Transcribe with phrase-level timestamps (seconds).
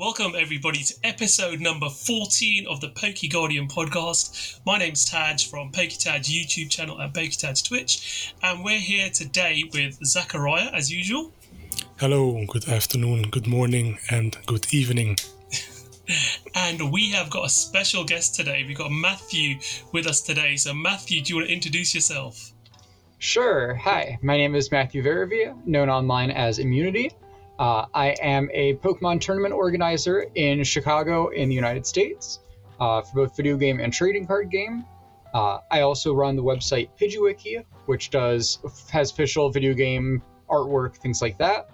[0.00, 4.58] Welcome, everybody, to episode number 14 of the Poke Guardian podcast.
[4.64, 9.98] My name's Taj from PokeTaj YouTube channel and PokeTaj Twitch, and we're here today with
[10.02, 11.34] Zachariah, as usual.
[11.98, 15.18] Hello, good afternoon, good morning, and good evening.
[16.54, 18.64] and we have got a special guest today.
[18.66, 19.58] We've got Matthew
[19.92, 20.56] with us today.
[20.56, 22.52] So, Matthew, do you want to introduce yourself?
[23.18, 23.74] Sure.
[23.74, 27.10] Hi, my name is Matthew Veravia, known online as Immunity.
[27.60, 32.40] Uh, I am a Pokemon tournament organizer in Chicago in the United States
[32.80, 34.86] uh, for both video game and trading card game.
[35.34, 38.60] Uh, I also run the website Pidgeywiki, which does
[38.90, 41.68] has official video game artwork, things like that,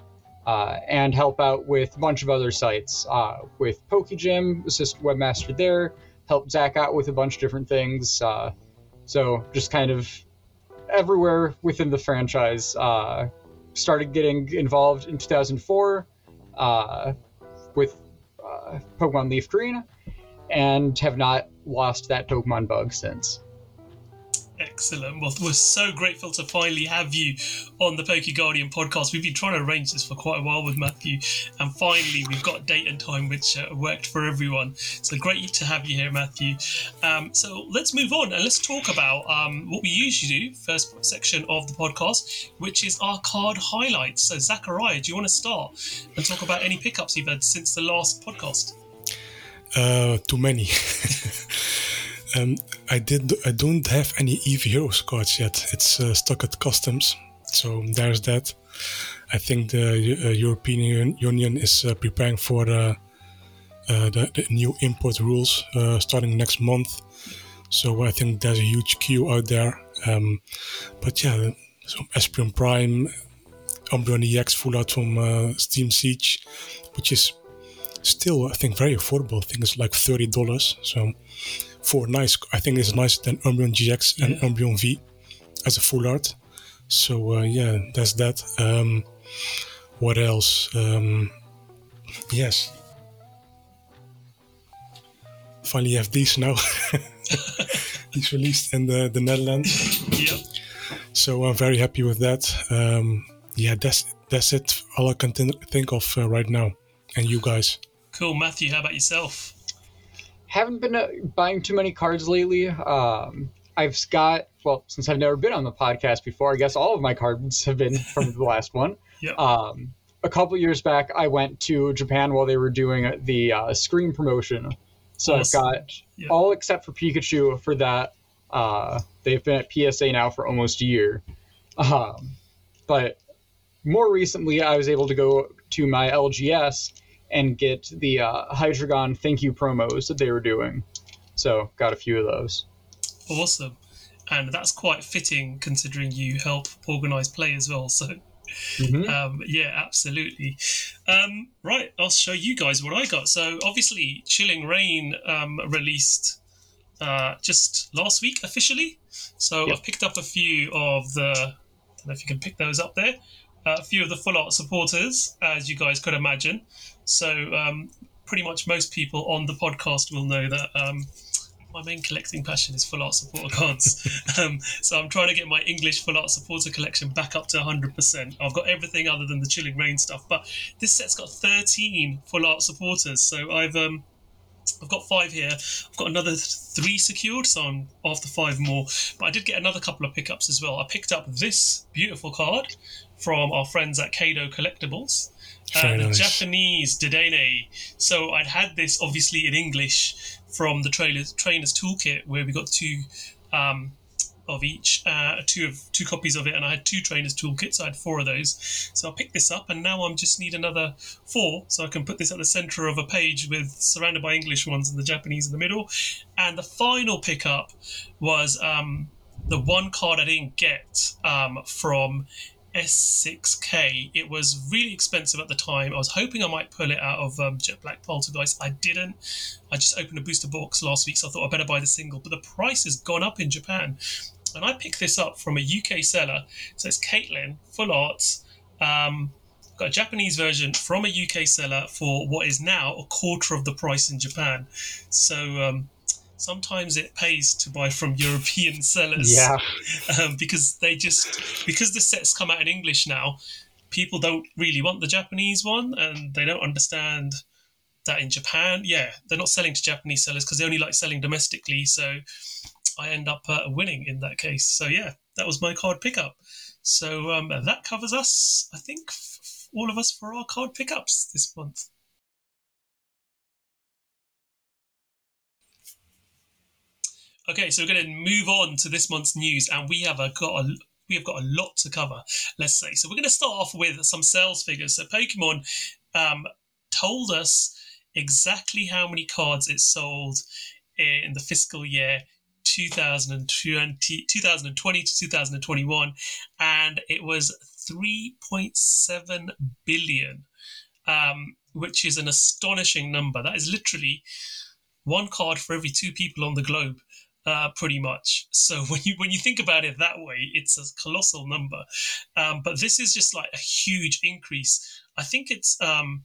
[0.45, 3.07] uh, and help out with a bunch of other sites.
[3.09, 5.95] Uh, with PokeGym, assist webmaster there,
[6.29, 8.21] help Zach out with a bunch of different things.
[8.21, 8.51] Uh,
[9.05, 10.11] so just kind of
[10.91, 12.75] everywhere within the franchise
[13.77, 16.07] started getting involved in 2004
[16.57, 17.13] uh,
[17.75, 17.95] with
[18.45, 19.85] uh, Pokemon Leaf Green,
[20.51, 23.41] and have not lost that Pokemon bug since.
[24.59, 25.21] Excellent.
[25.21, 27.37] Well, we're so grateful to finally have you
[27.79, 29.13] on the Poke Guardian podcast.
[29.13, 31.19] We've been trying to arrange this for quite a while with Matthew,
[31.61, 34.75] and finally we've got date and time which uh, worked for everyone.
[34.77, 36.55] So great to have you here, Matthew.
[37.03, 41.05] Um, so let's move on and let's talk about um, what we usually do, first
[41.05, 44.23] section of the podcast, which is our card highlights.
[44.23, 45.73] So, Zachariah, do you want to start
[46.17, 48.73] and talk about any pickups you've had since the last podcast?
[49.75, 50.69] Uh, too many.
[52.37, 52.57] Um,
[52.91, 53.33] I did.
[53.47, 55.67] I don't have any Eevee Heroes cards yet.
[55.73, 58.53] It's uh, stuck at customs, so there's that.
[59.33, 62.95] I think the uh, European Union is uh, preparing for uh,
[63.89, 67.01] uh, the, the, new import rules uh, starting next month.
[67.71, 69.81] So I think there's a huge queue out there.
[70.07, 70.41] Um,
[71.01, 71.51] but yeah,
[71.87, 73.09] so Espeon Prime,
[73.93, 76.45] Umbreon EX full out from Steam Siege,
[76.97, 77.33] which is
[78.03, 79.43] still I think very affordable.
[79.43, 80.77] I think it's like thirty dollars.
[80.83, 81.13] So
[81.87, 82.37] for nice.
[82.53, 84.49] I think it's nicer than Umbreon GX and yeah.
[84.49, 85.01] Umbreon V
[85.65, 86.35] as a full art.
[86.89, 88.43] So uh, yeah, that's that.
[88.59, 89.05] Um,
[90.01, 90.75] what else?
[90.75, 91.31] Um,
[92.33, 92.73] yes.
[95.63, 96.55] Finally have these now.
[98.11, 100.03] He's released in the, the Netherlands.
[100.19, 100.41] Yep.
[101.13, 102.53] So I'm very happy with that.
[102.71, 104.83] Um, yeah, that's that's it.
[104.99, 106.73] All I can think of uh, right now.
[107.17, 107.79] And you guys.
[108.13, 108.73] Cool, Matthew.
[108.73, 109.56] How about yourself?
[110.47, 112.69] Haven't been uh, buying too many cards lately.
[112.69, 116.95] Um, I've got well, since I've never been on the podcast before, I guess all
[116.95, 118.97] of my cards have been from the last one.
[119.21, 119.39] Yep.
[119.39, 123.75] Um, a couple years back, I went to Japan while they were doing the uh,
[123.75, 124.73] screen promotion.
[125.19, 125.65] So awesome.
[125.65, 126.31] I've got yep.
[126.31, 128.15] all except for Pikachu for that.
[128.51, 131.23] Uh, they've been at PSA now for almost a year.
[131.79, 132.33] Um,
[132.87, 133.19] but
[133.85, 136.93] more recently, I was able to go to my LGS
[137.31, 140.83] and get the uh, Hydreigon thank you promos that they were doing.
[141.35, 142.67] So got a few of those.
[143.29, 143.77] Awesome,
[144.31, 147.89] and that's quite fitting considering you help organise play as well.
[147.89, 148.09] So.
[148.79, 149.11] Mm-hmm.
[149.11, 150.57] Um, yeah, absolutely.
[151.09, 153.29] Um, right, I'll show you guys what I got.
[153.29, 156.41] So, obviously, Chilling Reign um, released
[157.01, 159.01] uh, just last week officially.
[159.37, 159.77] So, yep.
[159.77, 161.33] I've picked up a few of the.
[161.33, 161.55] I
[161.99, 163.17] don't know if you can pick those up there.
[163.67, 166.63] Uh, a few of the full art supporters, as you guys could imagine.
[167.05, 167.91] So um,
[168.25, 171.05] pretty much most people on the podcast will know that um,
[171.75, 174.07] my main collecting passion is full art supporter cards.
[174.39, 177.59] um, so I'm trying to get my English full art supporter collection back up to
[177.59, 178.37] 100%.
[178.41, 180.49] I've got everything other than the Chilling Reign stuff, but
[180.79, 183.21] this set's got 13 full art supporters.
[183.21, 184.05] So I've um,
[184.83, 185.51] I've got five here.
[185.53, 188.87] I've got another three secured, so I'm after five more.
[189.19, 190.79] But I did get another couple of pickups as well.
[190.79, 192.77] I picked up this beautiful card
[193.19, 195.31] from our friends at Kado Collectibles
[195.75, 197.69] uh, the Japanese Dedenne.
[197.99, 202.67] So I'd had this obviously in English from the trailers, trainer's toolkit where we got
[202.67, 203.03] two
[203.53, 203.93] um,
[204.49, 207.75] of each, uh, two of two copies of it, and I had two trainers toolkits.
[207.75, 208.91] So I had four of those.
[208.95, 210.95] So I picked this up, and now I'm just need another
[211.25, 214.35] four, so I can put this at the center of a page with surrounded by
[214.35, 215.91] English ones and the Japanese in the middle.
[216.39, 217.73] And the final pickup
[218.21, 219.09] was um,
[219.49, 222.27] the one card I didn't get um, from
[222.77, 224.11] S6K.
[224.15, 225.95] It was really expensive at the time.
[225.95, 228.63] I was hoping I might pull it out of um, Jet Black Poltergeist.
[228.63, 229.17] I didn't.
[229.73, 231.87] I just opened a booster box last week, so I thought I better buy the
[231.87, 232.21] single.
[232.21, 233.97] But the price has gone up in Japan.
[234.55, 236.45] And I picked this up from a UK seller.
[236.77, 238.45] So it's Caitlin, full Arts.
[238.81, 239.33] Um,
[239.79, 243.65] got a Japanese version from a UK seller for what is now a quarter of
[243.65, 244.67] the price in Japan.
[245.11, 245.89] So um,
[246.37, 249.35] sometimes it pays to buy from European sellers.
[249.35, 249.59] Yeah.
[250.23, 253.39] Um, because they just because the sets come out in English now,
[253.91, 257.33] people don't really want the Japanese one, and they don't understand
[258.07, 261.21] that in Japan, yeah, they're not selling to Japanese sellers because they only like selling
[261.21, 261.85] domestically.
[261.85, 262.19] So
[262.99, 264.67] I end up uh, winning in that case.
[264.67, 266.37] So yeah, that was my card pickup.
[266.83, 271.31] So um, that covers us, I think, f- all of us for our card pickups
[271.33, 271.89] this month.
[277.49, 280.31] Okay, so we're going to move on to this month's news, and we have a,
[280.31, 280.77] got a
[281.09, 282.21] we have got a lot to cover.
[282.59, 283.09] Let's say so.
[283.09, 284.97] We're going to start off with some sales figures.
[284.97, 285.65] So Pokemon
[286.17, 286.45] um,
[286.91, 287.73] told us
[288.17, 290.39] exactly how many cards it sold
[290.99, 292.19] in the fiscal year
[292.65, 296.15] 2020, 2020 to 2021,
[296.59, 297.57] and it was
[297.89, 299.51] 3.7
[299.85, 300.45] billion,
[301.07, 303.41] um, which is an astonishing number.
[303.41, 304.25] That is literally
[305.05, 306.99] one card for every two people on the globe
[307.47, 308.49] uh, pretty much.
[308.51, 311.85] So when you when you think about it that way, it's a colossal number.
[312.37, 315.03] Um, but this is just like a huge increase.
[315.17, 316.25] I think it's um,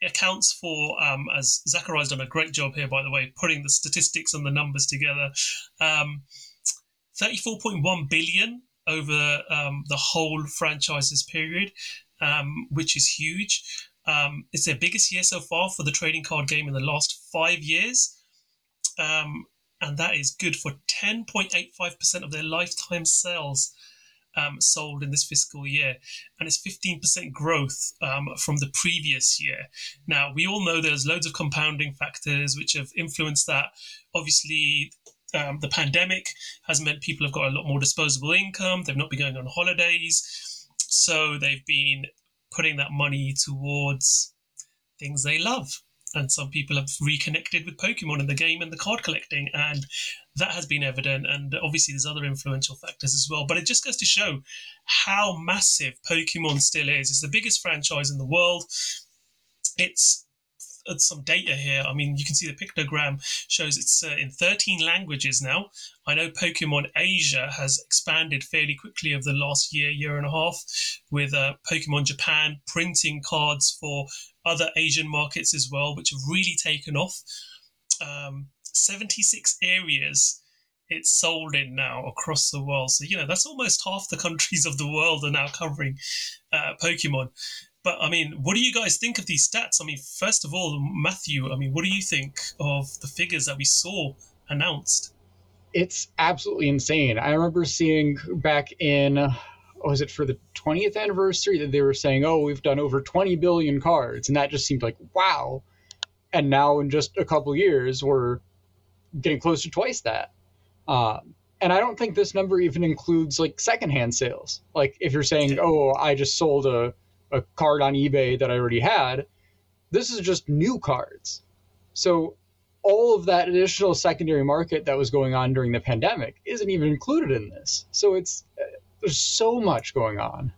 [0.00, 3.62] it accounts for um, as Zachariah's done a great job here, by the way, putting
[3.62, 5.30] the statistics and the numbers together.
[5.80, 6.22] Um,
[7.16, 11.70] Thirty-four point one billion over um, the whole franchise's period,
[12.20, 13.62] um, which is huge.
[14.52, 17.60] it's their biggest year so far for the trading card game in the last five
[17.60, 18.20] years.
[18.98, 19.46] Um,
[19.84, 23.72] and that is good for 10.85% of their lifetime sales
[24.36, 25.96] um, sold in this fiscal year,
[26.38, 29.68] and it's 15% growth um, from the previous year.
[30.06, 33.66] Now, we all know there's loads of compounding factors which have influenced that.
[34.14, 34.90] Obviously,
[35.34, 36.26] um, the pandemic
[36.66, 39.46] has meant people have got a lot more disposable income, they've not been going on
[39.46, 42.06] holidays, so they've been
[42.50, 44.34] putting that money towards
[44.98, 45.82] things they love
[46.14, 49.86] and some people have reconnected with Pokemon in the game and the card collecting, and
[50.36, 51.26] that has been evident.
[51.26, 53.46] And obviously, there's other influential factors as well.
[53.46, 54.40] But it just goes to show
[54.84, 57.10] how massive Pokemon still is.
[57.10, 58.64] It's the biggest franchise in the world.
[59.76, 60.23] It's
[60.98, 61.82] some data here.
[61.82, 65.66] I mean, you can see the pictogram shows it's uh, in 13 languages now.
[66.06, 70.30] I know Pokemon Asia has expanded fairly quickly over the last year, year and a
[70.30, 70.56] half,
[71.10, 74.06] with uh, Pokemon Japan printing cards for
[74.44, 77.22] other Asian markets as well, which have really taken off.
[78.00, 80.42] Um, 76 areas
[80.88, 82.90] it's sold in now across the world.
[82.90, 85.98] So, you know, that's almost half the countries of the world are now covering
[86.52, 87.28] uh, Pokemon.
[87.84, 89.80] But I mean, what do you guys think of these stats?
[89.80, 93.44] I mean, first of all, Matthew, I mean, what do you think of the figures
[93.44, 94.14] that we saw
[94.48, 95.12] announced?
[95.74, 97.18] It's absolutely insane.
[97.18, 99.28] I remember seeing back in
[99.76, 103.36] was it for the 20th anniversary that they were saying, oh, we've done over 20
[103.36, 104.28] billion cards.
[104.28, 105.62] And that just seemed like, wow.
[106.32, 108.40] And now in just a couple years, we're
[109.20, 110.32] getting close to twice that.
[110.88, 114.62] Um, and I don't think this number even includes like secondhand sales.
[114.74, 116.94] Like if you're saying, oh, I just sold a,
[117.32, 119.26] a card on eBay that I already had,
[119.90, 121.42] this is just new cards.
[121.92, 122.36] So
[122.82, 126.88] all of that additional secondary market that was going on during the pandemic isn't even
[126.88, 127.86] included in this.
[127.92, 128.44] So it's
[129.00, 130.52] there's so much going on.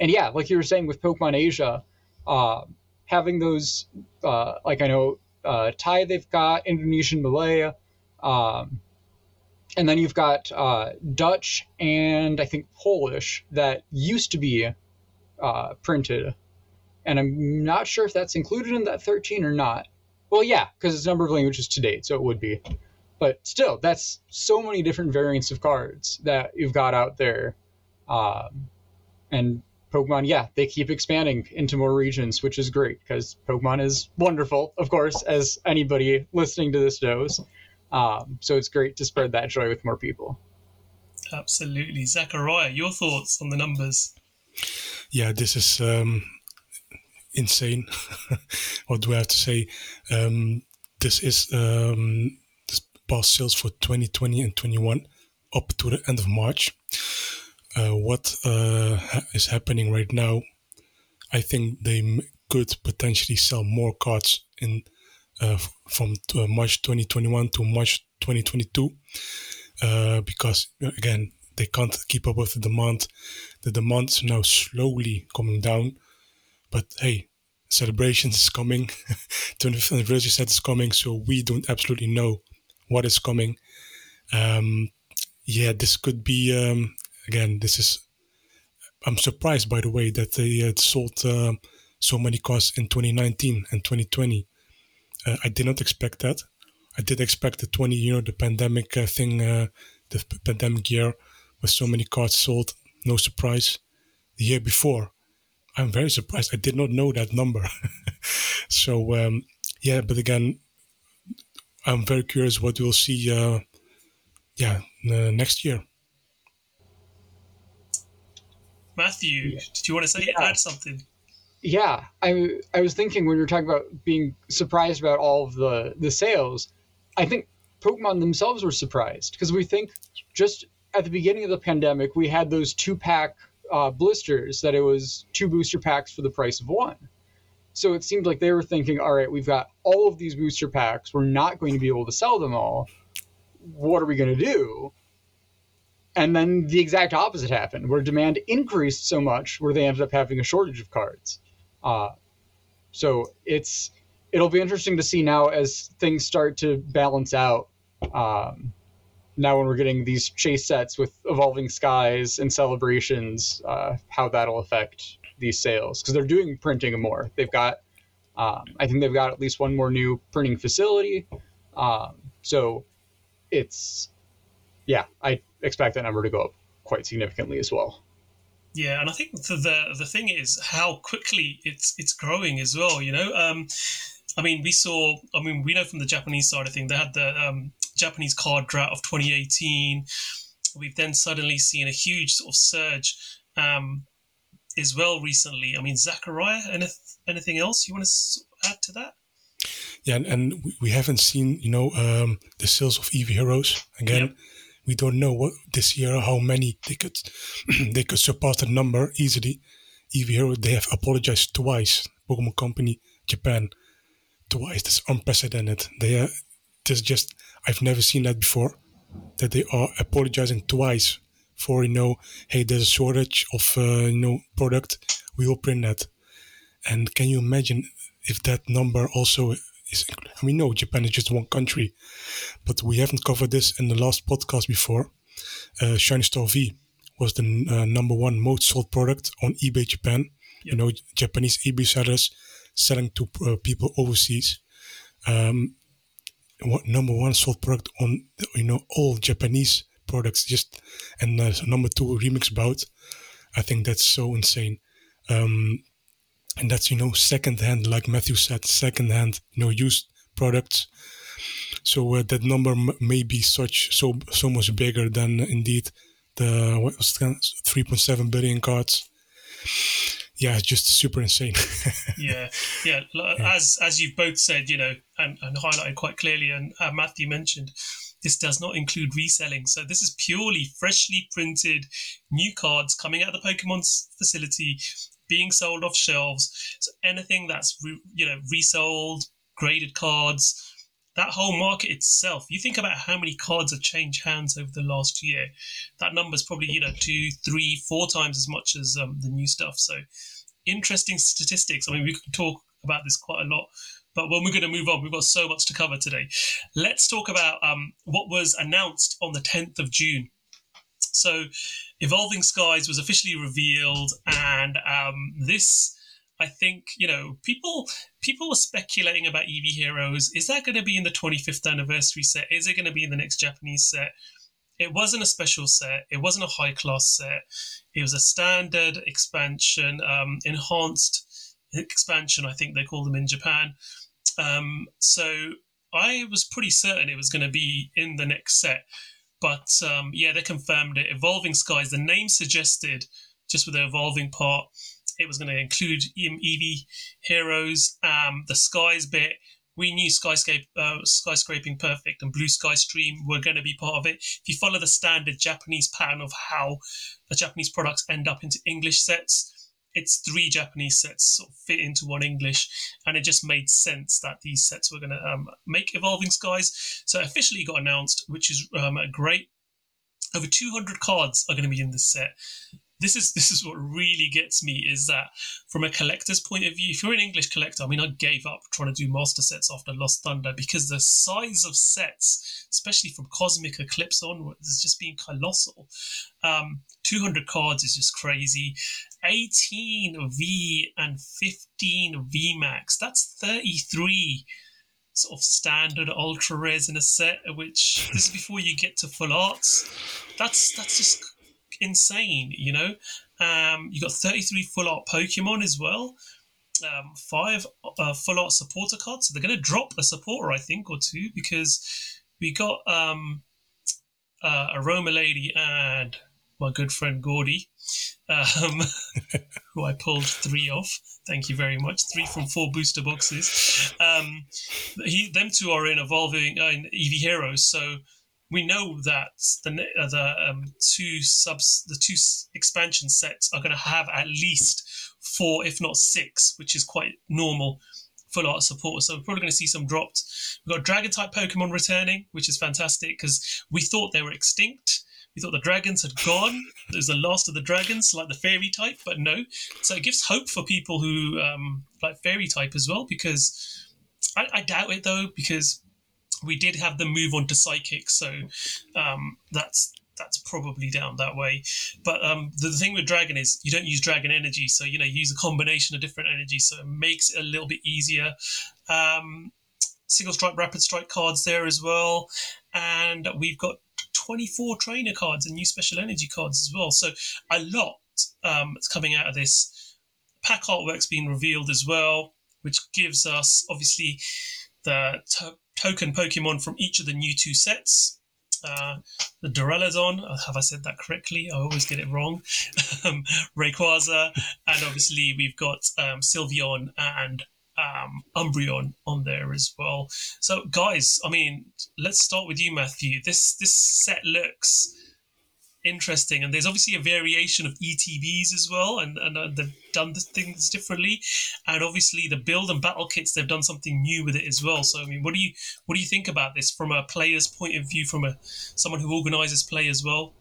[0.00, 1.82] And yeah, like you were saying with Pokemon Asia,
[2.26, 2.62] uh,
[3.06, 3.86] having those,
[4.22, 7.72] uh, like I know uh, Thai, they've got Indonesian, Malay,
[8.22, 8.80] um,
[9.76, 14.68] and then you've got uh, Dutch and I think Polish that used to be
[15.42, 16.34] uh, printed.
[17.04, 19.88] And I'm not sure if that's included in that 13 or not.
[20.30, 22.60] Well, yeah, because it's number of languages to date, so it would be.
[23.18, 27.56] But still, that's so many different variants of cards that you've got out there
[28.08, 28.68] um,
[29.30, 34.10] and Pokemon, yeah, they keep expanding into more regions, which is great because Pokemon is
[34.18, 37.40] wonderful, of course, as anybody listening to this knows.
[37.90, 40.38] Um, so it's great to spread that joy with more people.
[41.32, 42.04] Absolutely.
[42.04, 44.14] Zachariah, your thoughts on the numbers?
[45.10, 46.22] Yeah, this is um,
[47.34, 47.86] insane.
[48.86, 49.68] what do I have to say?
[50.10, 50.62] Um,
[51.00, 52.38] this is um,
[52.68, 55.06] this past sales for 2020 and 21
[55.54, 56.76] up to the end of March
[57.78, 58.98] uh, what uh,
[59.34, 60.42] is happening right now,
[61.32, 64.82] I think they could potentially sell more cards in
[65.40, 68.90] uh, from uh, March 2021 to March 2022
[69.82, 73.08] uh, because again they can't keep up with the demand.
[73.62, 75.96] The demand is now slowly coming down,
[76.70, 77.28] but hey,
[77.68, 78.86] celebrations is coming.
[79.58, 82.42] 25th anniversary set is coming, so we don't absolutely know
[82.88, 83.56] what is coming.
[84.32, 84.90] Um,
[85.44, 86.94] yeah, this could be um,
[87.26, 88.00] again, this is.
[89.06, 91.52] I'm surprised, by the way, that they had sold uh,
[92.00, 94.46] so many cars in 2019 and 2020.
[95.24, 96.42] Uh, I did not expect that.
[96.98, 99.68] I did expect the 20, you know, the pandemic uh, thing, uh,
[100.10, 101.14] the p- pandemic year,
[101.60, 102.74] with so many cards sold.
[103.04, 103.78] No surprise.
[104.36, 105.10] The year before,
[105.76, 106.50] I'm very surprised.
[106.52, 107.68] I did not know that number.
[108.68, 109.44] so um,
[109.80, 110.60] yeah, but again,
[111.86, 113.30] I'm very curious what we'll see.
[113.32, 113.60] Uh,
[114.56, 115.82] yeah, uh, next year.
[118.96, 119.60] Matthew, yeah.
[119.72, 120.42] did you want to say yeah.
[120.42, 121.02] add something?
[121.62, 125.54] Yeah, I I was thinking when you were talking about being surprised about all of
[125.54, 126.72] the the sales,
[127.16, 127.48] I think
[127.80, 129.90] Pokemon themselves were surprised because we think
[130.34, 130.64] just
[130.94, 133.36] at the beginning of the pandemic we had those two pack
[133.70, 136.96] uh, blisters that it was two booster packs for the price of one.
[137.72, 140.68] So it seemed like they were thinking, all right, we've got all of these booster
[140.68, 141.14] packs.
[141.14, 142.88] We're not going to be able to sell them all.
[143.74, 144.92] What are we going to do?
[146.16, 150.10] And then the exact opposite happened, where demand increased so much where they ended up
[150.10, 151.40] having a shortage of cards.
[151.84, 152.10] Uh,
[152.90, 153.92] so it's
[154.32, 157.68] it'll be interesting to see now as things start to balance out.
[158.12, 158.72] Um,
[159.38, 164.58] now when we're getting these chase sets with evolving skies and celebrations, uh, how that'll
[164.58, 167.30] affect these sales because they're doing printing more.
[167.36, 167.78] They've got,
[168.36, 171.26] um, I think they've got at least one more new printing facility.
[171.76, 172.84] Um, so
[173.52, 174.10] it's,
[174.86, 178.02] yeah, I expect that number to go up quite significantly as well.
[178.74, 182.76] Yeah, and I think the the, the thing is how quickly it's it's growing as
[182.76, 183.00] well.
[183.00, 183.66] You know, um,
[184.36, 185.16] I mean, we saw.
[185.34, 188.34] I mean, we know from the Japanese side of things, they had the um, Japanese
[188.34, 190.04] card drought of 2018.
[190.76, 193.16] We've then suddenly seen a huge sort of surge
[193.56, 194.04] um,
[194.78, 195.74] as well recently.
[195.78, 196.62] I mean, Zachariah,
[197.26, 199.14] anything else you want to add to that?
[200.04, 204.28] Yeah, and, and we haven't seen, you know, um, the sales of Eevee Heroes again.
[204.28, 204.36] Yep.
[204.86, 207.18] We don't know what this year how many they could
[207.92, 209.60] they could surpass the number easily.
[210.16, 212.08] Eevee Hero they have apologized twice.
[212.28, 213.68] Pokemon Company Japan
[214.48, 214.82] twice.
[214.82, 215.88] That's unprecedented.
[216.00, 216.28] They are
[216.86, 217.34] this just
[217.68, 218.72] I've never seen that before.
[219.36, 221.18] That they are apologizing twice
[221.54, 222.16] for you know,
[222.48, 224.98] hey, there's a shortage of uh, you know product.
[225.36, 226.06] We will print that.
[226.88, 227.84] And can you imagine
[228.22, 229.52] if that number also
[229.92, 230.06] is?
[230.40, 231.94] I mean, no, Japan is just one country,
[232.64, 235.10] but we haven't covered this in the last podcast before.
[235.80, 236.74] Uh, Shiny Star V
[237.20, 240.30] was the uh, number one most sold product on eBay Japan.
[240.64, 240.72] Yep.
[240.72, 242.30] You know, Japanese eBay sellers
[242.74, 244.60] selling to uh, people overseas.
[245.26, 245.74] Um,
[246.86, 248.24] number one sold product on
[248.54, 250.44] you know all Japanese products.
[250.44, 250.80] Just
[251.20, 252.84] and uh, number two remix bout.
[253.56, 254.78] I think that's so insane.
[255.30, 255.82] Um,
[256.56, 260.86] and that's you know second hand, like Matthew said, second hand, you know, used products.
[261.82, 265.90] So uh, that number m- may be such so so much bigger than indeed
[266.36, 269.08] the what was 3.7 billion cards
[270.38, 271.54] yeah, it's just super insane.
[272.18, 272.48] yeah,
[272.84, 273.00] yeah.
[273.40, 277.28] As as you've both said, you know, and, and highlighted quite clearly, and uh, Matthew
[277.28, 277.72] mentioned,
[278.22, 279.66] this does not include reselling.
[279.66, 281.86] So this is purely freshly printed
[282.30, 283.82] new cards coming out of the Pokemon
[284.18, 284.78] facility,
[285.28, 286.76] being sold off shelves.
[286.80, 289.24] So anything that's re, you know resold,
[289.56, 290.74] graded cards,
[291.18, 294.82] that whole market itself, you think about how many cards have changed hands over the
[294.82, 295.48] last year.
[295.98, 299.28] That number is probably, you know, two, three, four times as much as um, the
[299.28, 299.74] new stuff.
[299.78, 299.94] So
[300.64, 301.88] interesting statistics.
[301.88, 303.66] I mean, we could talk about this quite a lot,
[304.18, 306.28] but when we're going to move on, we've got so much to cover today.
[306.74, 310.30] Let's talk about um, what was announced on the 10th of June.
[310.98, 311.44] So,
[312.00, 315.96] Evolving Skies was officially revealed, and um, this
[316.40, 317.86] I think you know people
[318.20, 320.32] people were speculating about Eevee Heroes.
[320.34, 322.46] Is that going to be in the 25th anniversary set?
[322.50, 324.10] Is it going to be in the next Japanese set?
[324.80, 326.06] It wasn't a special set.
[326.10, 327.42] It wasn't a high class set.
[327.94, 332.46] It was a standard expansion, um, enhanced expansion.
[332.46, 333.74] I think they call them in Japan.
[334.38, 335.52] Um, so
[335.92, 338.84] I was pretty certain it was going to be in the next set.
[339.40, 341.06] But um, yeah, they confirmed it.
[341.10, 343.06] Evolving Skies, the name suggested,
[343.48, 344.66] just with the evolving part,
[345.18, 346.86] it was going to include Eevee
[347.20, 349.34] heroes, um, the skies bit.
[349.76, 353.94] We knew Skyscape, uh, Skyscraping Perfect and Blue Sky Stream were going to be part
[353.94, 354.16] of it.
[354.16, 356.78] If you follow the standard Japanese pattern of how
[357.28, 359.57] the Japanese products end up into English sets,
[359.94, 362.68] it's three Japanese sets sort of fit into one English,
[363.06, 367.02] and it just made sense that these sets were going to um, make Evolving Skies.
[367.06, 369.48] So officially got announced, which is um, great.
[370.36, 372.32] Over 200 cards are going to be in this set
[373.00, 375.28] this is this is what really gets me is that
[375.68, 378.46] from a collector's point of view, if you're an English collector, I mean, I gave
[378.46, 383.10] up trying to do master sets after Lost Thunder because the size of sets, especially
[383.10, 385.88] from Cosmic Eclipse onwards, has just been colossal.
[386.42, 388.74] Um, 200 cards is just crazy.
[389.24, 392.96] 18 V and 15 V Max.
[392.98, 394.44] That's 33
[395.12, 399.08] sort of standard ultra rares in a set, which this is before you get to
[399.08, 399.88] full arts.
[400.38, 401.24] That's that's just
[401.80, 402.94] insane, you know.
[403.40, 406.16] Um, you got 33 full art Pokemon as well.
[406.84, 407.66] um, five
[407.98, 409.28] uh, full art supporter cards.
[409.28, 411.80] So they're going to drop a supporter, I think, or two, because
[412.40, 413.42] we got um,
[414.42, 416.16] uh, Aroma Lady and
[416.60, 417.68] my good friend Gordie,
[418.28, 418.80] um,
[419.74, 420.90] who I pulled three off.
[421.26, 422.02] Thank you very much.
[422.12, 423.92] Three from four booster boxes.
[424.00, 424.46] Um,
[425.04, 427.96] he, them two are in evolving uh, in Eevee Heroes, so
[428.50, 429.28] we know that
[429.64, 432.14] the uh, the um, two subs, the two
[432.54, 434.88] expansion sets are going to have at least
[435.20, 437.78] four, if not six, which is quite normal
[438.30, 439.02] full art support.
[439.02, 440.22] So we're probably going to see some dropped.
[440.66, 445.02] We've got dragon type Pokemon returning, which is fantastic because we thought they were extinct.
[445.38, 446.64] We thought the dragons had gone.
[446.90, 449.44] There's the last of the dragons, like the fairy type, but no.
[449.82, 453.86] So it gives hope for people who um, like fairy type as well, because
[454.36, 455.80] I, I doubt it though, because
[456.44, 458.32] we did have them move on to psychic, so
[458.96, 461.62] um, that's that's probably down that way.
[462.04, 464.98] But um, the, the, thing with dragon is you don't use dragon energy, so you
[464.98, 467.78] know you use a combination of different energies, so it makes it a little bit
[467.84, 468.34] easier.
[468.88, 469.52] Um,
[470.08, 472.26] single strike, rapid strike cards there as well,
[472.74, 473.76] and we've got
[474.14, 476.90] 24 trainer cards and new special energy cards as well.
[476.90, 477.10] So
[477.50, 477.96] a lot
[478.42, 479.96] um, coming out of this.
[480.44, 484.20] Pack artwork's been revealed as well, which gives us obviously
[484.84, 488.20] the to- token Pokemon from each of the new two sets.
[488.64, 488.96] Uh,
[489.40, 491.48] the Duraludon, uh, have I said that correctly?
[491.52, 492.42] I always get it wrong.
[493.04, 493.24] um,
[493.56, 494.32] Rayquaza,
[494.66, 497.44] and obviously we've got um, Sylveon and
[497.78, 500.08] um, Umbreon on there as well.
[500.40, 501.66] So, guys, I mean,
[501.98, 503.20] let's start with you, Matthew.
[503.24, 504.94] This this set looks
[505.84, 510.12] interesting, and there's obviously a variation of ETBs as well, and and uh, they've done
[510.12, 511.20] the things differently,
[511.66, 514.82] and obviously the build and battle kits they've done something new with it as well.
[514.82, 515.52] So, I mean, what do you
[515.86, 519.00] what do you think about this from a player's point of view, from a someone
[519.00, 520.34] who organizes play as well?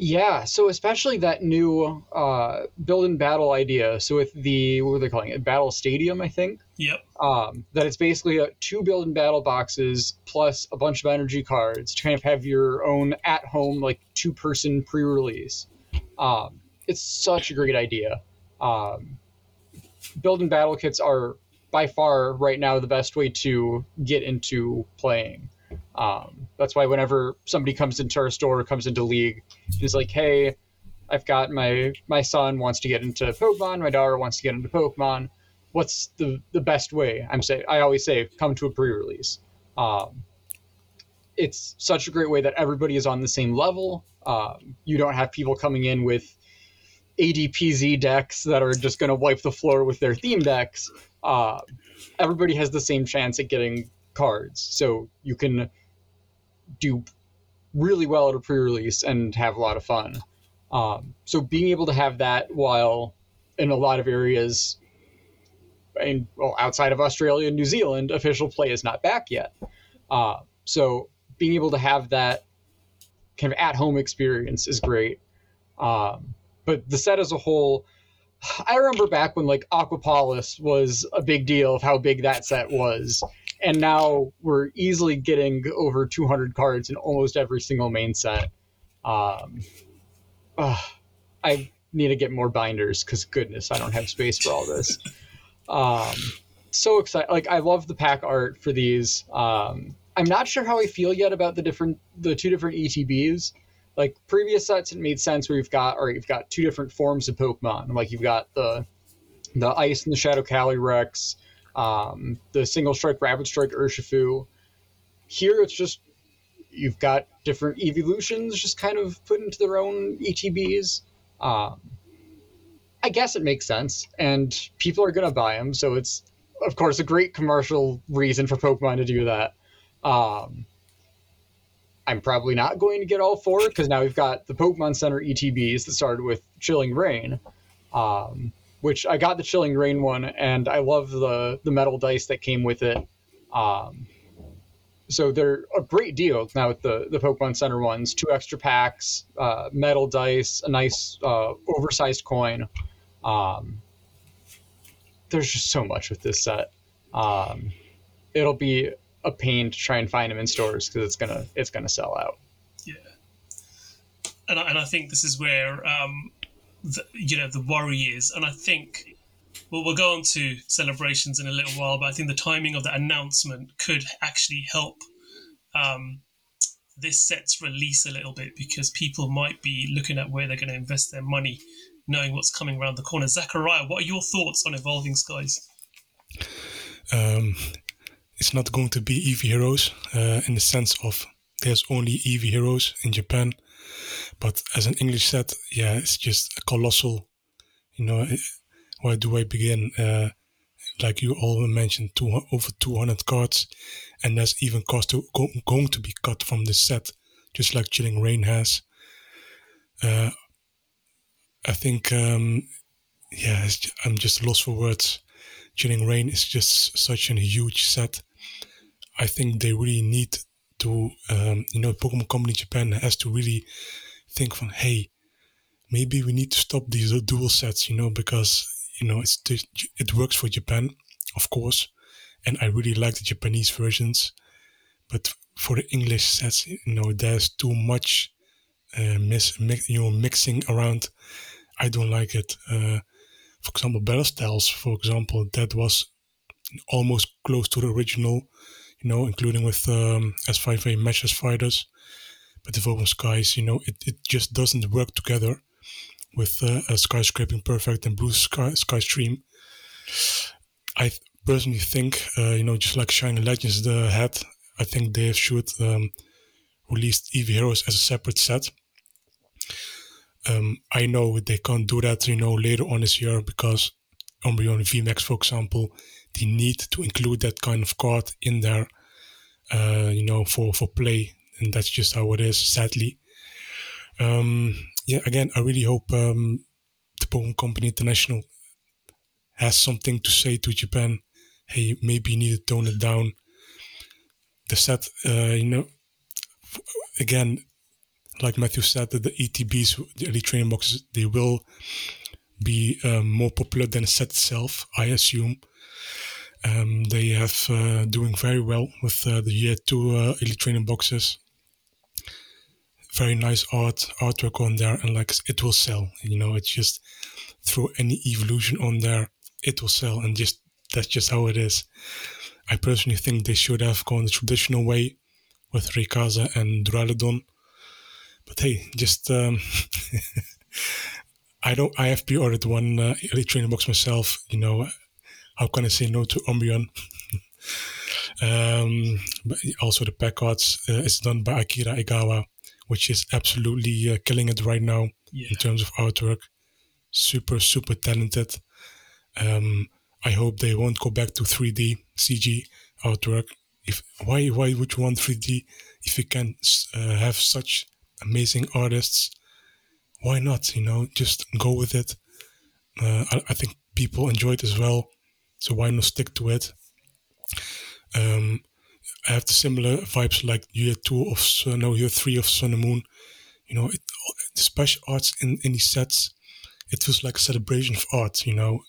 [0.00, 3.98] Yeah, so especially that new uh, build and battle idea.
[3.98, 5.42] So with the what were they calling it?
[5.42, 6.60] Battle Stadium, I think.
[6.76, 7.04] Yep.
[7.18, 11.42] Um, that it's basically a, two build and battle boxes plus a bunch of energy
[11.42, 15.66] cards to kind of have your own at home like two person pre release.
[16.16, 18.20] Um, it's such a great idea.
[18.60, 19.18] Um,
[20.22, 21.34] build and battle kits are
[21.72, 25.48] by far right now the best way to get into playing.
[25.98, 29.42] Um, that's why whenever somebody comes into our store, or comes into League,
[29.80, 30.56] is like, hey,
[31.10, 34.54] I've got my my son wants to get into Pokemon, my daughter wants to get
[34.54, 35.28] into Pokemon.
[35.72, 37.26] What's the the best way?
[37.28, 39.40] I'm say I always say come to a pre-release.
[39.76, 40.22] Um,
[41.36, 44.04] it's such a great way that everybody is on the same level.
[44.24, 46.36] Um, you don't have people coming in with
[47.18, 50.90] ADPZ decks that are just going to wipe the floor with their theme decks.
[51.22, 51.60] Uh,
[52.18, 55.70] everybody has the same chance at getting cards, so you can
[56.80, 57.04] do
[57.74, 60.20] really well at a pre-release and have a lot of fun.
[60.70, 63.14] Um, so being able to have that while
[63.58, 64.78] in a lot of areas,
[66.00, 69.52] and well, outside of Australia and New Zealand, official play is not back yet.
[70.10, 72.44] Uh, so being able to have that
[73.36, 75.20] kind of at-home experience is great.
[75.78, 77.86] Um, but the set as a whole,
[78.66, 82.70] I remember back when like Aquapolis was a big deal of how big that set
[82.70, 83.22] was,
[83.60, 88.50] and now we're easily getting over 200 cards in almost every single main set.
[89.04, 89.60] Um,
[90.56, 90.76] uh,
[91.42, 94.98] I need to get more binders because goodness, I don't have space for all this.
[95.68, 96.14] Um,
[96.70, 97.30] so excited!
[97.30, 99.24] Like I love the pack art for these.
[99.32, 103.52] Um, I'm not sure how I feel yet about the different, the two different ETBs.
[103.96, 107.28] Like previous sets, it made sense where you've got, or you've got two different forms
[107.28, 107.92] of Pokemon.
[107.92, 108.84] Like you've got the,
[109.54, 111.36] the Ice and the Shadow Calyrex
[111.78, 114.46] um, the single strike rapid strike Urshifu.
[115.28, 116.00] Here it's just
[116.70, 121.02] you've got different evolutions just kind of put into their own ETBs.
[121.40, 121.80] Um,
[123.00, 126.24] I guess it makes sense, and people are gonna buy them, so it's
[126.66, 129.54] of course a great commercial reason for Pokemon to do that.
[130.02, 130.66] Um,
[132.08, 135.20] I'm probably not going to get all four because now we've got the Pokemon Center
[135.20, 137.38] ETBs that started with Chilling Reign.
[137.92, 142.26] Um, which I got the Chilling Reign one, and I love the the metal dice
[142.26, 142.98] that came with it.
[143.52, 144.06] Um,
[145.08, 148.14] so they're a great deal now with the the Pokemon Center ones.
[148.14, 152.68] Two extra packs, uh, metal dice, a nice uh, oversized coin.
[153.24, 153.82] Um,
[155.30, 156.72] there's just so much with this set.
[157.12, 157.72] Um,
[158.34, 158.90] it'll be
[159.24, 162.16] a pain to try and find them in stores because it's gonna it's gonna sell
[162.16, 162.38] out.
[162.84, 162.94] Yeah,
[164.48, 166.30] and I, and I think this is where um,
[166.82, 169.04] the, you know the worry is, and I think
[169.70, 172.74] well we'll go on to celebrations in a little while, but I think the timing
[172.74, 174.96] of the announcement could actually help
[175.74, 176.20] um,
[176.96, 180.68] this set's release a little bit because people might be looking at where they're going
[180.68, 181.60] to invest their money
[182.08, 183.28] knowing what's coming around the corner.
[183.28, 185.68] Zachariah, what are your thoughts on Evolving Skies?
[187.12, 187.54] Um,
[188.38, 191.26] it's not going to be Eevee heroes uh, in the sense of
[191.62, 193.52] there's only Eevee heroes in Japan,
[194.40, 197.28] but as an English set, yeah, it's just a colossal.
[197.96, 198.26] You know,
[199.02, 199.90] where do I begin?
[199.98, 200.28] Uh,
[201.02, 203.66] like you all mentioned, two, over 200 cards,
[204.22, 207.10] and there's even cost to, go, going to be cut from this set,
[207.54, 208.82] just like Chilling Reign has.
[210.02, 210.30] Uh,
[211.66, 212.62] I think, um,
[213.32, 213.68] yeah,
[214.04, 215.20] I'm just lost for words.
[215.76, 218.22] Chilling Reign is just such a huge set.
[219.18, 220.38] I think they really need
[220.80, 223.64] to, um, you know, Pokemon Company Japan has to really
[224.30, 225.10] think from, hey,
[225.90, 228.68] maybe we need to stop these dual sets, you know, because
[229.00, 229.38] you know it's
[229.96, 230.90] it works for Japan,
[231.36, 231.88] of course,
[232.46, 234.32] and I really like the Japanese versions,
[235.10, 238.32] but for the English sets, you know, there's too much
[238.96, 241.08] uh, mis, mix, you know mixing around.
[241.78, 242.56] I don't like it.
[242.70, 243.00] Uh,
[243.60, 246.06] for example, Battle Styles, for example, that was
[246.88, 248.42] almost close to the original,
[249.02, 251.86] you know, including with um, S5A Matchless Fighters.
[252.64, 255.62] But the open Skies, you know, it, it just doesn't work together
[256.36, 259.42] with uh, skyscraping perfect and blue sky sky stream.
[260.96, 261.12] I
[261.46, 264.38] personally think, uh, you know, just like Shining Legends the had,
[264.78, 266.10] I think they should um,
[266.90, 268.70] release Eevee Heroes as a separate set.
[270.48, 273.92] Um, I know they can't do that, you know, later on this year because
[274.44, 275.88] Umbreon VMAX, for example,
[276.34, 278.88] they need to include that kind of card in there,
[279.72, 281.34] uh, you know, for, for play.
[281.60, 283.18] And that's just how it is, sadly.
[284.20, 284.74] Um,
[285.06, 286.64] yeah, again, I really hope um,
[287.20, 288.42] the Pokemon Company International
[289.54, 291.18] has something to say to Japan.
[291.66, 293.32] Hey, maybe you need to tone it down.
[294.68, 295.86] The set, uh, you know,
[297.18, 297.58] again,
[298.42, 301.60] like Matthew said, that the ETBs, the Elite Training Boxes, they will
[302.62, 305.56] be um, more popular than set itself, I assume.
[306.64, 310.84] Um, they have uh, doing very well with uh, the year two uh, Elite Training
[310.84, 311.38] Boxes.
[313.14, 316.10] Very nice art artwork on there and like it will sell.
[316.22, 317.00] You know it's just
[317.62, 319.30] throw any evolution on there
[319.62, 320.60] it will sell and just
[320.94, 321.84] that's just how it is.
[322.70, 325.16] I personally think they should have gone the traditional way
[325.72, 327.44] with Rayquaza and Duraludon.
[328.46, 329.58] But hey just um,
[331.62, 334.86] i don't i have pre-ordered one uh, elite training box myself you know
[335.58, 336.88] how can i say no to Umbreon
[338.42, 342.44] um, but also the pack arts uh, is done by akira egawa
[342.88, 345.46] which is absolutely uh, killing it right now yeah.
[345.50, 346.40] in terms of artwork.
[347.10, 348.56] Super, super talented.
[349.36, 349.88] Um,
[350.24, 352.64] I hope they won't go back to 3D CG
[353.04, 353.48] artwork.
[353.86, 355.64] If why why would you want 3D
[356.02, 356.56] if you can
[356.94, 357.86] uh, have such
[358.22, 359.30] amazing artists?
[360.22, 360.74] Why not?
[360.74, 362.16] You know, just go with it.
[363.00, 365.06] Uh, I, I, think people enjoy it as well,
[365.58, 366.72] so why not stick to it?
[368.14, 368.60] Um,
[369.28, 372.72] I have the similar vibes like year two of uh, no year three of Sun
[372.72, 373.02] and Moon.
[373.66, 374.00] You know, it,
[374.54, 376.32] the special arts in in these sets,
[376.90, 378.46] it feels like a celebration of art.
[378.46, 378.80] You know,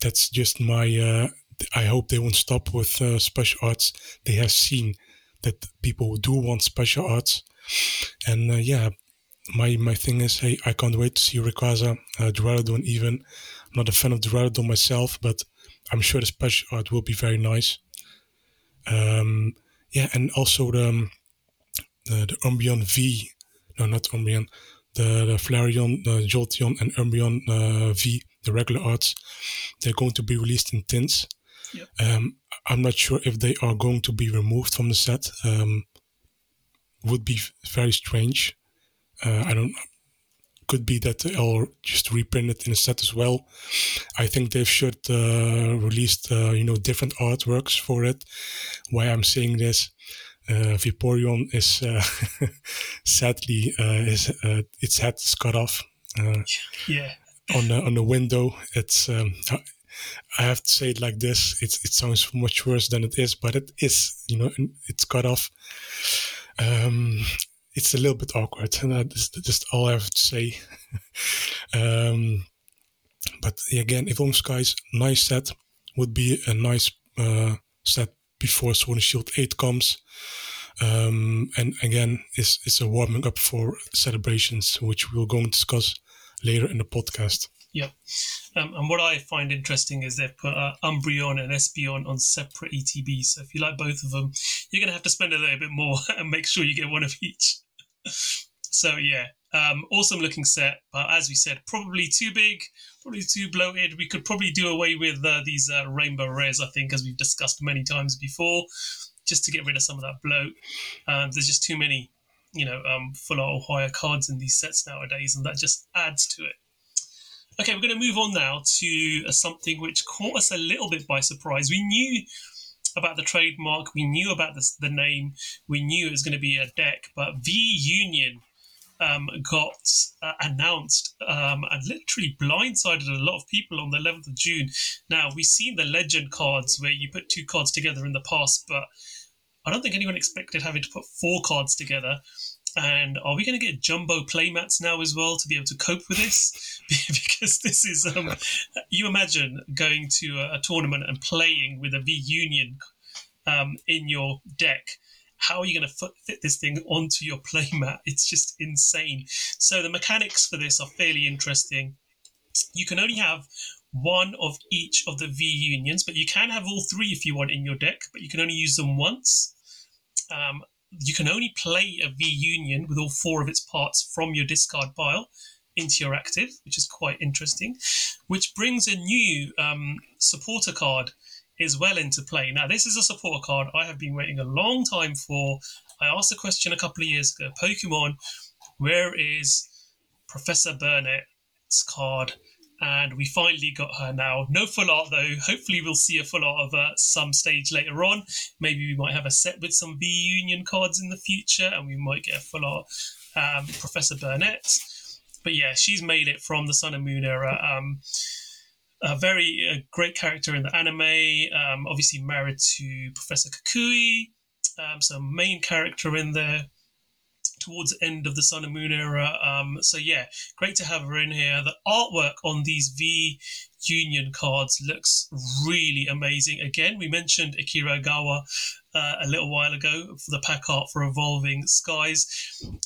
[0.00, 0.86] that's just my.
[0.98, 1.28] Uh,
[1.74, 3.92] I hope they won't stop with uh, special arts.
[4.24, 4.94] They have seen
[5.42, 7.42] that people do want special arts,
[8.26, 8.90] and uh, yeah,
[9.54, 13.24] my my thing is, hey, I can't wait to see Rayquaza, uh, Duraludon even.
[13.70, 15.42] I'm not a fan of the Duraludon myself, but
[15.92, 17.78] I'm sure the special art will be very nice.
[18.86, 19.54] Um,
[19.92, 21.10] yeah, and also the, um,
[22.06, 23.30] the, the Umbreon V,
[23.78, 24.46] no, not Umbreon,
[24.94, 29.14] the, the Flareon, the Jolteon, and Umbreon uh, V, the regular arts,
[29.80, 31.26] they're going to be released in tints.
[31.72, 31.88] Yep.
[32.00, 35.30] Um, I'm not sure if they are going to be removed from the set.
[35.44, 35.84] Um,
[37.04, 38.56] would be very strange.
[39.24, 39.74] Uh, I don't
[40.70, 43.46] could be that they'll just reprint it in a set as well.
[44.16, 48.24] I think they should uh, release uh, you know different artworks for it.
[48.90, 49.90] Why I'm saying this,
[50.48, 52.02] uh, Vaporeon is uh,
[53.04, 55.82] sadly uh, is uh, its head is cut off.
[56.16, 56.42] Uh,
[56.86, 57.10] yeah.
[57.56, 59.08] On the on the window, it's.
[59.08, 59.34] Um,
[60.38, 61.60] I have to say it like this.
[61.62, 64.24] It's, it sounds much worse than it is, but it is.
[64.28, 64.50] You know,
[64.86, 65.50] it's cut off.
[66.58, 67.20] Um,
[67.74, 70.58] it's a little bit awkward, and that's just all I have to say.
[71.74, 72.46] um,
[73.42, 75.52] but again, Evolving Skies, nice set,
[75.96, 79.98] would be a nice uh, set before Sword and Shield 8 comes.
[80.80, 85.94] Um, and again, it's, it's a warming up for celebrations, which we'll go and discuss
[86.42, 87.48] later in the podcast.
[87.72, 87.90] Yep.
[88.56, 92.72] Um, and what I find interesting is they've put uh, Umbreon and Espeon on separate
[92.72, 93.26] ETBs.
[93.26, 94.32] So if you like both of them,
[94.70, 96.90] you're going to have to spend a little bit more and make sure you get
[96.90, 97.60] one of each.
[98.62, 102.62] so yeah, Um, awesome looking set, but as we said, probably too big,
[103.02, 103.98] probably too bloated.
[103.98, 107.16] We could probably do away with uh, these uh, rainbow rares, I think, as we've
[107.16, 108.64] discussed many times before,
[109.26, 110.52] just to get rid of some of that bloat.
[111.08, 112.12] Um, there's just too many,
[112.52, 116.26] you know, um, full or higher cards in these sets nowadays, and that just adds
[116.36, 116.54] to it.
[117.60, 120.88] Okay, we're going to move on now to uh, something which caught us a little
[120.88, 121.68] bit by surprise.
[121.70, 122.24] We knew
[122.96, 125.34] about the trademark, we knew about the, the name,
[125.68, 128.40] we knew it was going to be a deck, but V Union
[128.98, 129.76] um, got
[130.22, 134.70] uh, announced um, and literally blindsided a lot of people on the 11th of June.
[135.10, 138.64] Now, we've seen the legend cards where you put two cards together in the past,
[138.68, 138.84] but
[139.66, 142.20] I don't think anyone expected having to put four cards together.
[142.76, 145.76] And are we going to get jumbo playmats now as well to be able to
[145.76, 146.80] cope with this?
[146.88, 148.34] because this is, um,
[148.90, 152.78] you imagine going to a, a, tournament and playing with a V Union
[153.46, 154.86] um, in your deck.
[155.36, 157.98] How are you going to fit this thing onto your playmat?
[158.04, 159.24] It's just insane.
[159.58, 161.96] So the mechanics for this are fairly interesting.
[162.74, 163.46] You can only have
[163.92, 167.34] one of each of the V unions, but you can have all three if you
[167.34, 169.54] want in your deck, but you can only use them once.
[170.30, 174.34] Um, you can only play a V union with all four of its parts from
[174.34, 175.28] your discard pile
[175.76, 177.76] into your active, which is quite interesting.
[178.26, 181.12] Which brings a new um, supporter card
[181.60, 182.50] as well into play.
[182.50, 185.58] Now, this is a supporter card I have been waiting a long time for.
[186.00, 188.14] I asked a question a couple of years ago Pokemon,
[188.78, 189.68] where is
[190.28, 192.34] Professor Burnett's card?
[192.80, 194.46] And we finally got her now.
[194.48, 195.34] No full art though.
[195.46, 198.24] Hopefully, we'll see a full art of her some stage later on.
[198.58, 201.86] Maybe we might have a set with some V Union cards in the future, and
[201.86, 202.86] we might get a full art
[203.36, 204.78] um, Professor Burnett.
[205.44, 207.58] But yeah, she's made it from the Sun and Moon era.
[207.62, 208.00] Um,
[209.02, 211.00] a very uh, great character in the anime.
[211.54, 214.30] Um, obviously married to Professor Kukui.
[214.78, 216.66] Um, so main character in there
[217.70, 219.38] towards the end of the Sun and Moon era.
[219.42, 221.62] Um, so yeah, great to have her in here.
[221.62, 223.40] The artwork on these V
[223.88, 225.28] Union cards looks
[225.66, 226.60] really amazing.
[226.60, 228.42] Again, we mentioned Akira Egawa
[228.94, 232.26] uh, a little while ago for the pack art for Evolving Skies,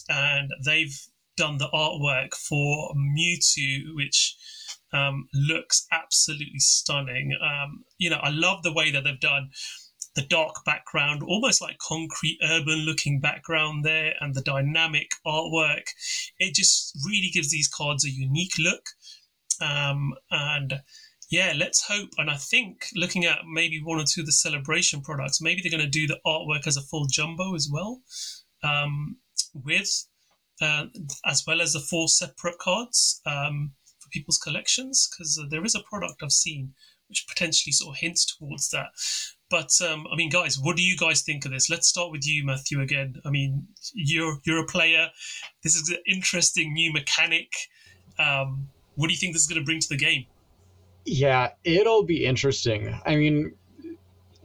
[0.08, 0.96] and they've
[1.36, 4.36] done the artwork for Mewtwo, which
[4.92, 7.36] um, looks absolutely stunning.
[7.42, 9.50] Um, you know, I love the way that they've done
[10.14, 15.86] the dark background, almost like concrete urban looking background there, and the dynamic artwork.
[16.38, 18.86] It just really gives these cards a unique look.
[19.60, 20.80] Um, and
[21.30, 22.10] yeah, let's hope.
[22.18, 25.76] And I think looking at maybe one or two of the celebration products, maybe they're
[25.76, 28.02] going to do the artwork as a full jumbo as well,
[28.62, 29.16] um,
[29.52, 30.06] with
[30.62, 30.86] uh,
[31.26, 35.82] as well as the four separate cards um, for people's collections, because there is a
[35.90, 36.74] product I've seen
[37.08, 38.86] which potentially sort of hints towards that.
[39.50, 41.68] But um, I mean, guys, what do you guys think of this?
[41.68, 42.80] Let's start with you, Matthew.
[42.80, 45.08] Again, I mean, you're you're a player.
[45.62, 47.52] This is an interesting new mechanic.
[48.18, 50.26] Um, what do you think this is going to bring to the game?
[51.04, 52.98] Yeah, it'll be interesting.
[53.04, 53.54] I mean,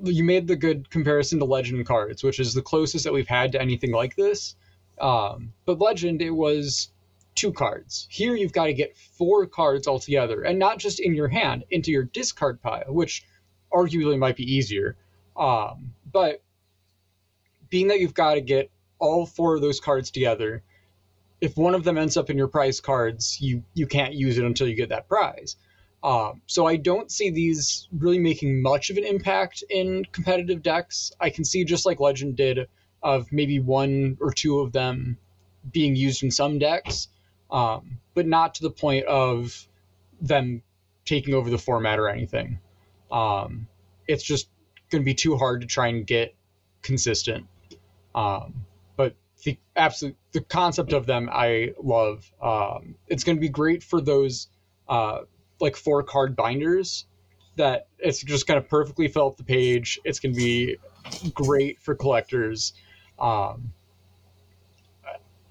[0.03, 3.53] you made the good comparison to Legend cards, which is the closest that we've had
[3.53, 4.55] to anything like this.
[4.99, 6.91] Um, but Legend, it was
[7.35, 8.07] two cards.
[8.09, 11.91] Here, you've got to get four cards altogether, and not just in your hand, into
[11.91, 13.23] your discard pile, which
[13.73, 14.95] arguably might be easier.
[15.35, 16.41] Um, but
[17.69, 20.63] being that you've got to get all four of those cards together,
[21.41, 24.45] if one of them ends up in your prize cards, you you can't use it
[24.45, 25.55] until you get that prize.
[26.03, 31.11] Um, so I don't see these really making much of an impact in competitive decks.
[31.19, 32.67] I can see just like Legend did
[33.03, 35.17] of maybe one or two of them
[35.71, 37.09] being used in some decks,
[37.51, 39.67] um, but not to the point of
[40.21, 40.61] them
[41.05, 42.59] taking over the format or anything.
[43.11, 43.67] Um,
[44.07, 44.49] it's just
[44.89, 46.35] going to be too hard to try and get
[46.81, 47.45] consistent.
[48.15, 52.31] Um, but the absolute the concept of them I love.
[52.41, 54.47] Um, it's going to be great for those
[54.87, 55.21] uh,
[55.59, 57.05] like four card binders
[57.55, 59.99] that it's just going to perfectly fill up the page.
[60.05, 60.77] It's going to be
[61.33, 62.73] great for collectors.
[63.19, 63.73] Um,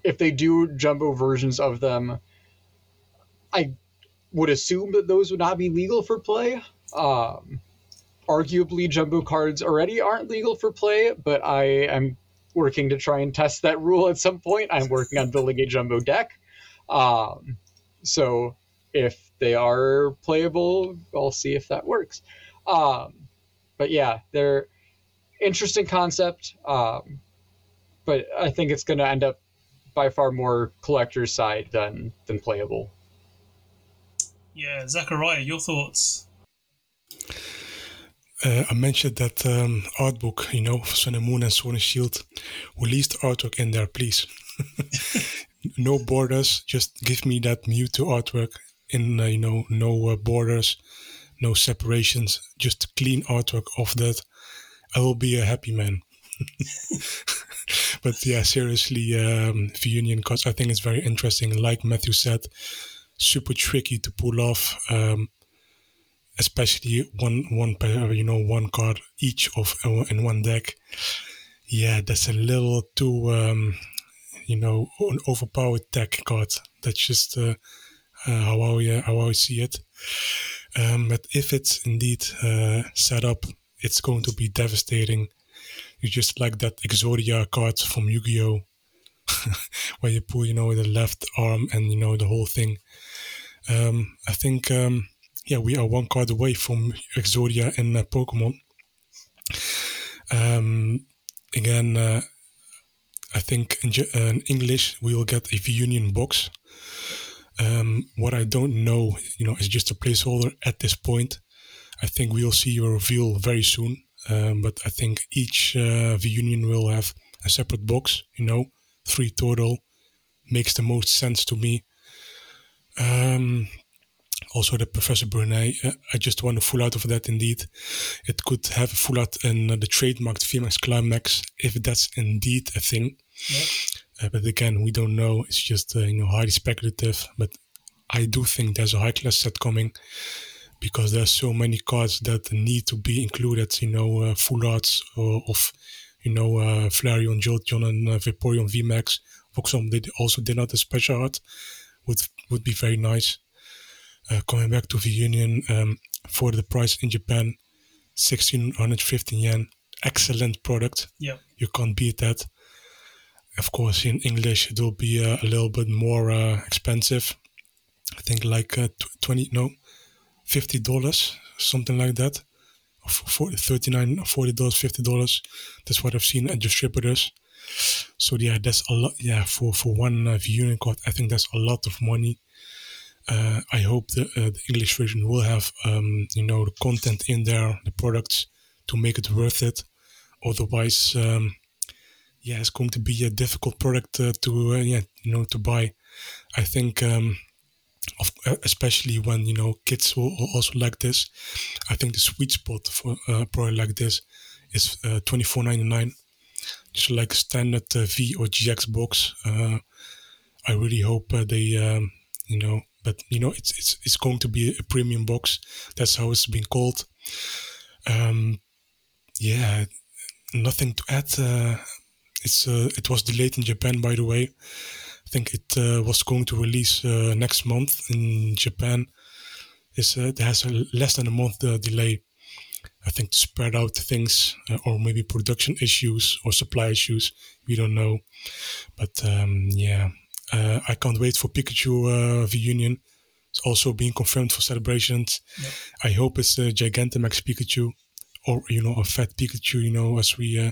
[0.03, 2.19] if they do jumbo versions of them,
[3.53, 3.73] I
[4.31, 6.63] would assume that those would not be legal for play.
[6.95, 7.61] Um,
[8.27, 12.17] arguably, jumbo cards already aren't legal for play, but I am
[12.53, 14.69] working to try and test that rule at some point.
[14.71, 16.31] I'm working on building a jumbo deck.
[16.89, 17.57] Um,
[18.03, 18.55] so
[18.93, 22.21] if they are playable, I'll see if that works.
[22.67, 23.13] Um,
[23.77, 24.67] but yeah, they're
[25.39, 26.55] interesting concept.
[26.65, 27.21] Um,
[28.05, 29.39] but I think it's going to end up
[29.93, 32.91] by far more collector's side than than playable.
[34.53, 36.27] Yeah, Zachariah, your thoughts?
[38.43, 41.81] Uh, I mentioned that um, art book, you know, Sun and Moon and Sword and
[41.81, 42.23] Shield.
[42.79, 44.25] Release the artwork in there, please.
[45.77, 46.63] no borders.
[46.65, 48.53] Just give me that Mewtwo artwork
[48.89, 50.77] in uh, you know no uh, borders,
[51.41, 52.41] no separations.
[52.57, 54.21] Just clean artwork of that.
[54.95, 56.01] I will be a happy man.
[58.03, 61.55] but yeah, seriously, um, the Union cards, I think it's very interesting.
[61.61, 62.45] Like Matthew said,
[63.17, 64.79] super tricky to pull off.
[64.89, 65.27] Um,
[66.39, 67.75] especially one one
[68.11, 70.75] you know one card each of uh, in one deck.
[71.67, 73.75] Yeah that's a little too um,
[74.45, 76.49] you know an overpowered deck card.
[76.81, 77.55] That's just uh,
[78.25, 79.79] uh, how I uh, how I see it.
[80.75, 83.45] Um, but if it's indeed uh, set up
[83.81, 85.27] it's going to be devastating.
[85.99, 88.61] You just like that Exodia card from Yu-Gi-Oh!
[89.99, 92.77] Where you pull you know the left arm and you know the whole thing.
[93.69, 95.07] Um, I think um,
[95.49, 98.53] yeah, we are one card away from Exodia in uh, Pokemon.
[100.31, 101.07] Um,
[101.55, 102.21] again, uh,
[103.33, 106.51] I think in, uh, in, English we will get a Union box.
[107.59, 111.39] Um, what I don't know, you know, is just a placeholder at this point.
[112.01, 113.97] I think we'll see a reveal very soon.
[114.29, 118.21] Um, but I think each uh, Union will have a separate box.
[118.37, 118.65] You know,
[119.07, 119.79] three total
[120.51, 121.85] makes the most sense to me.
[122.99, 123.67] Um,
[124.53, 125.75] also the Professor Burnet.
[125.83, 127.65] Uh, I just want a full art of that indeed.
[128.27, 132.69] It could have a full art in uh, the trademarked VMAX Climax if that's indeed
[132.75, 133.17] a thing.
[133.49, 133.65] Yeah.
[134.21, 135.43] Uh, but again, we don't know.
[135.43, 137.27] It's just uh, you know highly speculative.
[137.37, 137.51] But
[138.09, 139.93] I do think there's a high class set coming
[140.79, 143.81] because there's so many cards that need to be included.
[143.81, 145.71] You know, uh, full arts of
[146.23, 149.19] you know uh, Flareon, Jolteon, and uh, Vaporeon VMAX.
[149.51, 151.39] For example, they also did not a special art.
[152.07, 153.37] Would would be very nice
[154.47, 157.55] coming back to the Union um, for the price in Japan,
[158.15, 159.67] 1615 yen.
[160.03, 161.07] Excellent product.
[161.19, 161.37] Yeah.
[161.57, 162.45] You can't beat that.
[163.57, 167.35] Of course, in English, it will be uh, a little bit more uh, expensive.
[168.17, 168.87] I think like uh,
[169.21, 169.69] 20, no,
[170.47, 172.41] $50, something like that.
[173.07, 175.41] For 39 $40, $50.
[175.85, 177.31] That's what I've seen at distributors.
[178.17, 179.13] So yeah, that's a lot.
[179.19, 182.39] Yeah, for for one uh, union card, I think that's a lot of money
[183.29, 187.23] uh, I hope the, uh, the, English version will have, um, you know, the content
[187.27, 188.47] in there, the products
[188.87, 189.83] to make it worth it.
[190.43, 191.55] Otherwise, um,
[192.41, 195.59] yeah, it's going to be a difficult product uh, to, uh, yeah, you know, to
[195.59, 195.93] buy.
[196.57, 197.37] I think, um,
[198.19, 201.29] of, uh, especially when you know kids will also like this.
[201.89, 204.21] I think the sweet spot for a product like this
[204.73, 206.13] is twenty four ninety nine,
[206.93, 209.35] just like standard V or GX box.
[209.45, 212.11] I really hope they, um,
[212.47, 215.59] you know, but you know it's it's it's going to be a premium box.
[215.95, 217.05] That's how it's been called.
[218.07, 218.59] Um,
[219.39, 219.85] yeah,
[220.53, 221.33] nothing to add.
[221.37, 221.77] Uh,
[222.43, 224.49] it's uh, it was delayed in Japan, by the way.
[225.25, 229.05] I think it uh, was going to release uh, next month in Japan.
[229.93, 232.23] It's, uh, it has a less than a month uh, delay.
[233.05, 237.31] I think to spread out things, or maybe production issues or supply issues.
[237.67, 238.19] We don't know,
[238.97, 240.09] but um, yeah,
[240.53, 242.97] uh, I can't wait for Pikachu uh, V Union.
[243.51, 245.41] It's also being confirmed for celebrations.
[245.61, 245.71] Yep.
[246.03, 247.91] I hope it's a Gigantamax Pikachu,
[248.47, 249.81] or you know, a fat Pikachu.
[249.81, 250.71] You know, as we uh,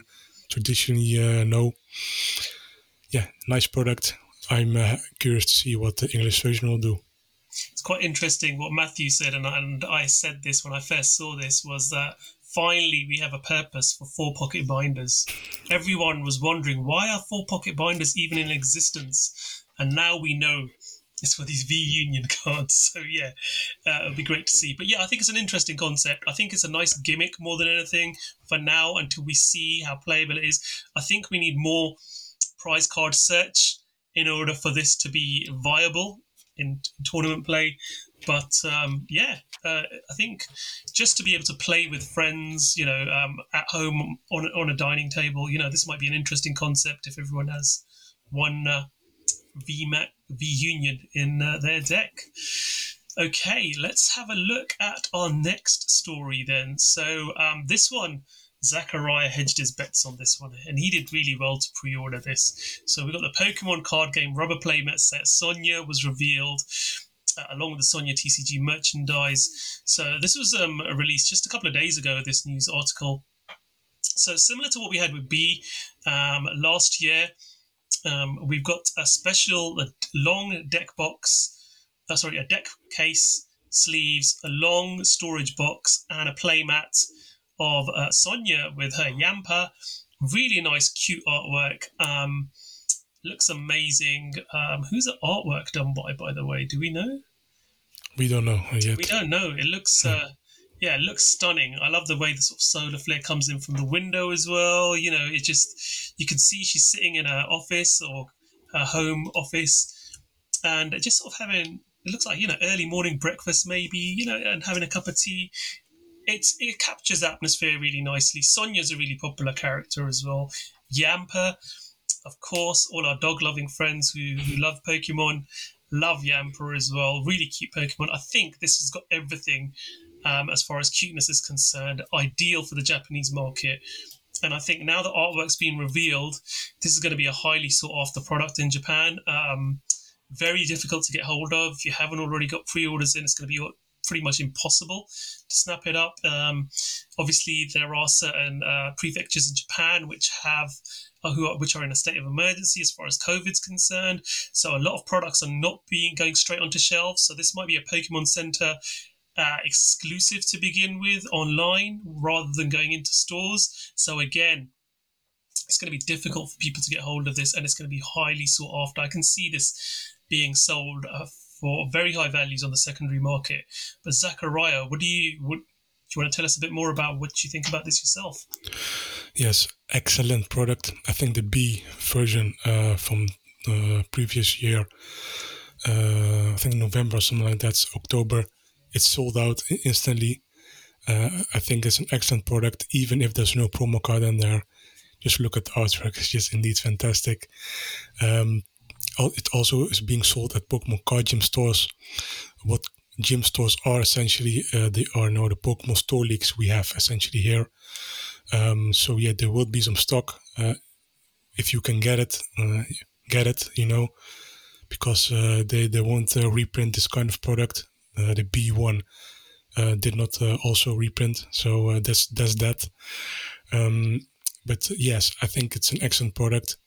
[0.50, 1.72] traditionally uh, know.
[3.12, 4.16] Yeah, nice product.
[4.50, 7.00] I'm uh, curious to see what the English version will do.
[7.72, 11.36] It's quite interesting what Matthew said, and, and I said this when I first saw
[11.36, 12.16] this was that
[12.54, 15.26] finally we have a purpose for four pocket binders.
[15.72, 19.66] Everyone was wondering why are four pocket binders even in existence?
[19.80, 20.68] And now we know
[21.22, 22.92] it's for these V Union cards.
[22.94, 23.32] So yeah,
[23.86, 24.76] uh, it'll be great to see.
[24.78, 26.24] But yeah, I think it's an interesting concept.
[26.28, 28.16] I think it's a nice gimmick more than anything
[28.48, 30.62] for now until we see how playable it is.
[30.96, 31.96] I think we need more
[32.60, 33.78] prize card search
[34.16, 36.20] in order for this to be viable
[36.58, 37.78] in, tournament play.
[38.26, 40.46] But um, yeah, uh, I think
[40.94, 44.70] just to be able to play with friends, you know, um, at home on on
[44.70, 47.86] a dining table, you know, this might be an interesting concept if everyone has
[48.32, 48.86] one uh,
[49.66, 49.92] V
[50.30, 52.22] V Union in uh, their deck.
[53.18, 56.78] Okay, let's have a look at our next story then.
[56.78, 58.24] So um, this one,
[58.64, 62.82] Zachariah hedged his bets on this one, and he did really well to pre-order this.
[62.86, 65.28] So we got the Pokemon card game Rubber Playmat set.
[65.28, 66.62] Sonia was revealed.
[67.38, 69.82] Uh, along with the Sonia TCG merchandise.
[69.86, 72.22] So this was um, released just a couple of days ago.
[72.26, 73.26] This news article.
[74.02, 75.64] So similar to what we had with Bea
[76.08, 77.30] um, last year,
[78.06, 81.54] um, we've got a special a long deck box,
[82.10, 87.06] uh, sorry, a deck case, sleeves, a long storage box, and a playmat
[87.60, 89.70] of uh, Sonia with her Yamper.
[90.34, 91.86] Really nice, cute artwork.
[92.00, 92.50] Um,
[93.28, 94.34] Looks amazing.
[94.54, 96.66] Um, who's the artwork done by, by the way?
[96.66, 97.20] Do we know?
[98.18, 98.98] We don't know yet.
[98.98, 99.52] We don't know.
[99.52, 100.10] It looks, hmm.
[100.10, 100.28] uh,
[100.80, 101.78] yeah, it looks stunning.
[101.82, 104.48] I love the way the sort of solar flare comes in from the window as
[104.50, 104.96] well.
[104.96, 108.28] You know, it just you can see she's sitting in her office or
[108.74, 109.94] her home office,
[110.64, 114.26] and just sort of having it looks like you know early morning breakfast maybe you
[114.26, 115.52] know and having a cup of tea.
[116.26, 118.42] It's it captures atmosphere really nicely.
[118.42, 120.52] Sonia's a really popular character as well.
[120.94, 121.56] Yamper
[122.26, 125.46] of course all our dog loving friends who, who love pokemon
[125.92, 127.24] love yamper as well.
[127.26, 128.10] Really cute pokemon.
[128.14, 129.74] I think this has got everything
[130.26, 133.80] um, as far as cuteness is concerned ideal for the japanese market
[134.44, 136.36] and I think now that artwork's been revealed,
[136.82, 139.18] this is going to be a highly sought after product in Japan.
[139.28, 139.82] Um,
[140.32, 141.74] very difficult to get hold of.
[141.74, 143.72] If you haven't already got pre-orders in, it's going to be
[144.06, 145.06] pretty much impossible
[145.50, 146.16] to snap it up.
[146.24, 146.70] Um,
[147.20, 150.70] obviously, there are certain uh, prefectures in Japan which have
[151.24, 154.22] uh, who are, which are in a state of emergency as far as COVID's concerned.
[154.54, 157.24] So a lot of products are not being going straight onto shelves.
[157.24, 158.76] So this might be a Pokemon Center
[159.38, 163.92] uh, exclusive to begin with online rather than going into stores.
[163.96, 164.70] So again,
[165.68, 167.90] it's going to be difficult for people to get hold of this, and it's going
[167.90, 169.02] to be highly sought after.
[169.02, 169.78] I can see this
[170.30, 171.26] being sold uh,
[171.60, 173.62] for very high values on the secondary market.
[174.04, 175.64] But Zachariah, what do you what, do
[176.16, 178.46] you want to tell us a bit more about what you think about this yourself?
[179.36, 180.94] Yes, excellent product.
[181.08, 183.28] I think the Bea version uh, from
[183.66, 184.86] the previous year,
[185.86, 188.46] uh, I think November or something like that, October,
[188.98, 190.44] it's sold out instantly.
[191.08, 194.64] Uh, I think it's an excellent product, even if there's no promo card in there.
[195.22, 197.48] Just look at the artwork; it's just indeed fantastic.
[198.22, 198.64] Um,
[199.20, 201.88] it also is being sold at Pokemon card gym stores.
[202.66, 202.84] What
[203.20, 207.42] gym stores are essentially, uh, they are now the Pokemon store leagues we have essentially
[207.42, 207.70] here.
[208.54, 210.40] Um, so yeah, there will be some stock.
[210.58, 210.76] Uh,
[211.58, 212.84] if you can get it, uh,
[213.30, 214.10] get it, you know,
[214.90, 217.88] because uh, they, they won't uh, reprint this kind of product.
[218.18, 219.02] Uh, the B1
[220.00, 221.46] did not also reprint.
[221.52, 222.90] So that's, that's that.
[223.72, 224.22] Um,
[224.66, 226.78] but yes, I think it's an excellent product.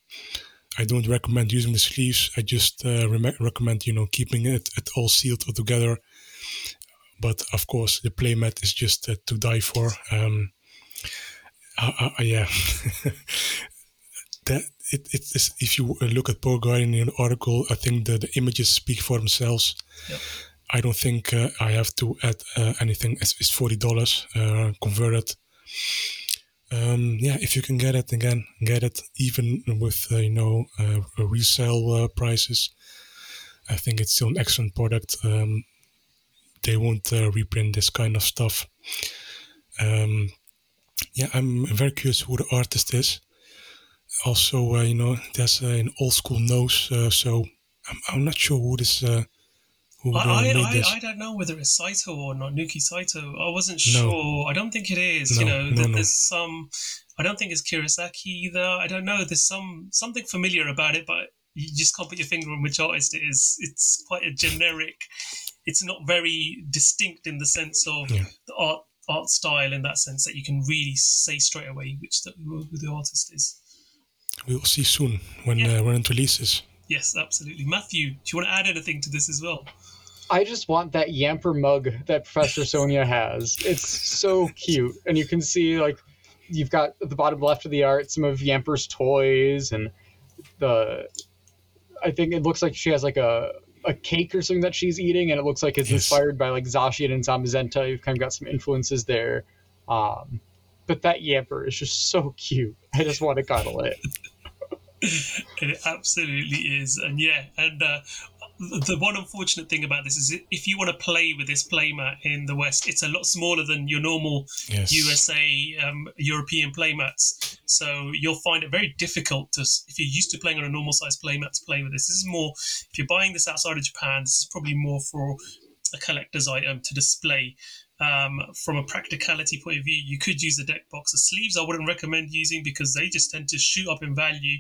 [0.78, 2.30] I don't recommend using the sleeves.
[2.36, 5.98] I just uh, re- recommend you know keeping it, it all sealed together.
[7.20, 9.90] But of course, the playmat is just uh, to die for.
[10.10, 10.52] Um,
[11.78, 12.46] uh, yeah,
[14.46, 14.62] that
[14.92, 15.52] it, it is.
[15.58, 19.00] If you look at Poke Guardian in an article, I think the, the images speak
[19.00, 19.74] for themselves.
[20.08, 20.20] Yep.
[20.72, 23.16] I don't think uh, I have to add uh, anything.
[23.20, 25.34] It's, it's forty dollars uh, converted
[26.72, 30.66] um, yeah, if you can get it again, get it even with uh, you know
[30.78, 32.70] uh, resale uh, prices.
[33.68, 35.16] I think it's still an excellent product.
[35.24, 35.64] Um,
[36.62, 38.66] they won't reprint this kind of stuff.
[39.80, 40.30] Um,
[41.14, 43.20] yeah, I'm very curious who the artist is.
[44.26, 47.44] Also, you know, there's an old school nose, so
[47.88, 49.02] I'm, I'm, not sure who this
[50.05, 53.34] I, I, I, I, don't know whether it's Saito or not, Naoki Saito.
[53.38, 54.01] I wasn't no.
[54.01, 54.46] sure.
[54.48, 55.38] I don't think it is.
[55.38, 56.70] No, you know, no, there's some.
[57.18, 58.64] I don't think it's Kurosaki either.
[58.64, 59.24] I don't know.
[59.24, 62.80] There's some something familiar about it, but you just can't put your finger on which
[62.80, 63.57] artist it is.
[63.61, 64.96] It's quite a generic.
[65.66, 68.24] It's not very distinct in the sense of yeah.
[68.46, 72.22] the art art style in that sense that you can really say straight away which
[72.22, 73.61] the, who the artist is.
[74.46, 75.78] We will see soon when yeah.
[75.78, 76.62] uh, when it releases.
[76.88, 77.64] Yes, absolutely.
[77.66, 79.64] Matthew, do you want to add anything to this as well?
[80.30, 83.56] I just want that Yamper mug that Professor Sonia has.
[83.64, 85.98] It's so cute, and you can see like
[86.48, 89.90] you've got at the bottom left of the art some of Yamper's toys and
[90.58, 91.08] the.
[92.02, 93.52] I think it looks like she has like a
[93.84, 96.10] a cake or something that she's eating, and it looks like it's yes.
[96.10, 97.88] inspired by like Zacian and Zamazenta.
[97.88, 99.44] You've kind of got some influences there.
[99.88, 100.40] Um,
[100.86, 102.76] but that Yamper is just so cute.
[102.94, 103.98] I just want to cuddle it.
[105.02, 108.00] it absolutely is, and yeah, and uh,
[108.61, 112.16] the one unfortunate thing about this is if you want to play with this playmat
[112.24, 114.92] in the West, it's a lot smaller than your normal yes.
[114.92, 117.58] USA um, European playmats.
[117.64, 120.92] So you'll find it very difficult to, if you're used to playing on a normal
[120.92, 122.08] size playmat, to play with this.
[122.08, 122.52] This is more,
[122.90, 125.36] if you're buying this outside of Japan, this is probably more for
[125.94, 127.56] a collector's item to display.
[128.01, 131.12] Um, from a practicality point of view, you could use the deck box.
[131.12, 134.59] The sleeves I wouldn't recommend using because they just tend to shoot up in value.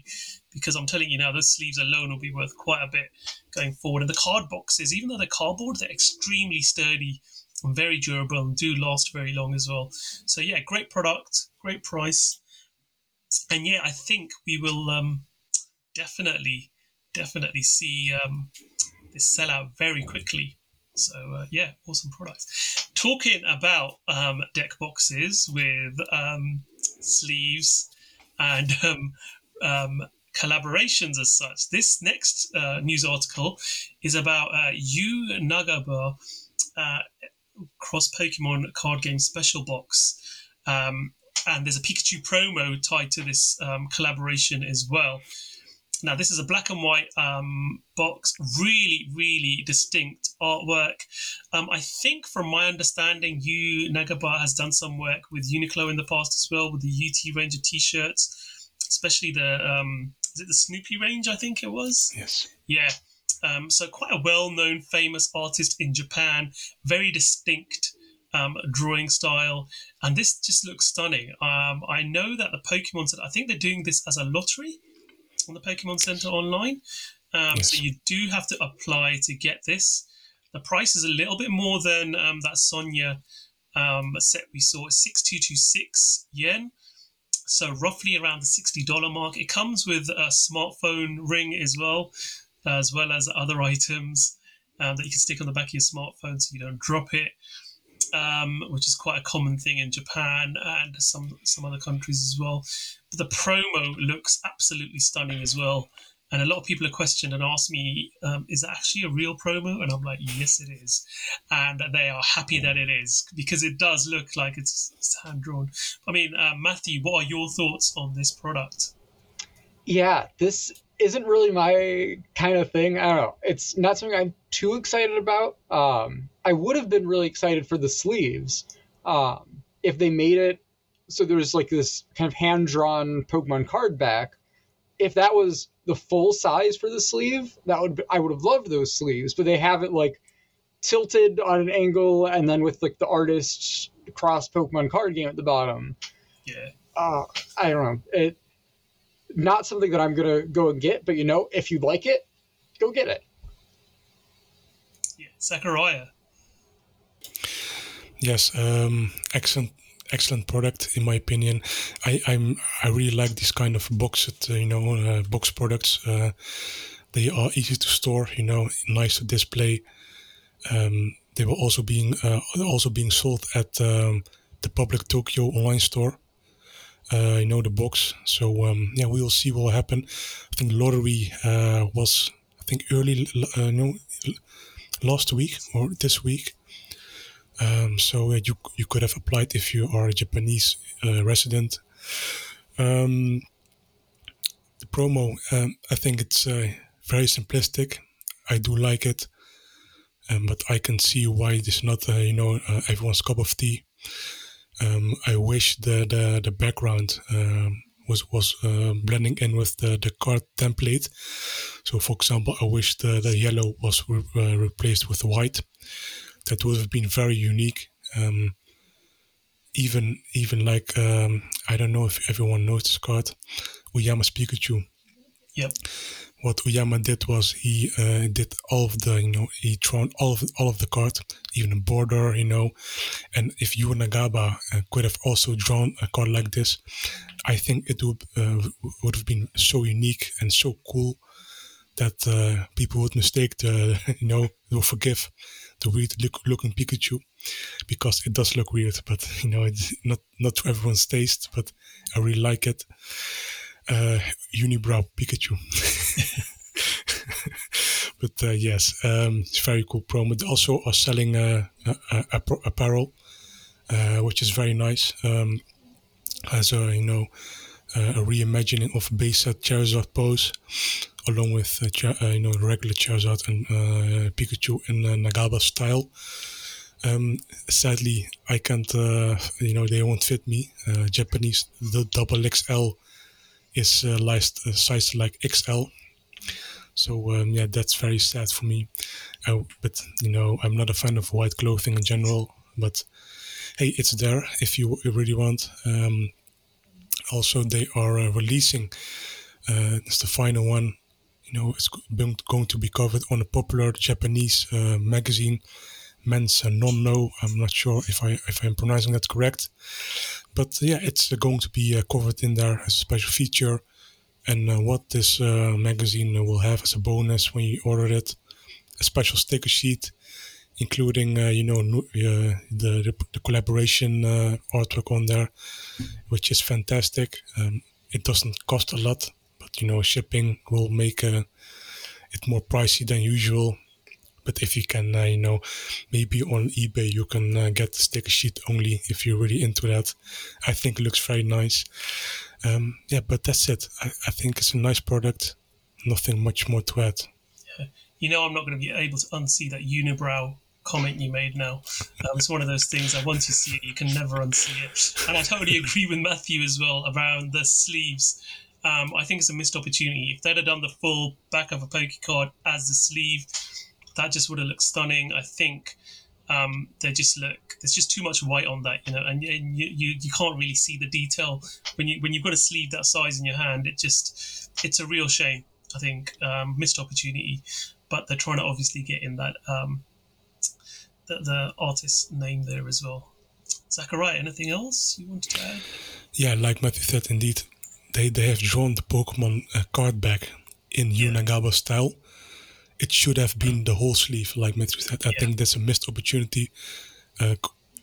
[0.52, 3.06] Because I'm telling you now, those sleeves alone will be worth quite a bit
[3.54, 4.02] going forward.
[4.02, 7.22] And the card boxes, even though they're cardboard, they're extremely sturdy
[7.64, 9.88] and very durable and do last very long as well.
[10.26, 12.40] So yeah, great product, great price,
[13.50, 15.24] and yeah, I think we will um,
[15.94, 16.70] definitely,
[17.14, 18.50] definitely see um,
[19.12, 20.58] this sell out very quickly.
[21.00, 22.90] So uh, yeah, awesome products.
[22.94, 26.62] Talking about um, deck boxes with um,
[27.00, 27.90] sleeves
[28.38, 29.12] and um,
[29.62, 30.02] um,
[30.34, 31.70] collaborations as such.
[31.70, 33.58] This next uh, news article
[34.02, 36.16] is about uh, Yu Nagaba
[36.76, 36.98] uh,
[37.78, 40.46] cross Pokemon card game special box.
[40.66, 41.12] Um,
[41.46, 45.20] and there's a Pikachu promo tied to this um, collaboration as well.
[46.02, 51.06] Now, this is a black and white um, box, really, really distinct artwork.
[51.52, 55.96] Um, I think, from my understanding, Yu Nagaba has done some work with Uniqlo in
[55.96, 60.48] the past as well, with the UT range of t-shirts, especially the um, is it
[60.48, 61.28] the Snoopy range?
[61.28, 62.12] I think it was.
[62.16, 62.48] Yes.
[62.66, 62.90] Yeah.
[63.42, 66.52] Um, so quite a well-known, famous artist in Japan.
[66.84, 67.92] Very distinct
[68.32, 69.68] um, drawing style,
[70.02, 71.30] and this just looks stunning.
[71.42, 74.78] Um, I know that the Pokemon said I think they're doing this as a lottery
[75.48, 76.80] on the Pokemon Center online.
[77.32, 77.70] Um, yes.
[77.70, 80.06] So you do have to apply to get this.
[80.52, 83.20] The price is a little bit more than um, that Sonia
[83.76, 86.72] um, set we saw, six two two six yen.
[87.30, 89.36] So roughly around the sixty dollar mark.
[89.36, 92.12] It comes with a smartphone ring as well,
[92.66, 94.36] as well as other items
[94.80, 97.12] um, that you can stick on the back of your smartphone so you don't drop
[97.12, 97.32] it.
[98.12, 102.36] Um, which is quite a common thing in Japan and some some other countries as
[102.40, 102.64] well.
[103.12, 105.88] The promo looks absolutely stunning as well.
[106.32, 109.08] And a lot of people have questioned and asked me, um, is that actually a
[109.08, 109.82] real promo?
[109.82, 111.04] And I'm like, yes, it is.
[111.50, 115.42] And they are happy that it is because it does look like it's, it's hand
[115.42, 115.70] drawn.
[116.06, 118.94] I mean, uh, Matthew, what are your thoughts on this product?
[119.84, 122.96] Yeah, this isn't really my kind of thing.
[122.96, 123.36] I don't know.
[123.42, 125.56] It's not something I'm too excited about.
[125.68, 128.66] Um, I would have been really excited for the sleeves
[129.04, 130.60] um, if they made it
[131.10, 134.32] so there's like this kind of hand drawn Pokemon card back.
[134.98, 138.42] If that was the full size for the sleeve, that would be, I would have
[138.42, 140.20] loved those sleeves, but they have it like
[140.82, 145.36] tilted on an angle and then with like the artist cross Pokemon card game at
[145.36, 145.96] the bottom.
[146.44, 146.68] Yeah.
[146.96, 147.24] Uh,
[147.60, 148.02] I don't know.
[148.12, 148.36] It
[149.34, 152.26] not something that I'm gonna go and get, but you know, if you like it,
[152.78, 153.22] go get it.
[155.16, 156.06] Yeah, Zachariah.
[158.20, 159.70] Yes, um, excellent
[160.12, 161.62] excellent product in my opinion.
[162.04, 166.06] I I'm I really like this kind of boxed uh, you know uh, box products.
[166.06, 166.32] Uh,
[167.12, 169.82] they are easy to store, you know, nice to display.
[170.70, 174.22] Um, they were also being uh, also being sold at um,
[174.62, 176.18] the public Tokyo online store.
[177.12, 180.04] Uh, you know the box, so um, yeah, we will see what will happen.
[180.52, 182.30] I think lottery uh, was
[182.60, 183.94] I think early no
[185.02, 186.54] last week or this week
[187.60, 191.78] um, so uh, you you could have applied if you are a Japanese uh, resident.
[192.78, 193.42] Um,
[194.78, 196.68] the promo, um, I think it's uh,
[197.04, 197.98] very simplistic.
[198.48, 199.28] I do like it,
[200.30, 203.38] um, but I can see why it is not, uh, you know, uh, everyone's cup
[203.38, 203.84] of tea.
[204.80, 209.98] Um, I wish the the, the background um, was was uh, blending in with the,
[209.98, 211.10] the card template.
[211.84, 215.60] So, for example, I wish the, the yellow was re- replaced with white
[216.50, 217.88] that would have been very unique.
[218.16, 218.54] Um,
[219.74, 223.30] even even like um, I don't know if everyone knows this card,
[223.94, 224.84] Uyama's Pikachu.
[225.56, 225.72] Yep.
[226.42, 230.32] What Uyama did was he uh, did all of the you know he drawn all
[230.32, 231.18] of all of the card,
[231.54, 232.70] even the border, you know,
[233.36, 236.78] and if Yu Nagaba uh, could have also drawn a card like this,
[237.44, 238.68] I think it would uh,
[239.04, 241.18] would have been so unique and so cool
[241.96, 245.30] that uh, people would mistake the you know will forgive
[245.80, 247.20] the weird look, looking Pikachu
[247.86, 251.50] because it does look weird, but you know it's not not to everyone's taste.
[251.54, 251.72] But
[252.16, 252.84] I really like it.
[253.88, 254.18] Uh,
[254.54, 255.56] unibrow Pikachu.
[258.20, 260.38] but uh, yes, um, it's very cool promo.
[260.38, 261.66] They also are selling uh,
[262.64, 263.12] apparel,
[263.88, 265.12] uh, which is very nice.
[265.24, 265.60] Um,
[266.52, 267.26] as a you know
[267.96, 270.52] a reimagining of base set Charizard pose
[271.28, 276.10] along with uh, uh, you know regular Charizard and uh, Pikachu in Nagaba style.
[277.02, 277.38] Um,
[277.68, 278.92] sadly, I can't.
[278.94, 280.72] you know, they won't fit me.
[281.10, 282.90] Japanese the double XL
[283.74, 285.84] is uh, sized like XL.
[286.94, 288.88] So um, yeah, that's very sad for me.
[289.46, 292.54] Uh, but you know, I'm not a fan of white clothing in general.
[292.76, 293.02] But
[293.78, 295.70] hey, it's there if you really want.
[295.86, 296.30] Um,
[297.32, 298.90] also, they are uh, releasing.
[299.68, 300.94] it's the final one
[301.50, 301.88] you know, it's
[302.48, 305.60] going to be covered on a popular Japanese uh, magazine,
[306.24, 307.30] Men's Non No.
[307.42, 309.70] I'm not sure if I if I'm pronouncing that correct,
[310.54, 313.80] but yeah, it's uh, going to be uh, covered in there as a special feature.
[314.46, 318.36] And uh, what this uh, magazine will have as a bonus when you order it,
[319.00, 320.12] a special sticker sheet,
[320.80, 324.22] including uh, you know the, the, the collaboration
[324.74, 325.50] artwork on there,
[326.28, 327.38] which is fantastic.
[327.56, 329.30] Um, it doesn't cost a lot
[329.70, 331.42] but you know, shipping will make uh,
[332.32, 333.76] it more pricey than usual.
[334.44, 335.60] But if you can, uh, you know,
[336.12, 339.86] maybe on eBay you can uh, get the sticker sheet only if you're really into
[339.86, 340.14] that.
[340.66, 341.84] I think it looks very nice.
[342.64, 343.88] Um, yeah, but that's it.
[344.00, 345.56] I, I think it's a nice product.
[346.06, 347.20] Nothing much more to add.
[348.18, 350.56] You know, I'm not going to be able to unsee that unibrow
[350.90, 351.82] comment you made now.
[352.24, 354.84] Um, it's one of those things that once you see it, you can never unsee
[354.84, 355.28] it.
[355.28, 358.42] And I totally agree with Matthew as well around the sleeves.
[358.84, 360.34] Um, I think it's a missed opportunity.
[360.34, 363.46] If they'd have done the full back of a Poke card as the sleeve,
[364.16, 365.32] that just would have looked stunning.
[365.32, 365.96] I think
[366.48, 367.76] um, they just look.
[367.80, 370.58] There's just too much white on that, you know, and, and you, you, you can't
[370.58, 371.62] really see the detail
[371.94, 373.86] when you when you've got a sleeve that size in your hand.
[373.86, 375.64] It just it's a real shame.
[375.94, 377.62] I think um, missed opportunity,
[378.08, 380.02] but they're trying to obviously get in that um,
[381.30, 383.32] the, the artist's name there as well.
[383.90, 385.80] Zachariah, anything else you wanted to add?
[386.34, 387.62] Yeah, like Matthew said, indeed,
[388.14, 390.50] they they have drawn the Pokemon uh, card back
[390.90, 391.26] in yeah.
[391.26, 392.12] Yu Nagaba style.
[392.98, 395.22] It should have been the whole sleeve, like Matthew said.
[395.24, 395.40] I yeah.
[395.40, 396.70] think that's a missed opportunity.
[397.40, 397.54] Uh,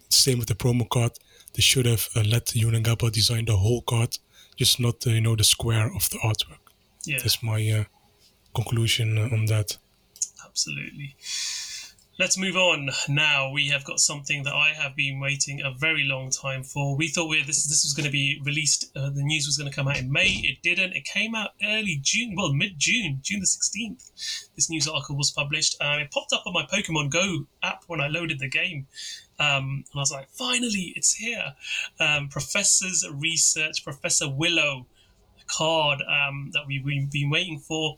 [0.10, 1.12] same with the promo card.
[1.54, 4.18] They should have uh, let Yu Nagaba design the whole card,
[4.56, 6.64] just not uh, you know the square of the artwork.
[7.06, 7.20] Yeah.
[7.20, 7.84] That's my uh,
[8.56, 9.78] conclusion on that.
[10.46, 11.16] Absolutely.
[12.20, 13.52] Let's move on now.
[13.52, 16.98] We have got something that I have been waiting a very long time for.
[16.98, 18.90] We thought we this this was going to be released.
[18.96, 20.42] Uh, the news was going to come out in May.
[20.44, 20.94] It didn't.
[20.94, 22.34] It came out early June.
[22.36, 24.10] Well, mid June, June the sixteenth.
[24.56, 25.78] This news article was published.
[25.80, 28.88] It popped up on my Pokemon Go app when I loaded the game,
[29.38, 31.54] um, and I was like, finally, it's here.
[32.00, 34.88] Um, Professor's Research, Professor Willow
[35.46, 37.98] card um, that we've been waiting for.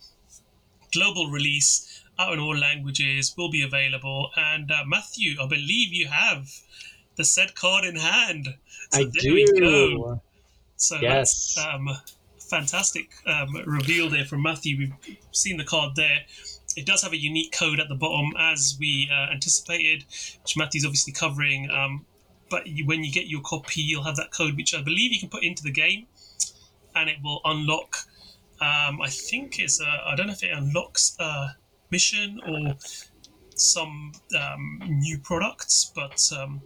[0.92, 4.30] Global release out in all languages, will be available.
[4.36, 6.50] And uh, Matthew, I believe you have
[7.16, 8.48] the said card in hand.
[8.92, 9.34] So I there do.
[9.34, 10.22] we go.
[10.76, 11.56] So yes.
[11.56, 11.90] that's um,
[12.38, 14.78] fantastic um, reveal there from Matthew.
[14.78, 16.22] We've seen the card there.
[16.76, 20.06] It does have a unique code at the bottom, as we uh, anticipated,
[20.44, 21.70] which Matthew's obviously covering.
[21.70, 22.06] Um,
[22.50, 25.20] but you, when you get your copy, you'll have that code, which I believe you
[25.20, 26.08] can put into the game,
[26.96, 27.98] and it will unlock.
[28.62, 29.82] Um, I think it's.
[29.82, 31.50] Uh, I don't know if it unlocks uh,
[31.92, 32.76] mission or
[33.56, 36.62] some um, new products, but um,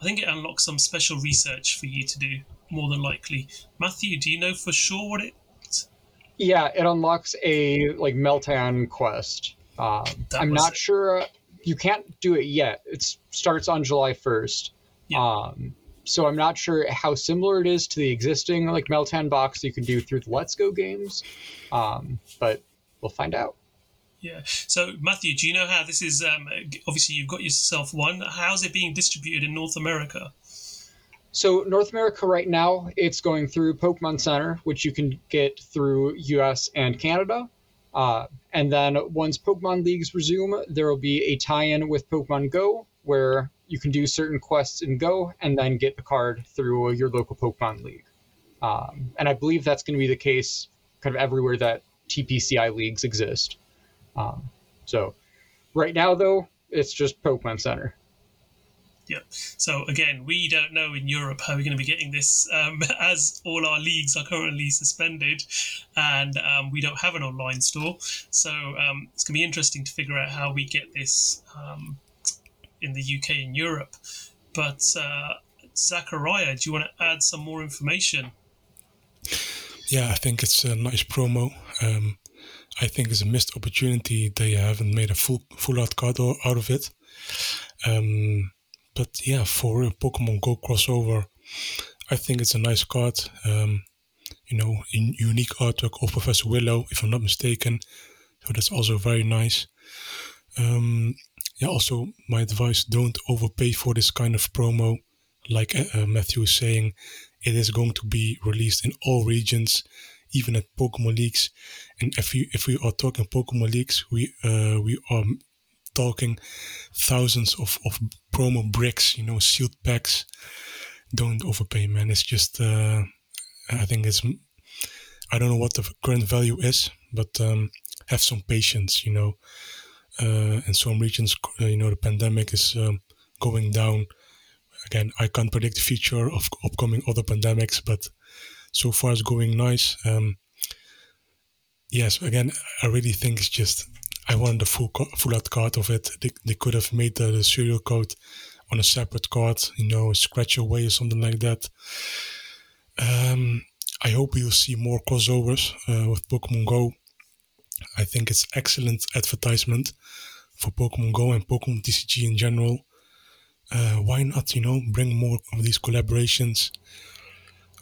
[0.00, 3.48] I think it unlocks some special research for you to do more than likely.
[3.78, 5.34] Matthew, do you know for sure what it?
[6.36, 9.56] Yeah, it unlocks a like Meltan quest.
[9.78, 10.04] Um,
[10.38, 10.78] I'm not it.
[10.78, 11.24] sure.
[11.62, 12.82] You can't do it yet.
[12.86, 14.70] It starts on July 1st.
[15.08, 15.18] Yeah.
[15.18, 19.64] Um, so I'm not sure how similar it is to the existing like Meltan box
[19.64, 21.22] you can do through the Let's Go games,
[21.72, 22.62] um, but
[23.00, 23.56] we'll find out.
[24.24, 24.40] Yeah.
[24.44, 26.24] So, Matthew, do you know how this is?
[26.24, 26.48] Um,
[26.88, 28.22] obviously, you've got yourself one.
[28.26, 30.32] How's it being distributed in North America?
[31.30, 36.14] So, North America right now, it's going through Pokemon Center, which you can get through
[36.16, 37.50] US and Canada.
[37.92, 42.50] Uh, and then once Pokemon Leagues resume, there will be a tie in with Pokemon
[42.50, 46.92] Go where you can do certain quests in Go and then get the card through
[46.92, 48.06] your local Pokemon League.
[48.62, 50.68] Um, and I believe that's going to be the case
[51.02, 53.58] kind of everywhere that TPCI leagues exist.
[54.16, 54.50] Um,
[54.84, 55.14] so
[55.74, 57.94] right now, though, it's just Pokemon Center.
[59.06, 59.18] Yeah.
[59.30, 62.80] So again, we don't know in Europe how we're going to be getting this, um,
[63.00, 65.44] as all our leagues are currently suspended,
[65.96, 67.96] and um, we don't have an online store.
[68.30, 71.98] So um, it's going to be interesting to figure out how we get this um,
[72.80, 73.94] in the UK and Europe.
[74.54, 75.34] But uh,
[75.76, 78.32] Zachariah, do you want to add some more information?
[79.88, 81.52] Yeah, I think it's a nice promo.
[81.82, 82.18] Um,
[82.80, 84.32] I think is a missed opportunity.
[84.34, 86.90] They haven't made a full full art card out of it.
[87.86, 88.50] Um,
[88.94, 91.24] but yeah, for a Pokemon Go crossover,
[92.10, 93.20] I think it's a nice card.
[93.44, 93.82] Um,
[94.46, 97.80] you know, in unique artwork of Professor Willow, if I'm not mistaken.
[98.44, 99.66] So that's also very nice.
[100.58, 101.14] Um,
[101.60, 104.96] yeah, also my advice: don't overpay for this kind of promo.
[105.48, 106.94] Like uh, Matthew is saying,
[107.42, 109.84] it is going to be released in all regions
[110.34, 111.50] even at Pokemon Leagues.
[112.00, 115.24] And if we if we are talking Pokemon Leagues, we uh, we are
[115.94, 116.38] talking
[116.92, 118.00] thousands of, of
[118.32, 120.26] promo bricks, you know, sealed packs.
[121.14, 122.10] Don't overpay, man.
[122.10, 123.02] It's just uh,
[123.70, 124.22] I think it's
[125.32, 127.70] I don't know what the current value is, but um,
[128.08, 129.36] have some patience, you know.
[130.20, 133.00] Uh, in some regions, uh, you know, the pandemic is um,
[133.40, 134.06] going down.
[134.86, 138.06] Again, I can't predict the future of upcoming other pandemics, but
[138.74, 139.96] so far it's going nice.
[140.04, 140.36] Um,
[141.90, 142.52] yes, again,
[142.82, 143.88] I really think it's just
[144.28, 146.10] I wanted the full full art card of it.
[146.20, 148.14] They, they could have made the, the serial code
[148.72, 151.68] on a separate card, you know, scratch away or something like that.
[152.98, 153.62] Um,
[154.02, 156.92] I hope we'll see more crossovers uh, with Pokemon Go.
[157.96, 159.92] I think it's excellent advertisement
[160.56, 162.78] for Pokemon Go and Pokemon TCG in general.
[163.70, 166.70] Uh, why not, you know, bring more of these collaborations?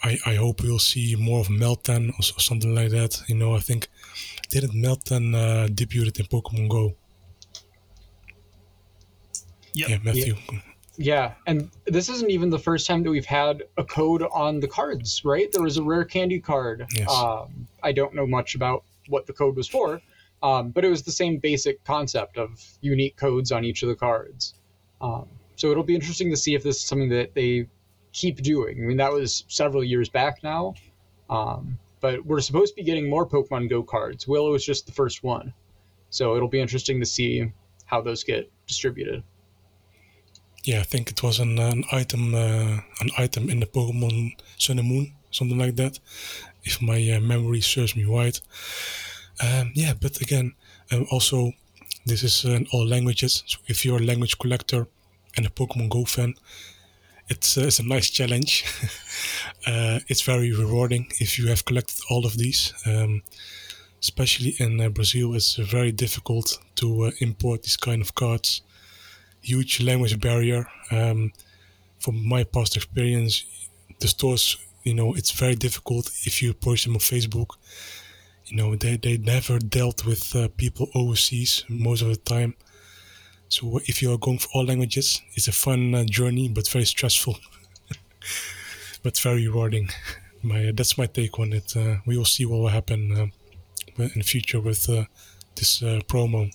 [0.03, 3.23] I, I hope we'll see more of Meltan or something like that.
[3.29, 3.89] You know, I think
[4.49, 6.95] didn't Meltan uh, debuted in Pokemon Go?
[9.75, 9.89] Yep.
[9.89, 10.35] Yeah, Matthew.
[10.53, 10.59] Yeah.
[10.99, 14.69] Yeah, and this isn't even the first time that we've had a code on the
[14.69, 15.51] cards, right?
[15.51, 16.87] There was a rare candy card.
[16.95, 17.11] Yes.
[17.11, 20.03] Um, I don't know much about what the code was for,
[20.43, 23.95] um, but it was the same basic concept of unique codes on each of the
[23.95, 24.55] cards.
[25.01, 27.69] Um, so it'll be interesting to see if this is something that they
[28.13, 28.83] keep doing.
[28.83, 30.75] I mean, that was several years back now,
[31.31, 34.29] um, but we're supposed to be getting more Pokemon Go cards.
[34.29, 35.53] Willow is just the first one,
[36.11, 37.53] so it'll be interesting to see
[37.87, 39.23] how those get distributed
[40.65, 44.79] yeah, I think it was an, an item uh, an item in the Pokemon Sun
[44.79, 45.99] and Moon, something like that,
[46.65, 48.41] if my uh, memory serves me right.
[49.43, 50.55] Um, yeah, but again,
[50.93, 51.53] um, also
[52.07, 53.43] this is in all languages.
[53.47, 54.87] So if you're a language collector
[55.37, 56.35] and a Pokemon Go fan,
[57.29, 58.65] it's uh, it's a nice challenge.
[59.65, 62.75] Uh, it's very rewarding if you have collected all of these.
[62.85, 63.23] Um,
[64.01, 68.63] especially in uh, Brazil, it's very difficult to uh, import these kind of cards
[69.43, 70.67] huge language barrier.
[70.91, 71.33] Um,
[71.99, 73.45] from my past experience,
[74.01, 77.51] the stores, you know, it's very difficult if you approach them on Facebook.
[78.47, 82.55] You know, they, they never dealt with uh, people overseas most of the time.
[83.53, 86.87] So if you are going for all languages, it's a fun uh, journey, but very
[86.87, 87.37] stressful,
[89.03, 89.91] but very rewarding.
[90.43, 91.77] My that's my take on it.
[91.77, 95.05] Uh, we will see what will happen uh, in the future with uh,
[95.55, 96.51] this uh, promo.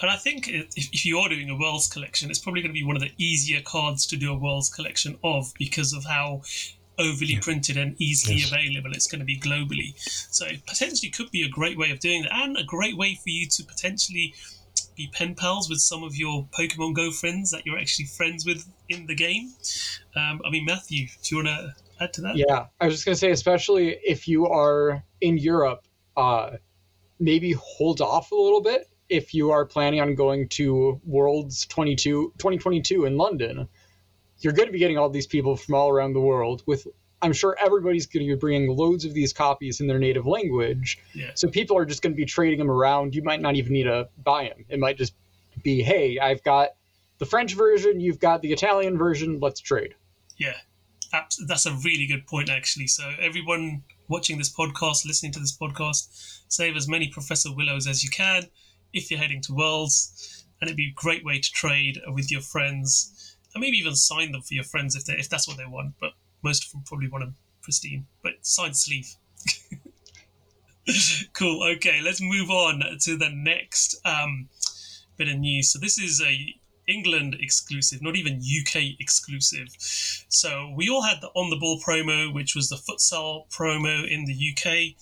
[0.00, 2.80] And I think if, if you are doing a Worlds collection, it's probably going to
[2.80, 6.42] be one of the easier cards to do a Worlds collection of because of how
[6.98, 7.40] overly yeah.
[7.40, 8.50] printed and easily yes.
[8.50, 9.94] available it's going to be globally.
[10.32, 13.14] So it potentially could be a great way of doing that and a great way
[13.14, 14.34] for you to potentially
[14.96, 18.66] be pen pals with some of your Pokemon Go friends that you're actually friends with
[18.88, 19.52] in the game.
[20.16, 22.36] Um, I mean, Matthew, do you want to add to that?
[22.36, 26.56] Yeah, I was just going to say, especially if you are in Europe, uh,
[27.18, 32.34] maybe hold off a little bit if you are planning on going to Worlds 22,
[32.38, 33.68] 2022 in London,
[34.40, 36.86] you're going to be getting all these people from all around the world with
[37.20, 40.98] I'm sure everybody's going to be bringing loads of these copies in their native language.
[41.14, 41.30] Yeah.
[41.34, 43.14] So people are just going to be trading them around.
[43.14, 44.64] You might not even need to buy them.
[44.68, 45.14] It might just
[45.62, 46.70] be, hey, I've got
[47.18, 49.94] the French version, you've got the Italian version, let's trade.
[50.36, 50.54] Yeah,
[51.46, 52.86] that's a really good point, actually.
[52.86, 58.04] So everyone watching this podcast, listening to this podcast, save as many Professor Willows as
[58.04, 58.44] you can
[58.92, 62.40] if you're heading to Worlds, and it'd be a great way to trade with your
[62.40, 65.66] friends, and maybe even sign them for your friends if they if that's what they
[65.66, 65.94] want.
[66.00, 66.12] But
[66.42, 69.14] most of them probably want them pristine, but side sleeve.
[71.32, 71.62] cool.
[71.76, 74.48] Okay, let's move on to the next um,
[75.16, 75.72] bit of news.
[75.72, 76.54] So this is a
[76.86, 79.68] England exclusive, not even UK exclusive.
[79.78, 84.24] So we all had the on the ball promo, which was the futsal promo in
[84.24, 84.96] the UK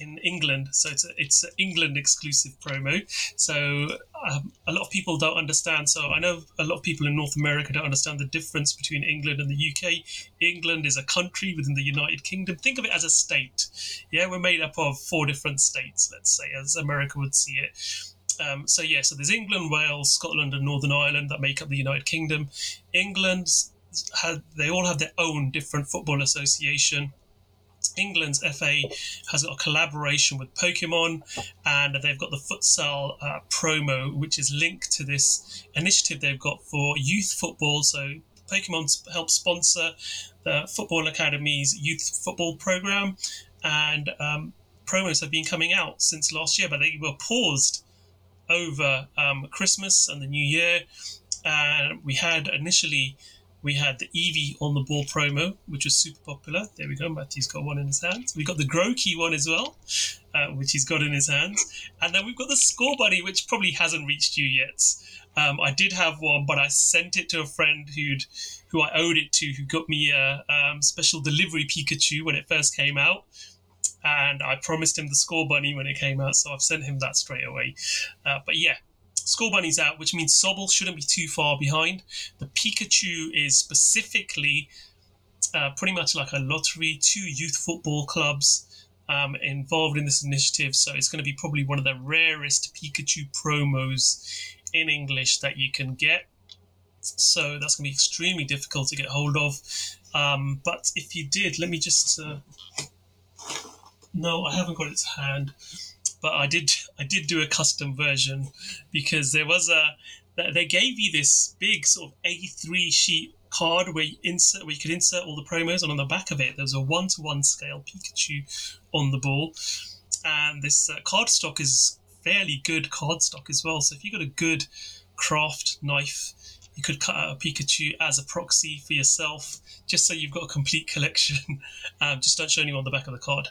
[0.00, 0.68] in England.
[0.72, 3.02] So it's a, it's an England exclusive promo.
[3.36, 3.88] So
[4.30, 5.88] um, a lot of people don't understand.
[5.88, 9.02] So I know a lot of people in North America don't understand the difference between
[9.02, 10.04] England and the UK.
[10.40, 12.56] England is a country within the United Kingdom.
[12.56, 13.66] Think of it as a state.
[14.10, 17.78] Yeah, we're made up of four different states, let's say, as America would see it.
[18.40, 21.76] Um, so yeah, so there's England, Wales, Scotland, and Northern Ireland that make up the
[21.76, 22.48] United Kingdom.
[22.92, 23.48] England,
[24.22, 27.12] had, they all have their own different football association.
[27.96, 28.82] England's FA
[29.30, 31.22] has got a collaboration with Pokemon,
[31.64, 36.62] and they've got the futsal uh, promo, which is linked to this initiative they've got
[36.62, 37.82] for youth football.
[37.82, 38.14] So
[38.50, 39.92] Pokemon helps sponsor
[40.44, 43.16] the Football Academy's youth football program,
[43.62, 44.52] and um,
[44.86, 47.84] promos have been coming out since last year, but they were paused
[48.50, 50.80] over um, Christmas and the New Year.
[51.44, 53.16] And we had initially
[53.62, 56.66] we had the Eevee on the ball promo, which was super popular.
[56.76, 57.08] There we go.
[57.08, 58.34] Matthew's got one in his hands.
[58.36, 59.76] We got the Grookey one as well,
[60.34, 61.90] uh, which he's got in his hands.
[62.00, 64.82] And then we've got the Scorbunny, which probably hasn't reached you yet.
[65.36, 68.24] Um, I did have one, but I sent it to a friend who'd
[68.68, 72.48] who I owed it to, who got me a um, special delivery Pikachu when it
[72.48, 73.24] first came out.
[74.04, 77.16] And I promised him the Scorbunny when it came out, so I've sent him that
[77.16, 77.76] straight away.
[78.26, 78.76] Uh, but yeah,
[79.26, 82.02] Scorbunny's out, which means Sobble shouldn't be too far behind.
[82.38, 84.68] The Pikachu is specifically
[85.54, 90.74] uh, pretty much like a lottery, two youth football clubs um, involved in this initiative.
[90.74, 95.56] So it's going to be probably one of the rarest Pikachu promos in English that
[95.56, 96.26] you can get.
[97.00, 99.60] So that's going to be extremely difficult to get hold of.
[100.14, 102.36] Um, but if you did, let me just uh,
[104.14, 105.54] No, I haven't got its hand,
[106.22, 106.70] but I did.
[106.98, 108.48] I did do a custom version
[108.92, 109.96] because there was a.
[110.36, 114.80] They gave you this big sort of A3 sheet card where you insert where you
[114.80, 117.42] could insert all the promos, and on the back of it there was a one-to-one
[117.42, 118.44] scale Pikachu
[118.92, 119.52] on the ball,
[120.24, 123.80] and this uh, card stock is fairly good card stock as well.
[123.80, 124.66] So if you got a good
[125.16, 126.32] craft knife,
[126.74, 130.44] you could cut out a Pikachu as a proxy for yourself, just so you've got
[130.44, 131.60] a complete collection.
[132.00, 133.48] um, just don't show anyone on the back of the card.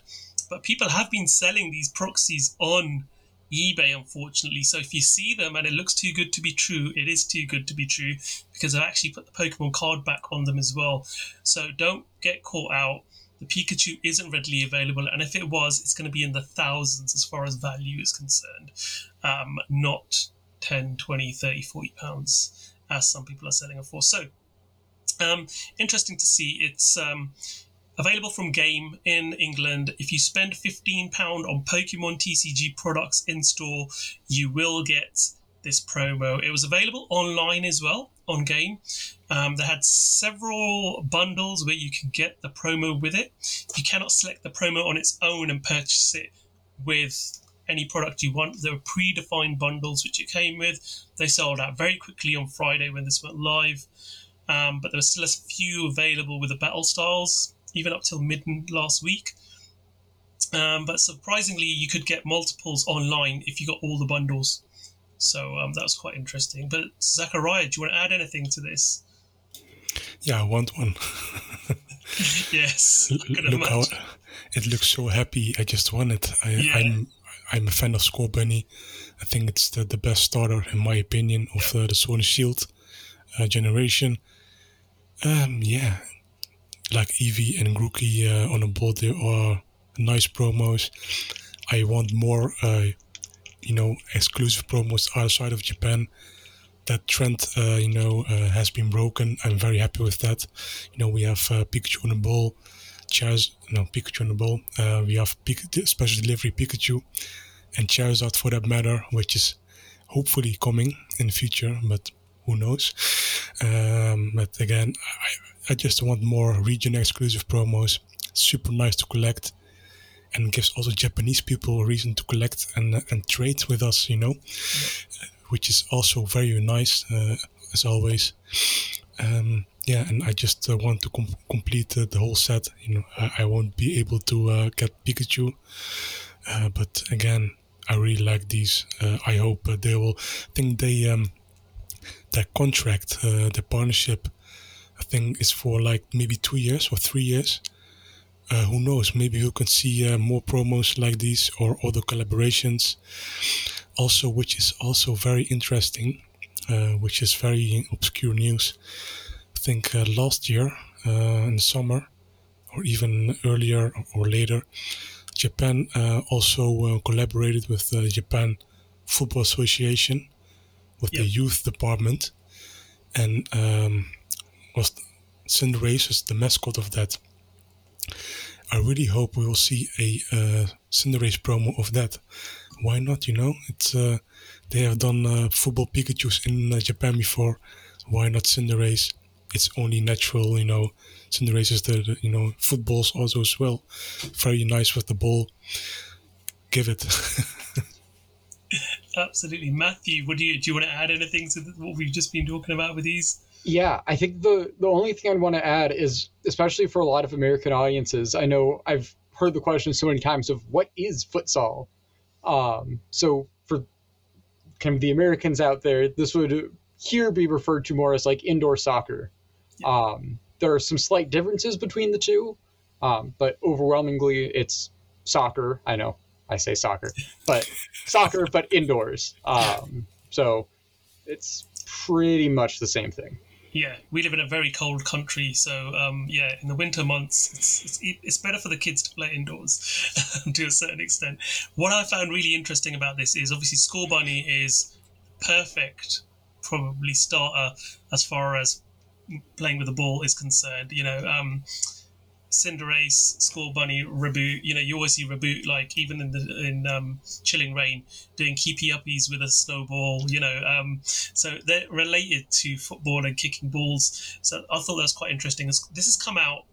[0.52, 3.08] But people have been selling these proxies on
[3.54, 4.64] eBay, unfortunately.
[4.64, 7.24] So if you see them and it looks too good to be true, it is
[7.24, 8.16] too good to be true
[8.52, 11.08] because I've actually put the Pokemon card back on them as well.
[11.44, 13.04] So don't get caught out.
[13.40, 16.44] The Pikachu isn't readily available, and if it was, it's going to be in the
[16.44, 18.72] thousands as far as value is concerned,
[19.24, 20.28] um, not
[20.60, 24.04] 10, 20, 30, 40 pounds as some people are selling it for.
[24.04, 24.26] So,
[25.20, 25.48] um,
[25.80, 26.60] interesting to see.
[26.62, 27.32] It's um,
[28.02, 29.94] available from Game in England.
[30.00, 33.88] If you spend £15 on Pokemon TCG products in store,
[34.28, 35.30] you will get
[35.62, 36.44] this promo.
[36.44, 38.80] It was available online as well on Game.
[39.30, 43.32] Um, they had several bundles where you can get the promo with it.
[43.78, 46.32] You cannot select the promo on its own and purchase it
[46.84, 47.40] with
[47.70, 48.64] any product you want.
[48.64, 51.06] There were predefined bundles which it came with.
[51.18, 53.86] They sold out very quickly on Friday when this went live.
[54.50, 58.22] Um, but there were still a few available with the battle styles even up till
[58.22, 59.34] mid last week.
[60.54, 64.64] Um, but surprisingly, you could get multiples online if you got all the bundles.
[65.18, 66.68] So um, that was quite interesting.
[66.68, 69.04] But Zachariah, do you want to add anything to this?
[70.22, 70.96] Yeah, I want one.
[72.52, 73.84] yes, look how
[74.54, 75.54] it looks so happy.
[75.58, 76.32] I just want it.
[76.44, 76.74] I, yeah.
[76.76, 77.08] I'm,
[77.52, 78.66] I'm a fan of Scorbunny.
[79.22, 82.26] I think it's the, the best starter in my opinion of uh, the Sword and
[82.26, 82.68] Shield
[83.40, 84.18] uh, generation.
[85.24, 85.98] Um, yeah,
[86.94, 88.98] like Eevee and Grookey uh, on a board.
[88.98, 89.62] There are
[89.98, 90.90] nice promos.
[91.72, 92.86] I want more, uh,
[93.62, 96.08] you know, exclusive promos outside of Japan.
[96.88, 99.38] That trend, uh, you know, uh, has been broken.
[99.44, 100.46] I'm very happy with that.
[100.94, 102.56] You know, we have uh, Pikachu on the ball,
[103.10, 104.62] Chairs, no, Pikachu on the ball.
[104.80, 107.02] Uh, we have Pik- special delivery Pikachu
[107.78, 109.56] and Charizard for that matter, which is
[110.08, 112.12] hopefully coming in the future, but
[112.46, 112.94] who knows?
[113.62, 118.00] Um, but again, I, I just want more region exclusive promos.
[118.34, 119.52] Super nice to collect
[120.34, 124.18] and gives also Japanese people a reason to collect and and trade with us, you
[124.18, 125.28] know, yeah.
[125.50, 127.36] which is also very nice uh,
[127.74, 128.34] as always.
[129.20, 132.70] Um, yeah, and I just uh, want to com- complete uh, the whole set.
[132.82, 135.54] You know, I, I won't be able to uh, get Pikachu,
[136.48, 137.52] uh, but again,
[137.90, 138.86] I really like these.
[139.02, 140.16] Uh, I hope they will.
[140.18, 141.32] I think they um,
[142.32, 144.28] their contract, the partnership
[145.02, 147.60] I think it's for like maybe two years or three years.
[148.52, 149.16] Uh, who knows?
[149.16, 152.98] Maybe you can see uh, more promos like these or other collaborations.
[153.98, 156.22] Also, which is also very interesting,
[156.70, 158.78] uh, which is very obscure news.
[159.58, 160.68] I think uh, last year
[161.06, 162.08] uh, in the summer,
[162.76, 164.62] or even earlier or later,
[165.34, 168.58] Japan uh, also collaborated with the Japan
[169.06, 170.28] Football Association
[171.02, 171.24] with yep.
[171.24, 172.32] the youth department,
[173.16, 174.06] and um,
[174.76, 174.92] was
[175.48, 177.18] Cinderace is the mascot of that.
[178.72, 182.18] I really hope we will see a uh, Cinderace promo of that.
[182.82, 183.28] Why not?
[183.28, 184.20] You know, it's uh,
[184.70, 187.60] they have done uh, football Pikachu's in uh, Japan before.
[188.10, 189.14] Why not Cinderace?
[189.54, 190.92] It's only natural, you know.
[191.30, 193.84] Cinderace is the, the you know footballs also as well.
[194.36, 195.50] Very nice with the ball.
[196.72, 197.06] Give it.
[199.18, 200.26] Absolutely, Matthew.
[200.26, 200.72] What do you do?
[200.72, 203.42] You want to add anything to what we've just been talking about with these?
[203.64, 207.06] Yeah, I think the the only thing I'd want to add is, especially for a
[207.06, 210.90] lot of American audiences, I know I've heard the question so many times of what
[210.96, 211.88] is futsal.
[212.44, 213.84] Um, so for
[214.80, 218.44] kind of the Americans out there, this would here be referred to more as like
[218.44, 219.32] indoor soccer.
[219.84, 222.58] Um, there are some slight differences between the two,
[223.02, 224.92] um, but overwhelmingly it's
[225.24, 225.82] soccer.
[225.86, 226.18] I know
[226.50, 227.12] I say soccer,
[227.48, 227.70] but
[228.06, 229.36] soccer, but indoors.
[229.46, 230.68] Um, so
[231.26, 231.66] it's
[232.06, 233.40] pretty much the same thing.
[233.72, 237.54] Yeah, we live in a very cold country, so um, yeah, in the winter months,
[237.54, 239.80] it's, it's, it's better for the kids to play indoors
[240.54, 241.40] to a certain extent.
[241.76, 244.98] What I found really interesting about this is obviously Scorbunny is
[245.40, 246.22] perfect,
[246.62, 247.76] probably starter
[248.12, 248.82] as far as
[249.56, 250.92] playing with the ball is concerned.
[250.92, 251.64] You know, um,
[252.52, 254.60] Cinderace, Scorbunny, Raboot.
[254.64, 258.04] You know, you always see Raboot like even in the in um, Chilling Reign
[258.36, 260.26] doing keepy uppies with a snowball.
[260.28, 264.38] You know, um, so they're related to football and kicking balls.
[264.42, 265.68] So I thought that was quite interesting.
[265.68, 266.66] This has come out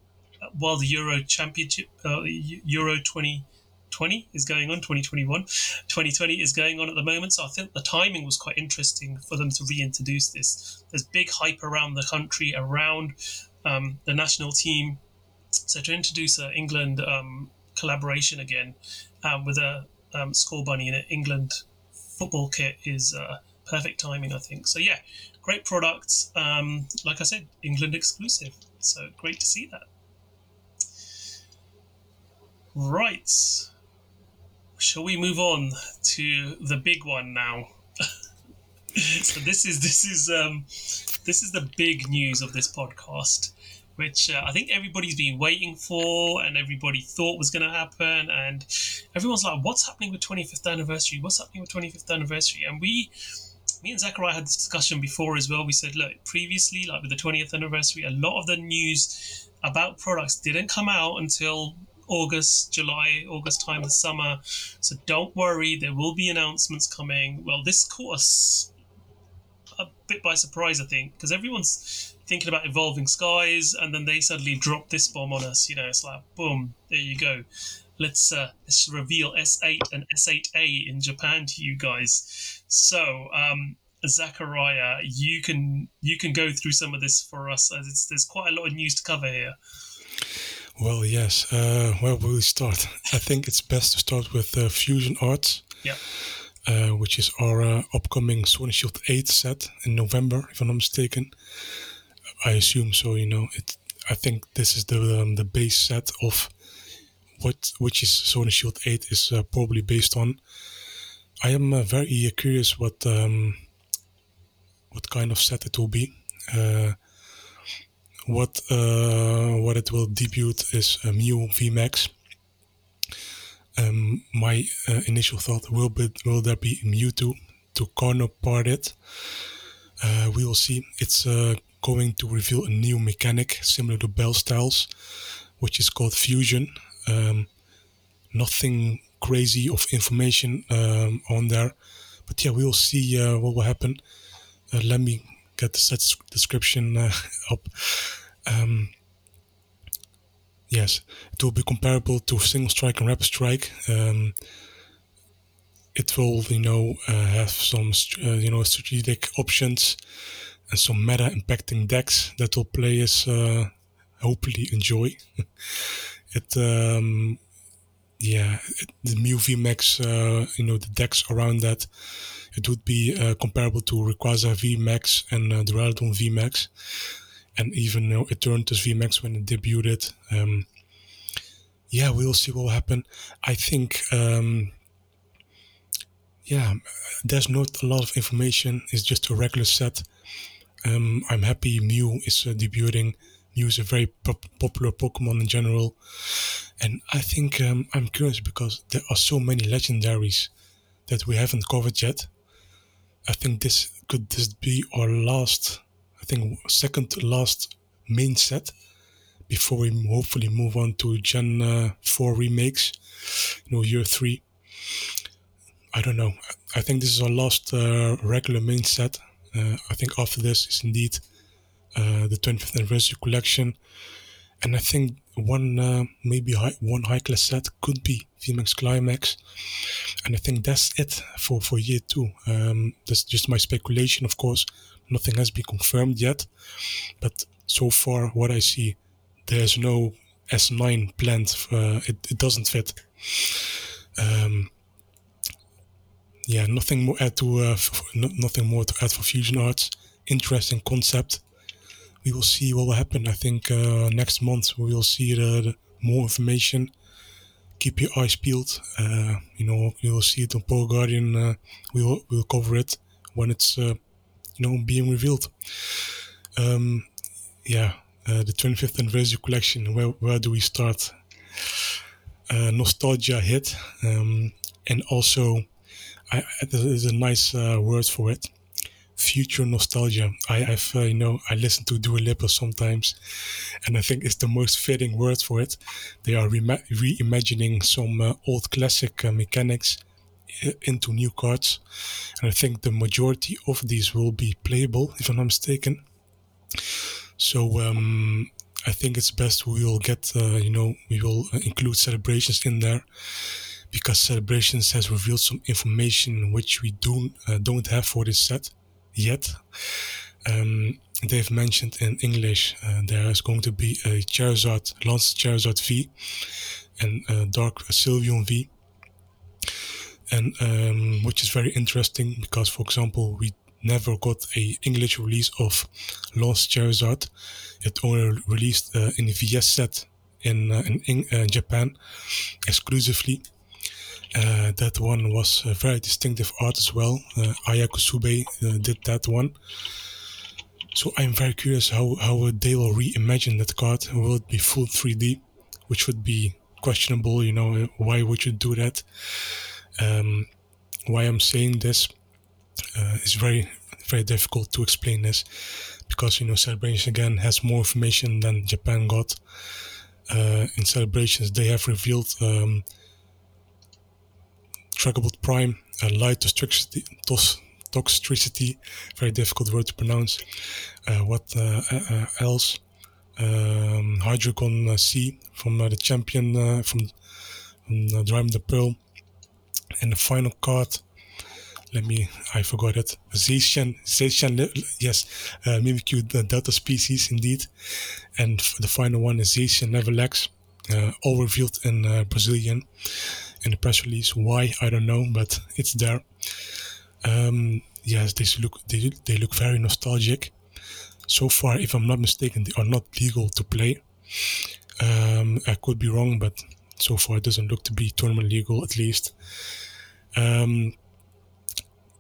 [0.56, 6.88] while the Euro Championship, uh, Euro 2020 is going on, 2021, 2020 is going on
[6.88, 7.32] at the moment.
[7.32, 10.84] So I think the timing was quite interesting for them to reintroduce this.
[10.90, 13.14] There's big hype around the country, around
[13.64, 14.98] um, the national team.
[15.50, 18.74] So to introduce an England um, collaboration again
[19.22, 21.52] um, with a um, Scorbunny in an England
[21.92, 24.66] football kit is uh, perfect timing, I think.
[24.66, 24.98] So yeah,
[25.42, 26.32] great products.
[26.34, 28.54] Um, like I said, England exclusive.
[28.80, 29.82] So great to see that.
[32.74, 33.30] Right.
[34.78, 35.72] Shall we move on
[36.02, 37.68] to the big one now?
[38.94, 40.64] so this is this is um,
[41.24, 43.52] this is the big news of this podcast,
[43.98, 48.30] which uh, I think everybody's been waiting for, and everybody thought was going to happen,
[48.30, 48.64] and
[49.14, 51.20] everyone's like, "What's happening with 25th anniversary?
[51.20, 53.10] What's happening with 25th anniversary?" And we
[53.82, 55.64] me and Zachariah had this discussion before as well.
[55.64, 59.98] We said, look, previously, like with the 20th anniversary, a lot of the news about
[59.98, 61.76] products didn't come out until
[62.08, 64.38] August, July, August time, the summer.
[64.80, 67.44] So don't worry, there will be announcements coming.
[67.44, 68.72] Well, this caught us
[69.78, 74.20] a bit by surprise, I think, because everyone's thinking about evolving skies, and then they
[74.20, 75.68] suddenly drop this bomb on us.
[75.68, 77.44] You know, it's like, boom, there you go
[77.98, 82.62] let's uh, let's reveal S8 and S8A in Japan to you guys.
[82.68, 83.76] So, um,
[84.06, 87.70] Zachariah, you can you can go through some of this for us.
[87.72, 89.54] It's, there's quite a lot of news to cover here.
[90.80, 91.52] Well, yes.
[91.52, 92.86] Uh, where will we start?
[93.12, 95.62] I think it's best to start with uh, Fusion Arts.
[95.82, 95.94] Yeah.
[96.66, 100.74] Uh, which is our uh, upcoming Sword Shield 8 set in November, if I'm not
[100.74, 101.30] mistaken.
[102.44, 103.14] I assume so.
[103.14, 103.76] You know, it.
[104.10, 106.48] I think this is the um, the base set of
[107.40, 110.40] what which is Sword Shield 8 is uh, probably based on.
[111.42, 113.54] I am uh, very uh, curious what um,
[114.90, 116.14] what kind of set it will be.
[116.52, 116.92] Uh,
[118.26, 122.08] what uh, what it will debut is a Mew VMAX.
[123.76, 127.34] Um, my uh, initial thought will be will there be Mewtwo
[127.74, 128.94] to counterpart it?
[130.34, 130.84] we will see.
[130.98, 131.26] It's
[131.82, 134.88] going to reveal a new mechanic similar to Battle Styles,
[135.58, 136.68] which is called Fusion.
[137.06, 137.46] Um,
[138.34, 141.72] nothing crazy of information um, on there,
[142.26, 143.96] but yeah, we will see uh, what will happen.
[144.72, 145.22] Uh, let me
[145.56, 147.10] get the set description uh,
[147.50, 147.68] up.
[148.46, 148.90] Um,
[150.68, 151.00] yes,
[151.32, 153.72] it will be comparable to Single Strike and Rapid Strike.
[153.88, 154.34] Um,
[155.94, 157.92] it will, you know, uh, have some,
[158.24, 159.96] uh, you know, strategic options
[160.70, 163.68] and some meta impacting decks that will players uh,
[164.20, 165.16] hopefully enjoy.
[166.32, 167.38] it um,
[168.18, 171.86] yeah it, the Mew VMAX uh, you know the decks around that
[172.56, 176.68] it would be uh, comparable to Rayquaza VMAX and uh, Duraludon VMAX
[177.56, 180.12] and even you know, Eternatus VMAX when it debuted.
[180.32, 180.66] Um,
[181.90, 183.04] yeah we'll see what will happen.
[183.44, 184.72] I think um,
[186.44, 186.74] yeah
[187.24, 188.82] there's not a lot of information.
[188.90, 190.02] It's just a regular set
[190.88, 193.14] um, I'm happy Mew is uh, debuting
[193.66, 195.96] is a very pop- popular Pokemon in general.
[196.80, 200.48] And I think um, I'm curious because there are so many legendaries
[201.08, 202.26] that we haven't covered yet.
[203.28, 205.80] I think this could this be our last,
[206.22, 207.76] I think second to last
[208.08, 208.70] main set
[209.48, 212.92] before we hopefully move on to Gen uh, 4 remakes,
[213.66, 214.42] you know, year 3.
[215.94, 216.32] I don't know.
[216.76, 219.18] I think this is our last uh, regular main set.
[219.58, 221.18] Uh, I think after this is indeed
[221.96, 223.74] uh, the 25th anniversary collection.
[224.62, 229.36] And I think one uh, maybe high, one high class set could be VMAX Climax,
[230.24, 232.30] and I think that's it for for year two.
[232.46, 234.66] Um, that's just my speculation, of course.
[235.10, 236.46] Nothing has been confirmed yet,
[237.20, 238.96] but so far what I see,
[239.46, 240.12] there's no
[240.52, 241.54] S9 planned.
[241.70, 242.94] Uh, it, it doesn't fit.
[244.18, 244.70] Um,
[246.48, 247.76] yeah, nothing more add to uh,
[248.14, 249.90] nothing more to add for Fusion Arts.
[250.26, 251.40] Interesting concept
[252.24, 253.28] we will see what will happen.
[253.28, 256.90] I think uh, next month we will see the, the more information.
[257.78, 258.80] Keep your eyes peeled.
[258.98, 261.36] Uh, you know, you will see it on Poke Guardian.
[261.36, 261.54] Uh,
[261.94, 262.96] we will we'll cover it
[263.34, 263.94] when it's uh,
[264.56, 265.48] you know being revealed.
[266.56, 267.06] Um,
[267.64, 267.92] yeah,
[268.26, 269.94] uh, the 25th anniversary collection.
[269.94, 271.12] Where where do we start?
[272.50, 274.52] Nostalgia hit, um,
[274.86, 275.62] and also
[276.32, 278.46] I, there's a nice word for it
[279.18, 280.30] future nostalgia.
[280.48, 283.14] I uh, you know, I listen to Dua Lipa sometimes,
[283.86, 285.76] and I think it's the most fitting word for it.
[286.22, 286.60] They are re-
[286.90, 289.98] reimagining some uh, old classic uh, mechanics
[290.64, 291.80] uh, into new cards,
[292.40, 296.04] and I think the majority of these will be playable, if I'm not mistaken.
[297.36, 298.50] So um,
[298.86, 302.80] I think it's best we will get, uh, you know, we will include celebrations in
[302.80, 303.04] there
[303.90, 308.70] because celebrations has revealed some information which we don't uh, don't have for this set
[309.14, 309.50] yet.
[310.46, 315.80] Um, they've mentioned in English uh, there is going to be a Charizard, Lance Charizard
[315.86, 316.10] V,
[317.00, 318.68] and a Dark Sylveon V,
[320.30, 325.50] and um, which is very interesting because, for example, we never got a English release
[325.58, 325.88] of
[326.36, 327.28] Lance Charizard.
[327.82, 330.06] It only released uh, in the VS set
[330.42, 331.96] in uh, in uh, Japan
[332.66, 333.42] exclusively.
[334.34, 337.20] Uh, that one was a very distinctive art as well.
[337.36, 339.54] Uh, Aya Kusube uh, did that one.
[340.94, 344.06] So I'm very curious how, how they will reimagine that card.
[344.12, 345.40] Will it be full 3D,
[345.86, 347.42] which would be questionable?
[347.42, 349.02] You know, why would you do that?
[350.00, 350.46] Um,
[351.06, 352.08] why I'm saying this
[352.96, 353.70] uh, is very,
[354.08, 355.44] very difficult to explain this
[356.08, 359.36] because, you know, Celebration again has more information than Japan got.
[360.30, 362.84] Uh, in Celebrations, they have revealed um,
[364.98, 367.60] Dragapult Prime, uh, light toxicity, tos,
[367.92, 368.76] toxicity,
[369.16, 370.38] very difficult word to pronounce.
[371.06, 372.80] Uh, what uh, uh, uh else?
[373.38, 374.20] Um,
[374.96, 377.08] C from the champion from,
[377.86, 378.96] from Diamond the Pearl.
[380.00, 380.98] And the final card,
[381.94, 383.16] let me, I forgot it.
[383.32, 384.58] Zacian, Zacian,
[384.98, 385.26] yes,
[385.64, 387.66] uh, Mimikyu the Delta species indeed.
[388.36, 390.48] And the final one is Zacian Level X,
[390.92, 392.82] uh, all revealed in uh, Brazilian
[393.64, 394.36] in the press release.
[394.36, 396.22] Why I don't know, but it's there.
[397.24, 400.52] Um, yes, they look they, they look very nostalgic.
[401.26, 404.02] So far, if I'm not mistaken, they are not legal to play.
[405.00, 406.54] Um, I could be wrong, but
[406.98, 409.34] so far it doesn't look to be tournament legal at least.
[410.36, 410.94] Um,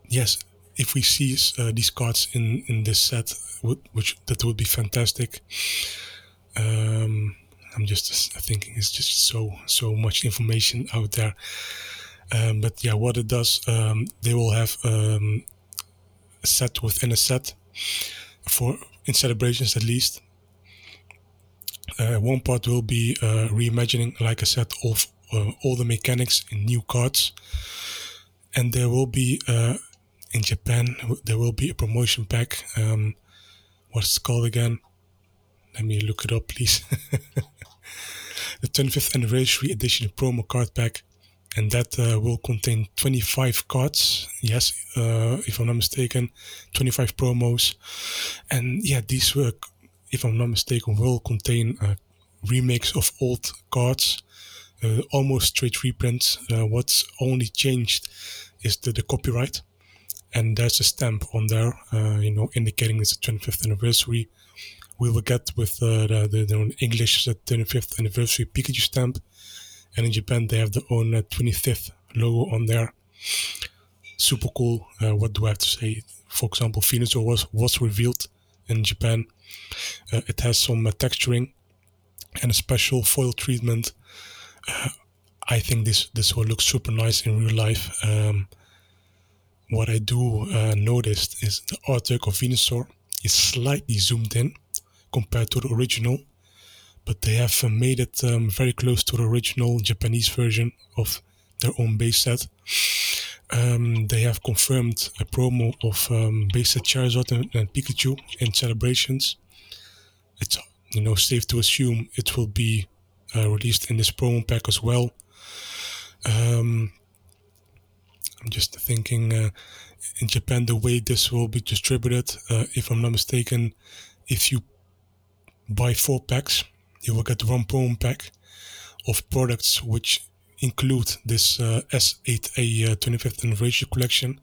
[0.08, 0.38] yes,
[0.76, 3.32] if we see uh, these cards in in this set,
[3.92, 5.40] which that would be fantastic.
[6.56, 7.36] Um,
[7.74, 11.34] I'm just thinking it's just so so much information out there.
[12.32, 15.44] Um, but yeah, what it does, um, they will have um,
[16.42, 17.54] a set within a set
[18.48, 20.20] for in celebrations at least.
[21.98, 26.44] Uh, one part will be uh, reimagining, like I said, of uh, all the mechanics
[26.50, 27.32] in new cards,
[28.54, 29.74] and there will be uh,
[30.32, 32.64] in Japan there will be a promotion pack.
[32.76, 33.14] Um,
[33.92, 34.80] what's it called again?
[35.74, 36.84] Let me look it up, please.
[38.60, 41.02] the 25th anniversary edition promo card pack,
[41.56, 44.28] and that uh, will contain 25 cards.
[44.40, 46.30] Yes, uh, if I'm not mistaken,
[46.74, 47.74] 25 promos,
[48.50, 49.62] and yeah, these work,
[50.10, 51.96] if I'm not mistaken, will contain a
[52.46, 54.22] remix of old cards,
[54.82, 56.38] uh, almost straight reprints.
[56.50, 58.08] Uh, what's only changed
[58.62, 59.62] is the, the copyright,
[60.34, 64.28] and there's a stamp on there, uh, you know, indicating it's the 25th anniversary
[64.98, 69.18] we will get with uh, the, the, the English 25th anniversary Pikachu stamp,
[69.96, 72.92] and in Japan they have their own 25th uh, logo on there.
[74.16, 74.86] Super cool.
[75.00, 76.02] Uh, what do I have to say?
[76.28, 78.26] For example, Venusaur was was revealed
[78.66, 79.26] in Japan.
[80.12, 81.52] Uh, it has some texturing
[82.42, 83.92] and a special foil treatment.
[85.48, 87.90] I think this this will look super nice in real life.
[88.04, 88.48] Um,
[89.70, 92.86] what I do uh, notice is the artwork of Venusaur
[93.24, 94.54] is slightly zoomed in
[95.12, 96.18] compared to the original,
[97.04, 101.22] but they have uh, made it um, very close to the original Japanese version of
[101.60, 102.46] their own base set.
[103.50, 108.52] Um, they have confirmed a promo of um, base set Charizard and, and, Pikachu in
[108.52, 109.36] celebrations.
[110.40, 110.58] It's
[110.90, 112.88] you know safe to assume it will be
[113.34, 115.10] uh, released in this promo pack as well.
[116.26, 116.92] Um,
[118.42, 119.50] I'm just thinking uh,
[120.20, 122.36] in Japan the way this will be distributed.
[122.50, 123.74] Uh, if I'm not mistaken,
[124.28, 124.62] if you
[125.68, 126.64] buy four packs,
[127.02, 128.30] you will get one promo pack
[129.06, 130.24] of products which
[130.60, 134.40] include this uh, S8A uh, 25th anniversary collection.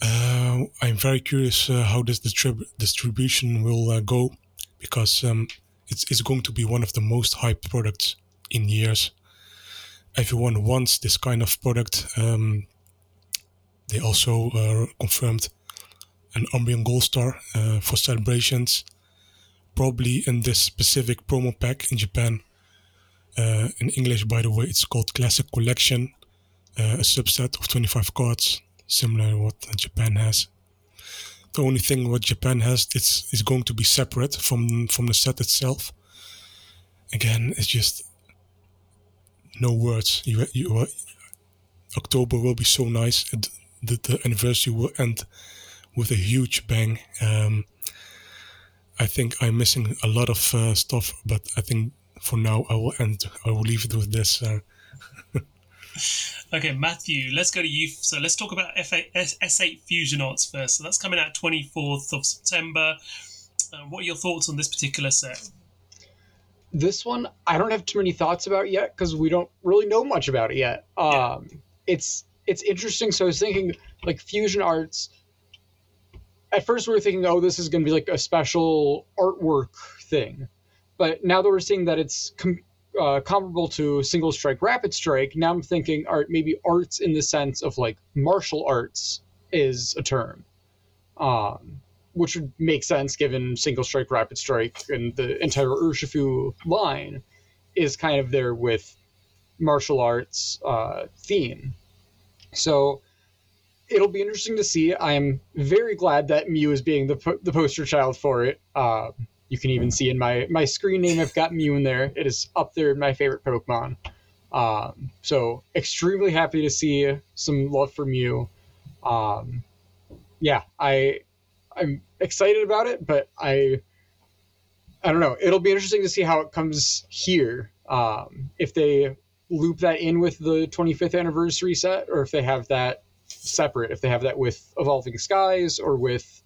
[0.00, 4.32] Uh, I'm very curious uh, how this distrib- distribution will uh, go
[4.78, 5.48] because um,
[5.88, 8.16] it's, it's going to be one of the most hyped products
[8.50, 9.12] in years.
[10.16, 12.06] Everyone wants this kind of product.
[12.16, 12.66] Um,
[13.88, 15.48] they also uh, confirmed
[16.34, 17.38] an Umbreon Gold Star
[17.82, 18.84] for celebrations
[19.74, 22.40] probably in this specific promo pack in Japan.
[23.36, 26.12] Uh, in English, by the way, it's called Classic Collection,
[26.78, 30.48] uh, a subset of 25 cards, similar to what Japan has.
[31.54, 35.14] The only thing what Japan has, it's, it's going to be separate from from the
[35.14, 35.92] set itself.
[37.12, 38.02] Again, it's just
[39.60, 40.22] no words.
[40.24, 40.86] You, you,
[41.96, 43.30] October will be so nice.
[43.82, 45.24] The, the anniversary will end
[45.96, 46.98] with a huge bang.
[47.20, 47.64] Um,
[48.98, 52.74] I think I'm missing a lot of uh, stuff, but I think for now I
[52.74, 53.24] will end.
[53.44, 54.42] I will leave it with this.
[54.42, 54.60] Uh.
[56.54, 57.88] okay, Matthew, let's go to you.
[57.88, 60.76] So let's talk about F8, S8 Fusion Arts first.
[60.76, 62.96] So that's coming out 24th of September.
[63.72, 65.50] Uh, what are your thoughts on this particular set?
[66.72, 70.04] This one, I don't have too many thoughts about yet because we don't really know
[70.04, 70.86] much about it yet.
[70.96, 71.58] Um, yeah.
[71.86, 73.12] It's it's interesting.
[73.12, 73.74] So I was thinking,
[74.04, 75.10] like Fusion Arts.
[76.52, 79.74] At first, we were thinking, oh, this is going to be like a special artwork
[80.02, 80.48] thing,
[80.98, 82.62] but now that we're seeing that it's com-
[83.00, 87.22] uh, comparable to Single Strike, Rapid Strike, now I'm thinking, art maybe arts in the
[87.22, 90.44] sense of like martial arts is a term.
[91.16, 91.80] Um,
[92.14, 97.22] which would make sense given single strike, rapid strike, and the entire Urshifu line
[97.74, 98.94] is kind of there with
[99.58, 101.74] martial arts uh, theme.
[102.52, 103.00] So
[103.94, 104.94] it'll be interesting to see.
[104.94, 108.60] I am very glad that Mew is being the po- the poster child for it.
[108.74, 109.10] Uh,
[109.48, 112.12] you can even see in my my screen name I've got Mew in there.
[112.16, 113.96] It is up there in my favorite Pokemon.
[114.52, 118.48] Um, so extremely happy to see some love for Mew.
[119.02, 119.64] Um,
[120.40, 121.20] yeah, I
[121.76, 123.80] I'm excited about it, but I
[125.02, 125.36] I don't know.
[125.40, 127.72] It'll be interesting to see how it comes here.
[127.88, 129.16] Um, if they
[129.50, 133.02] loop that in with the 25th anniversary set, or if they have that
[133.40, 133.90] separate.
[133.90, 136.42] If they have that with Evolving Skies or with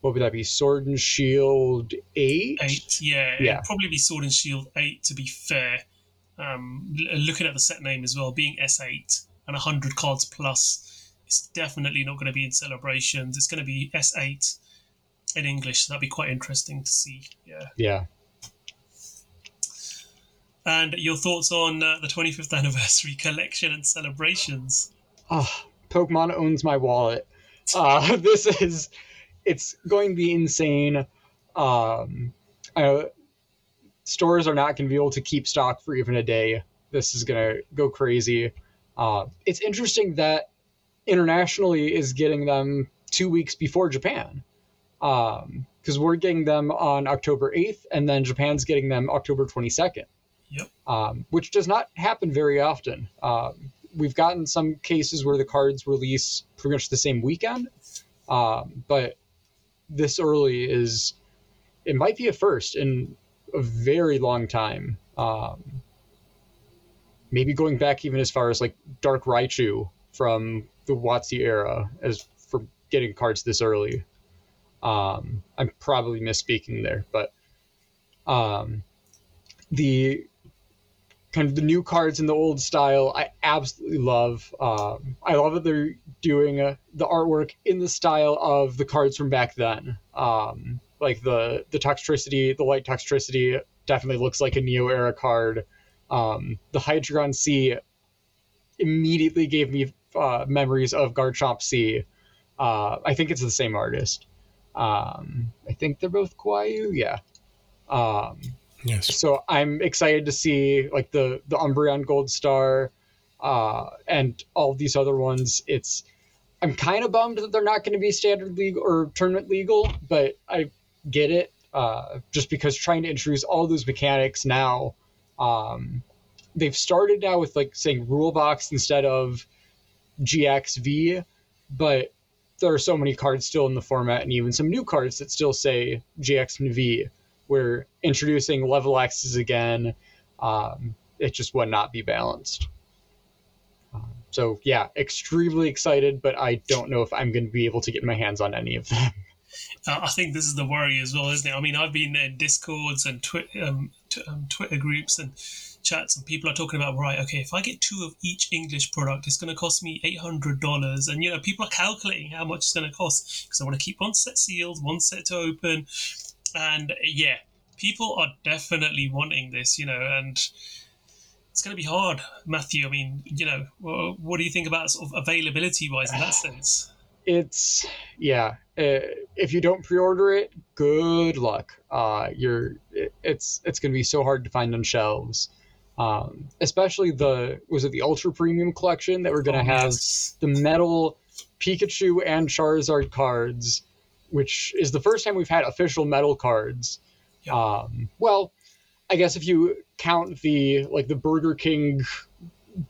[0.00, 0.44] what would that be?
[0.44, 2.58] Sword and Shield eight.
[2.62, 3.54] Eight, yeah, yeah.
[3.54, 5.02] It'd probably be Sword and Shield eight.
[5.04, 5.80] To be fair,
[6.38, 10.84] um, looking at the set name as well, being S eight and hundred cards plus
[11.26, 13.36] it's definitely not going to be in celebrations.
[13.36, 14.58] It's going to be S8
[15.36, 15.86] in English.
[15.86, 17.22] So that'd be quite interesting to see.
[17.46, 17.66] Yeah.
[17.76, 18.04] Yeah.
[20.66, 24.92] And your thoughts on uh, the 25th anniversary collection and celebrations?
[25.30, 25.50] Oh,
[25.94, 27.26] Pokemon owns my wallet.
[27.74, 28.90] Uh, this is,
[29.44, 31.06] it's going to be insane.
[31.54, 32.34] Um,
[32.76, 33.06] I,
[34.02, 36.64] stores are not going to be able to keep stock for even a day.
[36.90, 38.52] This is going to go crazy.
[38.96, 40.50] Uh, it's interesting that
[41.06, 44.42] internationally is getting them two weeks before Japan.
[45.00, 50.04] Because um, we're getting them on October 8th, and then Japan's getting them October 22nd.
[50.50, 50.68] Yep.
[50.86, 53.08] Um, which does not happen very often.
[53.22, 57.68] Um, we've gotten some cases where the cards release pretty much the same weekend,
[58.28, 59.16] um, but
[59.88, 61.14] this early is
[61.84, 63.16] it might be a first in
[63.52, 64.98] a very long time.
[65.16, 65.82] Um,
[67.30, 72.28] maybe going back even as far as like Dark Raichu from the WotC era as
[72.36, 74.04] for getting cards this early.
[74.82, 77.32] Um, I'm probably misspeaking there, but
[78.26, 78.82] um,
[79.70, 80.26] the
[81.34, 84.54] kind of the new cards in the old style, I absolutely love.
[84.60, 89.16] Um, I love that they're doing uh, the artwork in the style of the cards
[89.16, 89.98] from back then.
[90.14, 95.64] Um, like the the Toxtricity, the light Toxtricity definitely looks like a Neo era card.
[96.08, 97.76] Um, the Hydreigon C
[98.78, 102.04] immediately gave me uh, memories of Garchomp C.
[102.60, 104.28] Uh, I think it's the same artist.
[104.76, 106.90] Um, I think they're both Kwayu.
[106.92, 107.18] Yeah.
[108.84, 109.16] Yes.
[109.16, 112.90] So I'm excited to see like the the Umbreon Gold Star,
[113.40, 115.62] uh, and all these other ones.
[115.66, 116.04] It's
[116.62, 119.90] I'm kind of bummed that they're not going to be standard league or tournament legal,
[120.08, 120.70] but I
[121.10, 121.52] get it.
[121.72, 124.94] Uh, just because trying to introduce all those mechanics now,
[125.38, 126.02] um,
[126.54, 129.44] they've started now with like saying rule box instead of
[130.22, 131.24] GXV,
[131.70, 132.12] but
[132.60, 135.30] there are so many cards still in the format and even some new cards that
[135.30, 137.08] still say GX and V.
[137.48, 139.94] We're introducing level X's again.
[140.38, 142.68] Um, it just would not be balanced.
[143.94, 147.80] Um, so yeah, extremely excited, but I don't know if I'm going to be able
[147.82, 149.12] to get my hands on any of them.
[149.86, 151.54] Uh, I think this is the worry as well, isn't it?
[151.54, 155.32] I mean, I've been in Discords and twi- um, t- um, Twitter groups and
[155.84, 158.90] chats and people are talking about right okay if i get two of each english
[158.90, 162.58] product it's going to cost me $800 and you know people are calculating how much
[162.58, 165.36] it's going to cost because i want to keep one set sealed one set to
[165.36, 165.86] open
[166.54, 167.36] and yeah
[167.76, 170.38] people are definitely wanting this you know and
[171.50, 172.86] it's going to be hard matthew.
[172.86, 176.34] I mean you know what do you think about sort of availability wise in that
[176.34, 176.92] sense?
[177.26, 177.86] It's
[178.18, 179.00] yeah uh,
[179.36, 181.76] if you don't pre-order it good luck.
[181.90, 182.76] Uh you're
[183.22, 185.50] it's it's going to be so hard to find on shelves.
[185.96, 189.84] Um, especially the was it the ultra premium collection that we're going to oh, have?
[189.84, 190.36] yes.
[190.40, 191.18] the metal
[191.60, 193.82] Pikachu and Charizard cards,
[194.34, 196.98] which is the first time we've had official metal cards.
[197.48, 198.52] Um, well,
[199.08, 202.00] I guess if you count the like the Burger King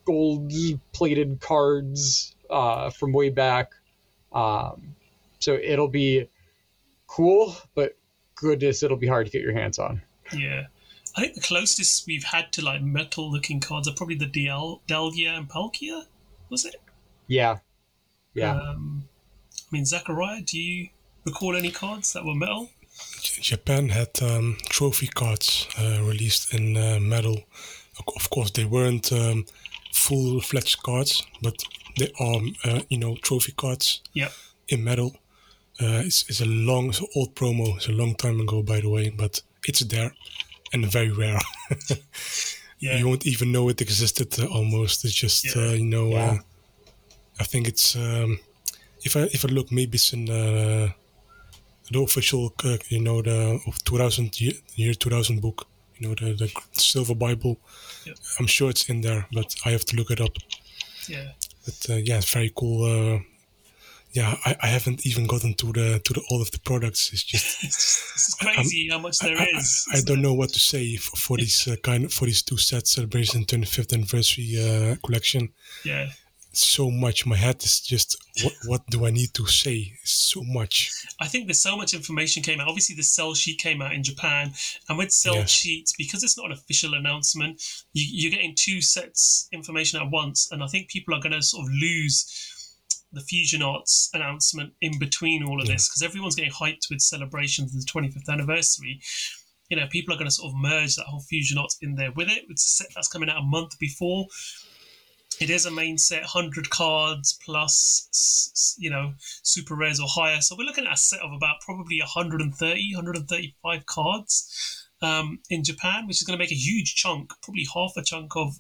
[0.07, 0.51] gold
[0.93, 3.73] plated cards uh, from way back,
[4.33, 4.97] um,
[5.39, 6.31] so it'll be
[7.07, 7.95] cool, but
[8.37, 10.01] goodness, it'll be hard to get your hands on.
[10.33, 10.69] Yeah.
[11.15, 14.81] I think the closest we've had to like metal looking cards are probably the Del-
[14.89, 16.07] Dialga and Palkia,
[16.49, 16.77] was it?
[17.27, 17.59] Yeah.
[18.33, 18.57] Yeah.
[18.57, 19.09] Um,
[19.53, 20.89] I mean, Zachariah, do you
[21.25, 22.69] recall any cards that were metal?
[23.41, 27.41] Japan had um, trophy cards uh, released in uh, metal.
[28.17, 29.47] Of course, they weren't um,
[29.93, 31.63] full-fledged cards, but
[31.99, 34.33] they are, uh, you know, trophy cards yep.
[34.69, 35.17] in metal.
[35.81, 37.77] Uh, it's, it's a long, it's old promo.
[37.77, 40.13] It's a long time ago, by the way, but it's there
[40.73, 41.39] and very rare.
[42.79, 42.97] yeah.
[42.97, 45.05] You won't even know it existed uh, almost.
[45.05, 45.63] It's just, Yeah.
[45.63, 46.31] uh, you know, Yeah.
[46.31, 46.39] uh,
[47.41, 48.39] I think it's, um,
[49.05, 50.93] if I if I look, maybe it's in uh,
[51.91, 55.67] the official, uh, you know, the of 2000 year, year 2000 book,
[55.99, 57.59] you know, the, the Silver Bible.
[58.07, 58.17] Yep.
[58.39, 60.37] I'm sure it's in there, but I have to look it up.
[61.09, 61.33] Yeah.
[61.65, 62.85] But uh, yeah, it's very cool.
[62.85, 63.21] Uh,
[64.13, 67.13] yeah, I, I haven't even gotten to the to the all of the products.
[67.13, 69.87] It's just It's, just, it's crazy how much there I, is.
[69.93, 72.43] I, I don't know what to say for, for these uh, kind of, for these
[72.43, 75.53] two sets celebration 25th anniversary uh, collection.
[75.85, 76.11] Yeah.
[76.57, 77.27] So much.
[77.27, 79.93] My head is just what what do I need to say?
[80.05, 80.91] So much.
[81.21, 82.69] I think there's so much information came out.
[82.69, 84.53] Obviously, the sell sheet came out in Japan,
[84.89, 85.51] and with sell Yes.
[85.51, 87.63] sheets, because it's not an official announcement,
[87.93, 91.43] you, you're getting two sets information at once, and I think people are going to
[91.43, 92.51] sort of lose
[93.13, 97.75] the Fusion Arts announcement in between all of this because everyone's getting hyped with celebrations
[97.75, 99.01] of the 25th anniversary.
[99.71, 102.13] You know, people are going to sort of merge that whole Fusion Arts in there
[102.13, 102.45] with it.
[102.49, 104.27] It's a set that's coming out a month before.
[105.41, 110.41] It is a main set, 100 cards plus, you know, super rares or higher.
[110.41, 116.07] So we're looking at a set of about probably 130, 135 cards um, in Japan,
[116.07, 118.55] which is going to make a huge chunk, probably half a chunk of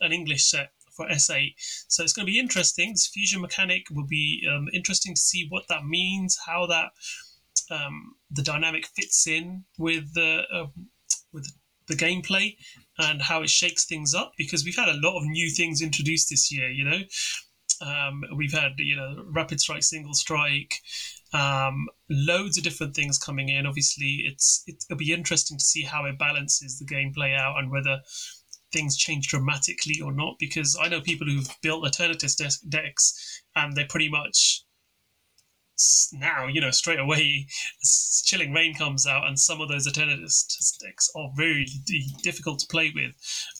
[0.00, 1.54] an English set for S8.
[1.88, 2.92] So it's going to be interesting.
[2.92, 6.90] This fusion mechanic will be um, interesting to see what that means, how that
[7.70, 10.66] um, the dynamic fits in with the uh,
[11.32, 11.52] with
[11.86, 12.56] the gameplay
[13.00, 16.30] and how it shakes things up because we've had a lot of new things introduced
[16.30, 17.00] this year you know?
[17.82, 20.74] Um, we've had you know rapid strike single strike
[21.32, 23.64] um, loads of different things coming in.
[23.64, 28.00] Obviously it's it'll be interesting to see how it balances the gameplay out and whether
[28.72, 33.74] things change dramatically or not because i know people who've built eternatus de- decks and
[33.74, 34.64] they're pretty much
[36.12, 37.46] now you know straight away
[38.30, 40.44] chilling reign comes out and some of those eternatus
[40.78, 41.66] decks are very
[42.22, 43.12] difficult to play with.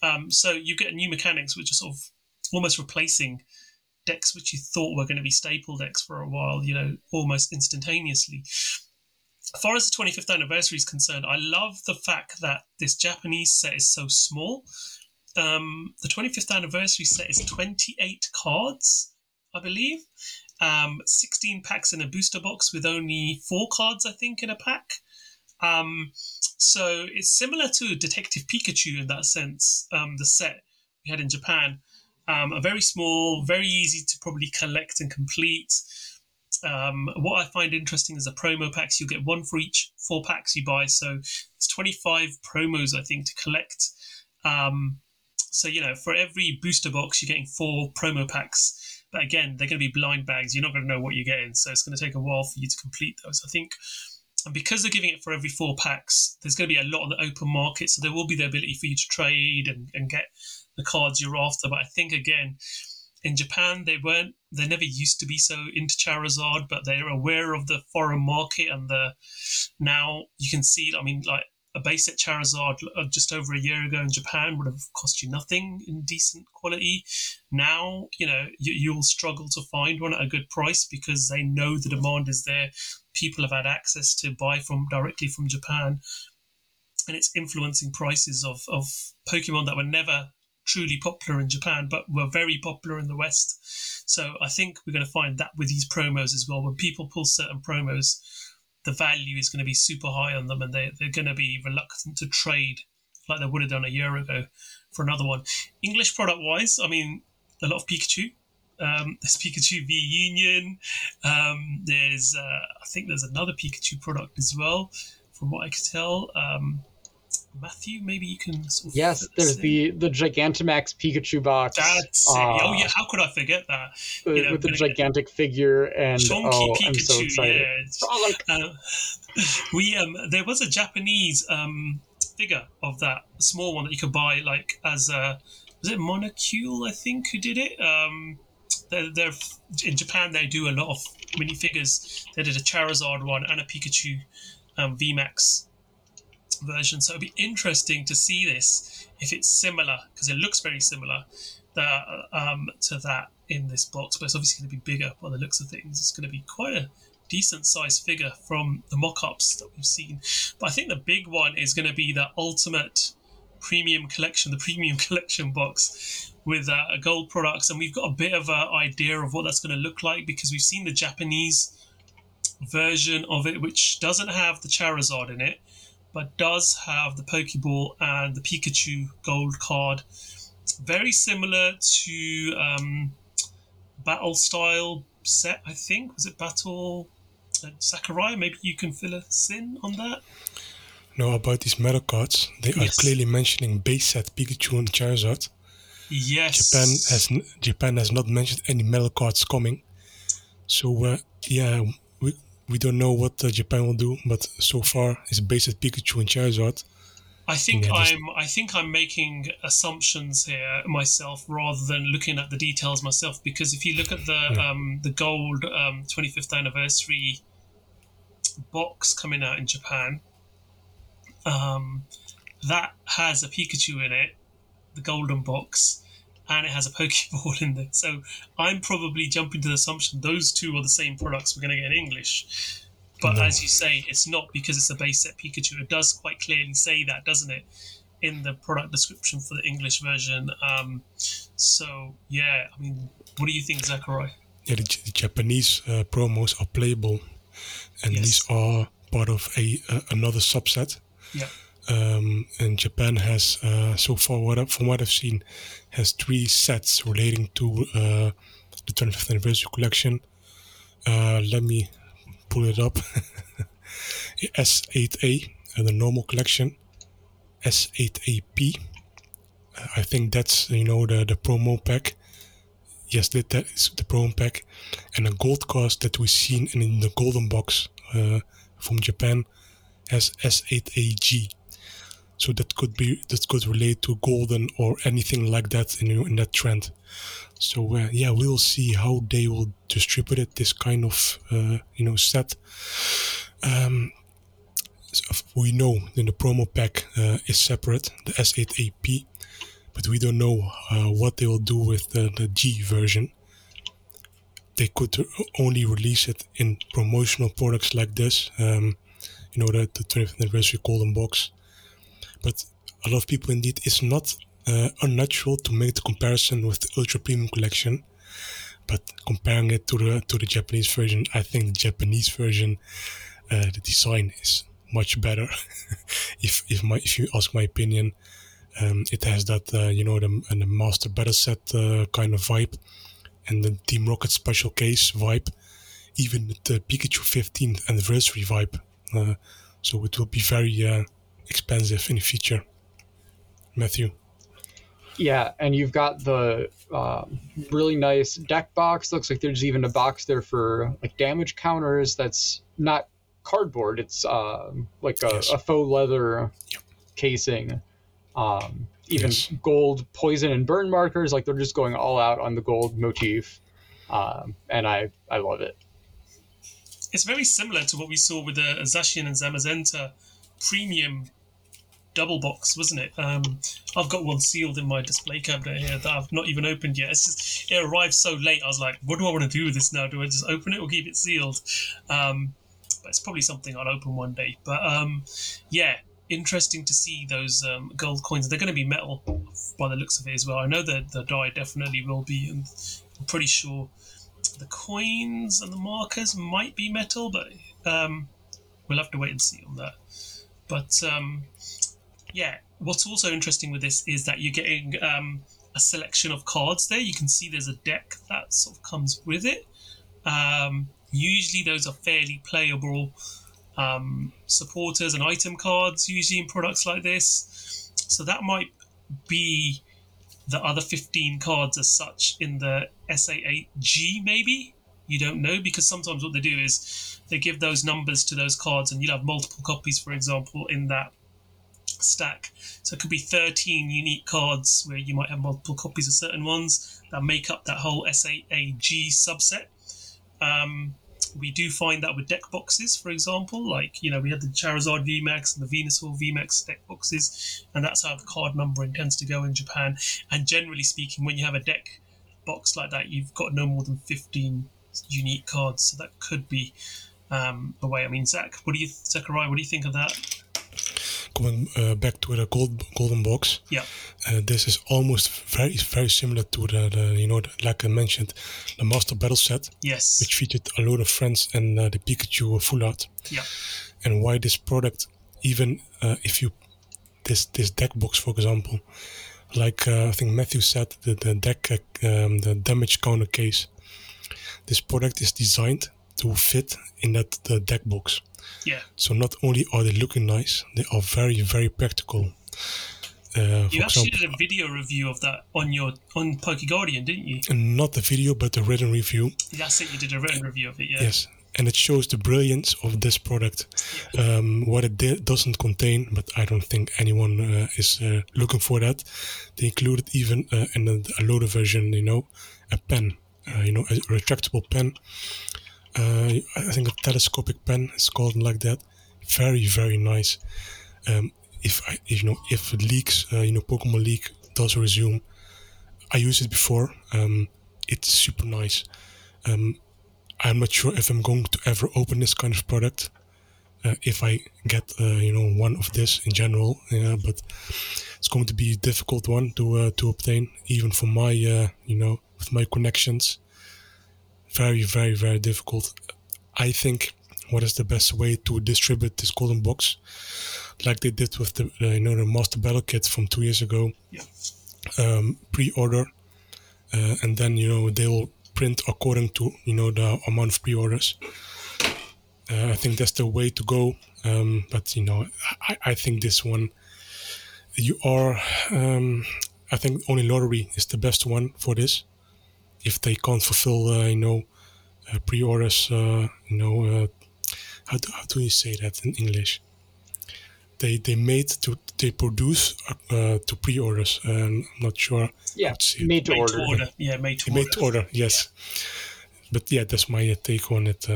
[0.03, 1.99] Um, so you get new mechanics which are sort of
[2.53, 3.43] almost replacing
[4.07, 6.97] decks which you thought were going to be staple decks for a while you know
[7.13, 8.43] almost instantaneously.
[9.55, 13.53] As far as the 25th anniversary is concerned i love the fact that this japanese
[13.53, 14.65] set is so small.
[15.37, 19.15] Um, the 25th anniversary set is 28 cards
[19.55, 20.01] i believe
[20.61, 24.57] um, 16 packs in a booster box with only four cards, I think, in a
[24.57, 24.93] pack.
[25.63, 30.63] Um, so it's similar to Detective Pikachu in that sense, um, the set
[31.05, 31.81] we had in Japan.
[32.29, 35.73] Um, a very small, very easy to probably collect and complete.
[36.63, 39.01] Um, what I find interesting is the promo packs.
[39.01, 40.87] You'll get one for each four packs you buy.
[40.87, 41.19] So
[41.57, 43.89] it's 25 promos, I think, to collect.
[44.45, 44.99] Um,
[45.37, 48.90] so, you know, for every booster box, you're getting four promo packs.
[49.13, 50.55] But again, they're going to be blind bags.
[50.55, 51.55] You're not going to know what you're getting.
[51.55, 53.43] So it's going to take a while for you to complete those.
[53.45, 53.73] I think
[54.45, 57.03] and because they're giving it for every four packs, there's going to be a lot
[57.03, 57.91] on the open market.
[57.91, 60.27] So there will be the ability for you to trade and, and get
[60.77, 61.69] the cards you're after.
[61.69, 62.57] But I think, again,
[63.23, 67.55] in Japan, they weren't, they never used to be so into Charizard, but they're aware
[67.55, 69.11] of the foreign market and the,
[69.79, 71.45] now you can see, I mean, like,
[71.75, 75.31] a set Charizard uh, just over a year ago in Japan would have cost you
[75.31, 77.05] nothing in decent quality.
[77.53, 81.43] Now, you know, you, you'll struggle to find one at a good price because they
[81.43, 82.71] know the demand is there.
[83.15, 86.01] People have had access to buy from directly from Japan,
[87.07, 88.85] and it's influencing prices of, of
[89.29, 90.31] Pokemon that were never
[90.67, 93.59] truly popular in Japan, but were very popular in the West.
[94.09, 96.63] So I think we're going to find that with these promos as well.
[96.63, 98.21] When people pull certain promos,
[98.85, 101.35] the value is going to be super high on them and they, they're going to
[101.35, 102.81] be reluctant to trade
[103.29, 104.45] like they would have done a year ago
[104.91, 105.43] for another one.
[105.83, 107.23] English product wise, I mean,
[107.63, 108.33] a lot of Pikachu.
[108.81, 110.79] Um, there's Pikachu V Union.
[111.25, 114.91] Um, there's, uh, I think there's another Pikachu product as well,
[115.33, 116.31] from what I could tell.
[116.35, 116.85] Um,
[117.59, 121.77] Matthew, maybe you can sort of Yes, there's the the Gigantamax Pikachu box.
[121.77, 122.39] That's it.
[122.39, 123.91] uh, Oh yeah, how could I forget that?
[124.25, 126.87] with know, with the gonna get gigantic figure and oh, Pikachu.
[126.87, 127.61] I'm so excited.
[127.61, 127.85] Yeah,
[128.49, 128.73] Uh,
[129.75, 132.01] we um, there was a Japanese um
[132.37, 135.39] figure of that, small one that you could buy like as a
[135.83, 137.81] was it Monocule I think who did it.
[137.81, 138.39] Um,
[138.91, 139.33] they're, they're
[139.85, 140.99] in Japan they do a lot of
[141.39, 142.25] minifigures.
[142.37, 144.21] They did a Charizard one and a Pikachu
[144.79, 145.67] um, VMAX
[146.61, 147.01] version.
[147.01, 151.25] So it'll be interesting to see this if it's similar because it looks very similar
[151.75, 155.31] that, um, to that in this box, but it's obviously going to be bigger by
[155.31, 156.01] the looks of things.
[156.01, 156.89] It's going to be quite a
[157.29, 160.21] decent sized figure from the mock-ups that we've seen.
[160.59, 163.13] But I think the big one is going to be the ultimate
[163.61, 168.33] premium collection, the premium collection box with uh, gold products, and we've got a bit
[168.33, 171.77] of an idea of what that's going to look like because we've seen the Japanese
[172.69, 175.61] version of it, which doesn't have the Charizard in it,
[176.13, 180.03] but does have the Pokeball and the Pikachu gold card.
[180.83, 183.13] Very similar to um,
[184.05, 186.15] battle style set, I think.
[186.15, 187.09] Was it battle
[187.65, 188.37] uh, Zachariah?
[188.37, 190.21] Maybe you can fill us in on that.
[191.17, 192.99] No, about these metal cards, they yes.
[192.99, 195.49] are clearly mentioning base set Pikachu and Charizard.
[196.09, 196.71] Yes.
[196.71, 199.83] Japan has Japan has not mentioned any metal cards coming.
[200.67, 201.83] So uh, yeah,
[202.71, 206.21] we don't know what uh, Japan will do, but so far it's based at Pikachu
[206.21, 206.85] and Charizard.
[207.49, 212.49] I think yeah, I'm I think I'm making assumptions here myself rather than looking at
[212.51, 214.71] the details myself because if you look at the yeah.
[214.71, 217.41] um, the gold um, 25th anniversary
[218.73, 220.21] box coming out in Japan,
[221.45, 222.05] um,
[222.69, 224.37] that has a Pikachu in it,
[224.95, 226.05] the golden box,
[226.51, 227.89] and it has a Pokeball in there.
[227.93, 228.23] So
[228.59, 231.83] I'm probably jumping to the assumption those two are the same products we're going to
[231.83, 232.85] get in English.
[233.23, 233.43] But no.
[233.43, 235.81] as you say, it's not because it's a base set Pikachu.
[235.81, 237.65] It does quite clearly say that, doesn't it,
[238.23, 240.51] in the product description for the English version.
[240.67, 241.03] Um,
[241.57, 244.33] so yeah, I mean, what do you think, Zachary?
[244.65, 247.21] Yeah, the, the Japanese uh, promos are playable,
[248.03, 248.25] and yes.
[248.25, 250.99] these are part of a uh, another subset.
[251.35, 251.49] Yeah.
[251.91, 255.43] Um, and Japan has uh, so far, what from what I've seen,
[255.91, 258.31] has three sets relating to uh,
[258.87, 260.21] the 25th anniversary collection.
[261.07, 261.89] Uh, let me
[262.49, 262.95] pull it up.
[264.57, 266.77] S8A, uh, the normal collection.
[267.65, 268.79] S8AP.
[269.77, 272.15] Uh, I think that's you know the the promo pack.
[273.09, 274.65] Yes, that, is the promo pack,
[275.17, 278.39] and a gold card that we've seen in the golden box uh,
[278.79, 279.45] from Japan
[280.11, 281.49] has S8AG.
[282.41, 286.37] So that could be that could relate to golden or anything like that in in
[286.37, 286.91] that trend.
[287.59, 290.55] So uh, yeah, we'll see how they will distribute it.
[290.55, 292.57] This kind of uh, you know set.
[293.63, 294.13] Um,
[295.55, 299.27] we know that the promo pack uh, is separate, the S8AP,
[299.93, 303.33] but we don't know uh, what they will do with the, the G version.
[304.77, 305.27] They could
[305.59, 308.97] only release it in promotional products like this, um,
[309.53, 311.51] you know, the, the 20th anniversary golden box.
[312.43, 312.65] But
[313.05, 314.35] a lot of people indeed, it's not
[314.67, 318.05] uh, unnatural to make the comparison with the ultra premium collection.
[318.87, 322.79] But comparing it to the to the Japanese version, I think the Japanese version,
[323.51, 325.47] uh, the design is much better.
[326.41, 328.13] if if my if you ask my opinion,
[328.81, 332.41] um, it has that uh, you know the, the master battle set uh, kind of
[332.41, 332.77] vibe,
[333.49, 335.51] and the Team Rocket special case vibe,
[336.17, 338.81] even the Pikachu 15th anniversary vibe.
[339.15, 339.35] Uh,
[339.83, 341.05] so it will be very uh,
[341.51, 342.65] expensive in the future.
[343.77, 344.13] Matthew.
[345.17, 347.25] Yeah, and you've got the uh,
[347.71, 349.13] really nice deck box.
[349.13, 352.17] Looks like there's even a box there for like damage counters.
[352.17, 353.09] That's not
[353.43, 354.01] cardboard.
[354.01, 354.71] It's uh,
[355.03, 355.51] like a, yes.
[355.51, 356.83] a, faux leather yep.
[357.17, 357.83] casing.
[358.35, 359.53] Um, even yes.
[359.63, 361.33] gold poison and burn markers.
[361.33, 363.61] Like they're just going all out on the gold motif,
[364.09, 365.77] um, and I I love it.
[367.13, 370.13] It's very similar to what we saw with the Zacian and Zamazenta
[370.61, 371.25] premium
[372.21, 373.13] double box, wasn't it?
[373.17, 373.43] Um,
[373.97, 377.09] I've got one sealed in my display cabinet here that I've not even opened yet.
[377.09, 378.63] It's just it arrived so late.
[378.63, 380.07] I was like, what do I want to do with this now?
[380.07, 381.63] Do I just open it or keep it sealed?
[382.11, 382.55] Um,
[383.03, 384.59] but it's probably something I'll open one day.
[384.65, 385.25] But um,
[385.71, 385.97] yeah,
[386.29, 388.51] interesting to see those um, gold coins.
[388.51, 389.23] They're going to be metal
[389.79, 390.59] by the looks of it as well.
[390.59, 392.67] I know that the die definitely will be, and
[393.19, 393.89] I'm pretty sure
[394.59, 397.49] the coins and the markers might be metal, but
[397.91, 398.29] um,
[398.89, 399.95] we'll have to wait and see on that.
[400.69, 401.45] But um,
[402.33, 405.43] yeah, what's also interesting with this is that you're getting um,
[405.75, 406.99] a selection of cards there.
[406.99, 409.67] You can see there's a deck that sort of comes with it.
[410.25, 413.13] Um, usually, those are fairly playable
[413.77, 417.93] um, supporters and item cards, usually in products like this.
[417.97, 418.73] So, that might
[419.29, 419.83] be
[420.49, 424.75] the other 15 cards as such in the SA8G, maybe.
[425.07, 428.57] You don't know because sometimes what they do is they give those numbers to those
[428.57, 431.13] cards, and you'll have multiple copies, for example, in that
[432.03, 432.53] stack.
[432.83, 436.45] So it could be 13 unique cards where you might have multiple copies of certain
[436.45, 439.67] ones that make up that whole SAAG subset.
[440.41, 440.95] Um,
[441.39, 444.49] we do find that with deck boxes, for example, like you know we had the
[444.49, 449.17] Charizard VMAX and the Venusaur VMAX deck boxes, and that's how the card numbering tends
[449.17, 449.97] to go in Japan.
[450.31, 452.01] And generally speaking, when you have a deck
[452.47, 454.69] box like that, you've got no more than fifteen
[455.09, 456.73] unique cards, so that could be
[457.31, 458.05] um, the way.
[458.05, 460.13] I mean, Zach, what do you, Zachariah, what do you think of that?
[461.35, 463.85] Coming uh, back to the gold golden box, yeah,
[464.29, 467.89] uh, this is almost very very similar to the, the you know the, like I
[467.89, 468.35] mentioned,
[468.79, 469.71] the Master Battle set.
[469.83, 473.09] Yes, which featured a lot of friends and uh, the Pikachu full art.
[473.31, 473.45] Yeah,
[474.05, 475.07] and why this product,
[475.43, 476.51] even uh, if you
[477.25, 478.81] this this deck box, for example,
[479.55, 481.71] like uh, I think Matthew said, the, the deck
[482.03, 483.67] um, the damage counter case.
[484.67, 485.89] This product is designed
[486.19, 488.21] to fit in that the deck box.
[488.65, 488.81] Yeah.
[488.97, 492.33] So not only are they looking nice, they are very very practical.
[493.37, 497.05] Uh, you actually example, did a video review of that on your on Poke Guardian,
[497.05, 497.41] didn't you?
[497.49, 499.31] And not the video, but the written review.
[499.57, 499.93] That's it.
[499.93, 500.91] You did a written review of it.
[500.91, 501.03] Yeah.
[501.03, 503.67] Yes, and it shows the brilliance of this product.
[504.15, 504.39] Yeah.
[504.39, 508.61] Um, what it di- doesn't contain, but I don't think anyone uh, is uh, looking
[508.61, 509.05] for that.
[509.57, 512.27] They included even uh, in a, a loader version, you know,
[512.73, 514.95] a pen, uh, you know, a retractable pen
[515.99, 518.79] uh, I think a telescopic pen is called like that.
[519.27, 520.39] Very very nice.
[521.09, 525.21] Um, if I if, you know if leaks, uh, you know Pokemon League does resume.
[526.13, 526.93] I used it before.
[527.13, 527.49] Um,
[527.89, 528.85] it's super nice.
[529.47, 529.77] Um,
[530.41, 533.11] I'm not sure if I'm going to ever open this kind of product.
[533.85, 537.43] Uh, if I get uh, you know one of this in general, yeah, but
[538.19, 541.69] it's going to be a difficult one to uh, to obtain, even for my uh,
[541.85, 543.40] you know with my connections
[544.55, 545.95] very, very, very difficult.
[546.57, 547.15] I think
[547.51, 549.97] what is the best way to distribute this golden box,
[550.87, 553.93] like they did with the you know the Master Battle kit from two years ago.
[554.11, 554.23] Yeah.
[554.99, 556.07] Um, pre-order,
[556.95, 560.63] uh, and then you know they will print according to you know the amount of
[560.63, 561.17] pre-orders.
[562.51, 563.95] Uh, I think that's the way to go.
[564.25, 565.27] Um, but you know,
[565.69, 566.71] I, I think this one,
[567.75, 568.41] you are.
[568.71, 569.25] Um,
[569.73, 572.05] I think only lottery is the best one for this
[572.85, 574.43] if they can't fulfill, uh, you know,
[575.13, 577.09] uh, pre-orders, uh, you know,
[577.87, 579.61] how do, how do you say that in English?
[580.79, 582.75] They they made to they produce
[583.09, 584.21] to pre-orders.
[584.25, 585.29] I'm not sure.
[585.55, 586.53] Yeah, made to, made order.
[586.55, 586.89] to order.
[586.97, 587.71] Yeah, made to made order.
[587.73, 588.07] to order.
[588.13, 589.49] Yes, yeah.
[589.53, 591.07] but yeah, that's my take on it.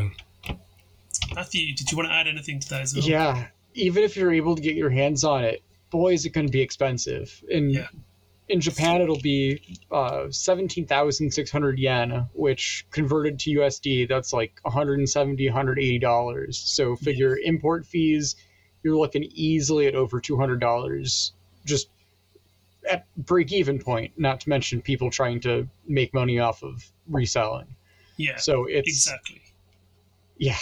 [1.35, 3.05] Matthew, did you want to add anything to that as well?
[3.05, 6.47] Yeah, even if you're able to get your hands on it, boy, is it going
[6.47, 7.43] to be expensive.
[7.51, 7.89] And yeah
[8.49, 16.55] in Japan, it'll be uh, 17,600 yen, which converted to USD, that's like 170 $180.
[16.55, 17.49] So figure yeah.
[17.49, 18.37] import fees,
[18.83, 21.33] you're looking easily at over $200
[21.65, 21.89] just
[22.89, 27.75] at break even point, not to mention people trying to make money off of reselling.
[28.19, 28.37] Yeah.
[28.37, 29.41] So it's exactly.
[30.37, 30.59] Yeah.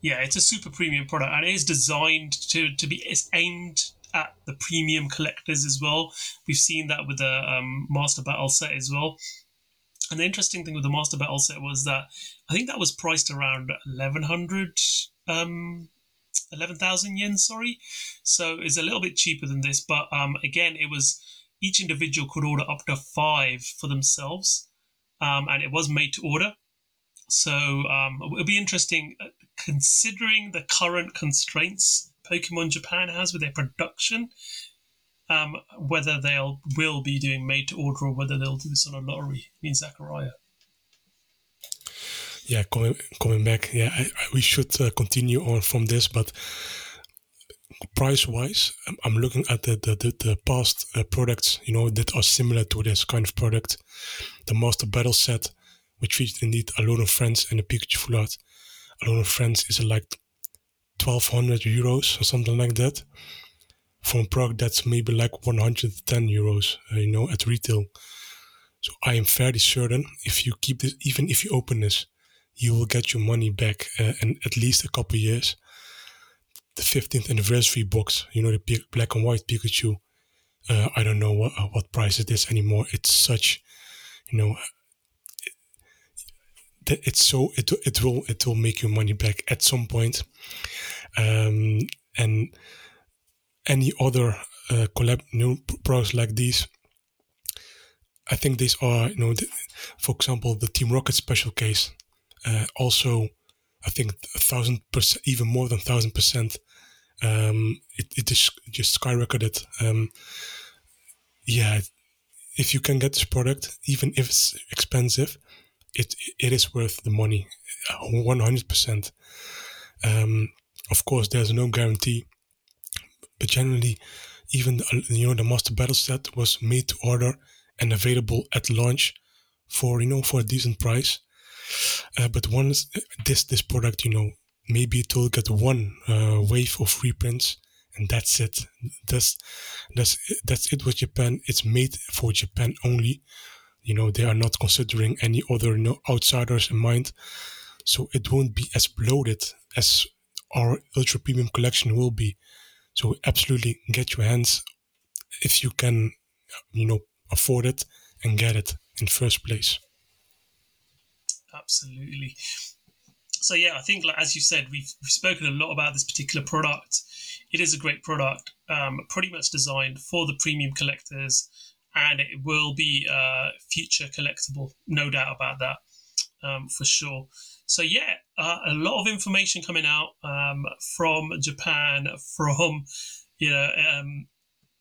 [0.00, 3.90] Yeah, it's a super premium product and it is designed to, to be it's aimed
[4.16, 6.12] at the premium collectors as well.
[6.46, 9.18] We've seen that with the um, Master Battle set as well.
[10.10, 12.04] And the interesting thing with the Master Battle set was that
[12.48, 14.78] I think that was priced around 1100
[15.28, 15.88] um,
[16.52, 17.78] 11,000 yen, sorry.
[18.22, 21.20] So it's a little bit cheaper than this, but um, again, it was
[21.60, 24.68] each individual could order up to five for themselves,
[25.20, 26.54] um, and it was made to order.
[27.28, 29.28] So um, it'll be interesting uh,
[29.64, 34.30] considering the current constraints Pokemon Japan has with their production.
[35.28, 38.94] Um, whether they'll will be doing made to order or whether they'll do this on
[38.94, 39.46] a lottery.
[39.48, 40.30] I mean, Zachariah.
[42.44, 43.70] Yeah, coming coming back.
[43.72, 46.30] Yeah, I, I, we should uh, continue on from this, but
[47.96, 51.90] price wise, I'm, I'm looking at the the, the, the past uh, products, you know,
[51.90, 53.78] that are similar to this kind of product.
[54.46, 55.50] The Master Battle set,
[55.98, 58.36] which featured indeed a lot of friends and a Pikachu full art.
[59.04, 60.20] A lot of friends is like
[61.02, 63.02] 1200 euros or something like that
[64.14, 67.84] a product that's maybe like 110 euros, uh, you know, at retail.
[68.80, 72.06] So I am fairly certain if you keep this, even if you open this,
[72.54, 75.56] you will get your money back uh, in at least a couple years.
[76.76, 79.96] The 15th anniversary box, you know, the black and white Pikachu.
[80.68, 82.86] Uh, I don't know what uh, what price it is anymore.
[82.92, 83.62] It's such,
[84.30, 84.56] you know,
[86.90, 90.22] it's so it it will it will make your money back at some point
[91.16, 91.80] um,
[92.18, 92.54] and
[93.66, 94.36] any other
[94.70, 96.66] uh, collab new products like these.
[98.30, 99.46] I think these are, you know, the,
[99.98, 101.92] for example, the Team Rocket special case.
[102.44, 103.28] Uh, also,
[103.86, 106.56] I think a thousand percent, even more than thousand percent.
[107.22, 109.64] Um, it it is just skyrocketed.
[109.80, 110.10] Um,
[111.46, 111.80] yeah,
[112.56, 115.38] if you can get this product, even if it's expensive,
[115.98, 117.48] it it is worth the money.
[117.90, 119.12] 100%.
[120.04, 120.48] Um,
[120.90, 122.26] of course, there's no guarantee,
[123.38, 123.98] but generally,
[124.52, 127.34] even you know the master battle set was made to order
[127.80, 129.14] and available at launch
[129.68, 131.18] for you know for a decent price.
[132.18, 132.88] Uh, but once
[133.24, 134.30] this this product, you know,
[134.68, 137.56] maybe it will get one uh, wave of reprints,
[137.96, 138.60] and that's it.
[139.08, 139.36] That's
[139.94, 141.40] that's that's it with Japan.
[141.46, 143.22] It's made for Japan only.
[143.86, 147.12] You know, they are not considering any other you know, outsiders in mind,
[147.84, 149.44] so it won't be as bloated
[149.76, 150.06] as
[150.56, 152.36] our ultra premium collection will be.
[152.94, 154.64] So absolutely get your hands
[155.42, 156.12] if you can,
[156.72, 156.98] you know,
[157.30, 157.84] afford it
[158.24, 159.78] and get it in first place.
[161.54, 162.34] Absolutely.
[163.30, 166.02] So yeah, I think like as you said, we've, we've spoken a lot about this
[166.02, 167.02] particular product.
[167.52, 171.48] It is a great product, um, pretty much designed for the premium collectors,
[171.96, 175.76] and it will be uh, future collectible, no doubt about that,
[176.46, 177.26] um, for sure.
[177.64, 180.64] So yeah, uh, a lot of information coming out um,
[180.96, 182.06] from Japan,
[182.36, 182.84] from
[183.38, 184.28] you know um,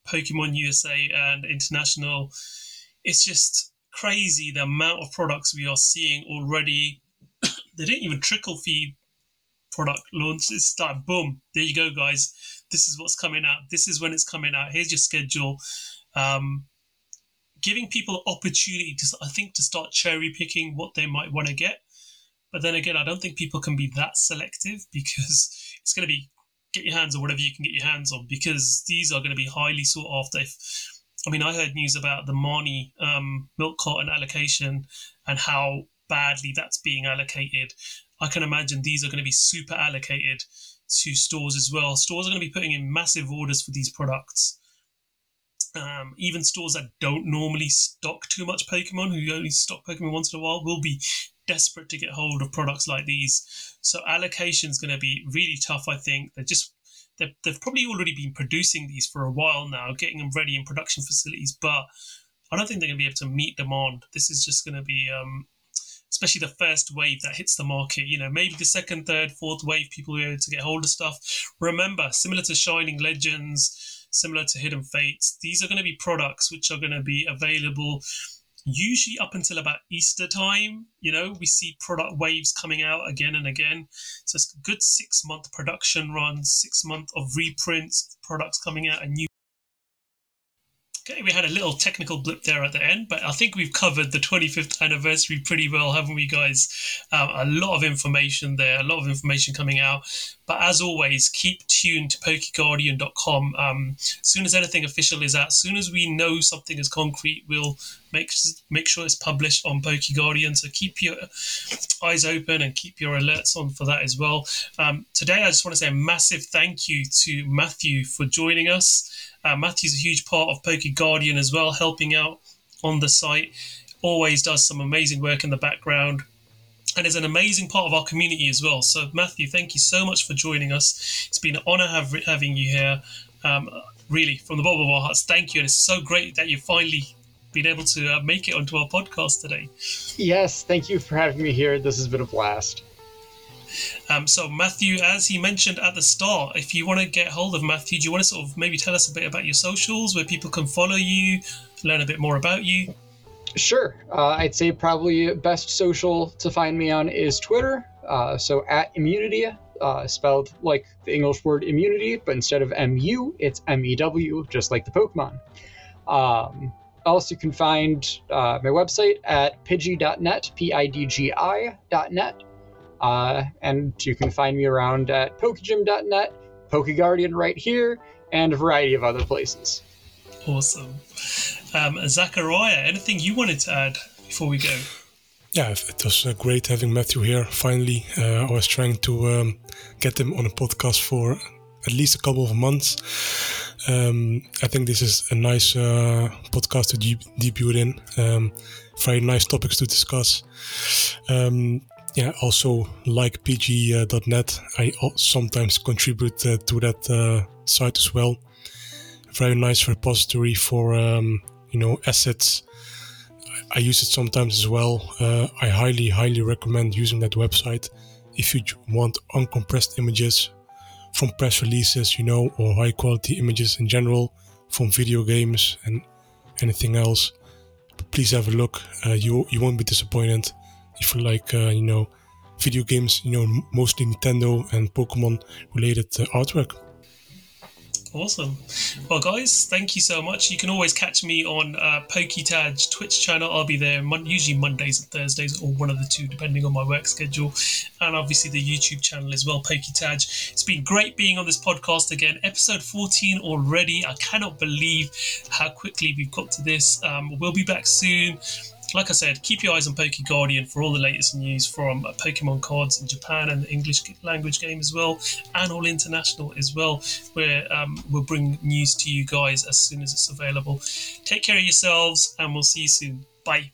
[0.07, 2.29] Pokemon USA and international.
[3.03, 7.01] It's just crazy the amount of products we are seeing already.
[7.41, 8.97] they didn't even trickle feed
[9.71, 10.47] product launch.
[10.51, 11.41] It's start boom.
[11.53, 12.33] There you go, guys.
[12.71, 13.59] This is what's coming out.
[13.71, 14.73] This is when it's coming out.
[14.73, 15.57] Here's your schedule.
[16.15, 16.65] Um,
[17.65, 21.53] giving people opportunity to, I think, to start cherry picking what they might want to
[21.53, 21.79] get.
[22.53, 26.13] But then again, I don't think people can be that selective because it's going to
[26.13, 26.29] be
[26.73, 29.31] get your hands on whatever you can get your hands on because these are going
[29.31, 30.39] to be highly sought after.
[30.39, 30.55] If,
[31.25, 34.85] I mean, I heard news about the Marnie um, milk carton allocation
[35.25, 37.73] and how badly that's being allocated.
[38.21, 40.43] I can imagine these are going to be super allocated
[41.01, 41.95] to stores as well.
[41.95, 44.59] Stores are going to be putting in massive orders for these products.
[45.75, 50.33] Um, even stores that don't normally stock too much Pokemon, who only stock Pokemon once
[50.33, 51.01] in a while, will be
[51.47, 53.77] desperate to get hold of products like these.
[53.81, 55.87] So allocation is going to be really tough.
[55.87, 56.73] I think they're just
[57.17, 60.63] they've, they've probably already been producing these for a while now, getting them ready in
[60.63, 61.85] production facilities, but
[62.51, 64.05] I don't think they're going to be able to meet demand.
[64.13, 65.47] This is just going to be, um,
[66.11, 68.07] especially the first wave that hits the market.
[68.07, 70.83] You know, maybe the second, third, fourth wave, people will be able to get hold
[70.83, 71.17] of stuff.
[71.59, 76.51] Remember, similar to Shining Legends, similar to Hidden Fates, these are going to be products
[76.51, 78.01] which are going to be available
[78.65, 83.35] usually up until about Easter time, you know, we see product waves coming out again
[83.35, 83.87] and again.
[84.25, 89.03] So it's a good six month production run, six month of reprints, products coming out,
[89.03, 89.27] and new
[91.07, 93.71] Okay, we had a little technical blip there at the end, but I think we've
[93.71, 96.67] covered the 25th anniversary pretty well, haven't we, guys?
[97.11, 100.01] Um, a lot of information there, a lot of information coming out.
[100.47, 103.55] But as always, keep tuned to PokeGuardian.com.
[103.55, 106.89] Um, as soon as anything official is out, as soon as we know something is
[106.89, 107.77] concrete, we'll
[108.11, 108.31] make
[108.71, 110.55] make sure it's published on PokeGuardian.
[110.57, 111.17] So keep your
[112.03, 114.47] eyes open and keep your alerts on for that as well.
[114.79, 118.67] Um, today, I just want to say a massive thank you to Matthew for joining
[118.67, 119.11] us.
[119.45, 122.39] Uh, Matthew's a huge part of Poke Guardian as well, helping out
[122.83, 123.53] on the site.
[124.01, 126.23] Always does some amazing work in the background
[126.97, 128.81] and is an amazing part of our community as well.
[128.81, 131.27] So, Matthew, thank you so much for joining us.
[131.27, 133.01] It's been an honor have, having you here.
[133.43, 133.69] Um,
[134.09, 135.59] really, from the bottom of our hearts, thank you.
[135.59, 137.03] And it's so great that you've finally
[137.53, 139.69] been able to uh, make it onto our podcast today.
[140.17, 141.79] Yes, thank you for having me here.
[141.79, 142.83] This has been a blast.
[144.09, 147.55] Um, so, Matthew, as he mentioned at the start, if you want to get hold
[147.55, 149.53] of Matthew, do you want to sort of maybe tell us a bit about your
[149.53, 151.39] socials, where people can follow you,
[151.83, 152.93] learn a bit more about you?
[153.55, 153.95] Sure.
[154.11, 157.85] Uh, I'd say probably best social to find me on is Twitter.
[158.07, 159.47] Uh, so at Immewnity,
[159.81, 164.85] uh, spelled like the English word immunity, but instead of MU, it's MEW, just like
[164.85, 165.39] the Pokemon.
[166.07, 166.73] Um,
[167.05, 172.43] also, you can find uh, my website at pidgi.net, P I D G I.net.
[173.05, 176.33] Uh, and you can find me around at pokegym.net,
[176.71, 177.99] PokeGuardian right here,
[178.31, 179.83] and a variety of other places.
[180.47, 180.95] Awesome.
[181.75, 184.75] Um, Zachariah, anything you wanted to add before we go?
[185.51, 187.45] Yeah, it was uh, great having Matthew here.
[187.45, 189.59] Finally, uh, I was trying to um,
[189.99, 191.33] get him on a podcast for
[191.85, 192.97] at least a couple of months.
[193.87, 198.01] Um, I think this is a nice uh, podcast to deep, debut in.
[198.17, 198.51] Um,
[199.05, 200.43] very nice topics to discuss.
[201.29, 201.81] Um,
[202.15, 208.37] yeah, also like pg.net, I sometimes contribute uh, to that uh, site as well.
[209.33, 212.63] Very nice repository for um, you know assets.
[213.75, 215.13] I use it sometimes as well.
[215.19, 217.89] Uh, I highly, highly recommend using that website
[218.35, 220.51] if you want uncompressed images
[221.13, 224.33] from press releases, you know, or high quality images in general
[224.69, 226.01] from video games and
[226.61, 227.33] anything else.
[228.11, 228.81] Please have a look.
[229.05, 230.51] Uh, you you won't be disappointed
[230.99, 232.07] if you like, uh, you know,
[232.59, 235.41] video games, you know, mostly Nintendo and Pokemon
[235.73, 236.75] related uh, artwork.
[238.15, 238.55] Awesome.
[239.09, 240.49] Well, guys, thank you so much.
[240.49, 243.51] You can always catch me on uh, Twitch channel.
[243.51, 246.71] I'll be there mon- usually Mondays and Thursdays, or one of the two, depending on
[246.71, 247.53] my work schedule.
[247.99, 250.53] And obviously the YouTube channel as well, PokeTaj.
[250.53, 252.39] It's been great being on this podcast again.
[252.43, 254.05] Episode 14 already.
[254.07, 255.11] I cannot believe
[255.49, 257.03] how quickly we've got to this.
[257.03, 258.39] Um, we'll be back soon
[258.93, 262.05] like I said, keep your eyes on Poke Guardian for all the latest news from
[262.05, 265.19] uh, Pokemon cards in Japan and the English language game as well,
[265.55, 267.03] and all international as well,
[267.33, 270.81] where um, we'll bring news to you guys as soon as it's available.
[271.23, 273.25] Take care of yourselves, and we'll see you soon.
[273.43, 273.71] Bye.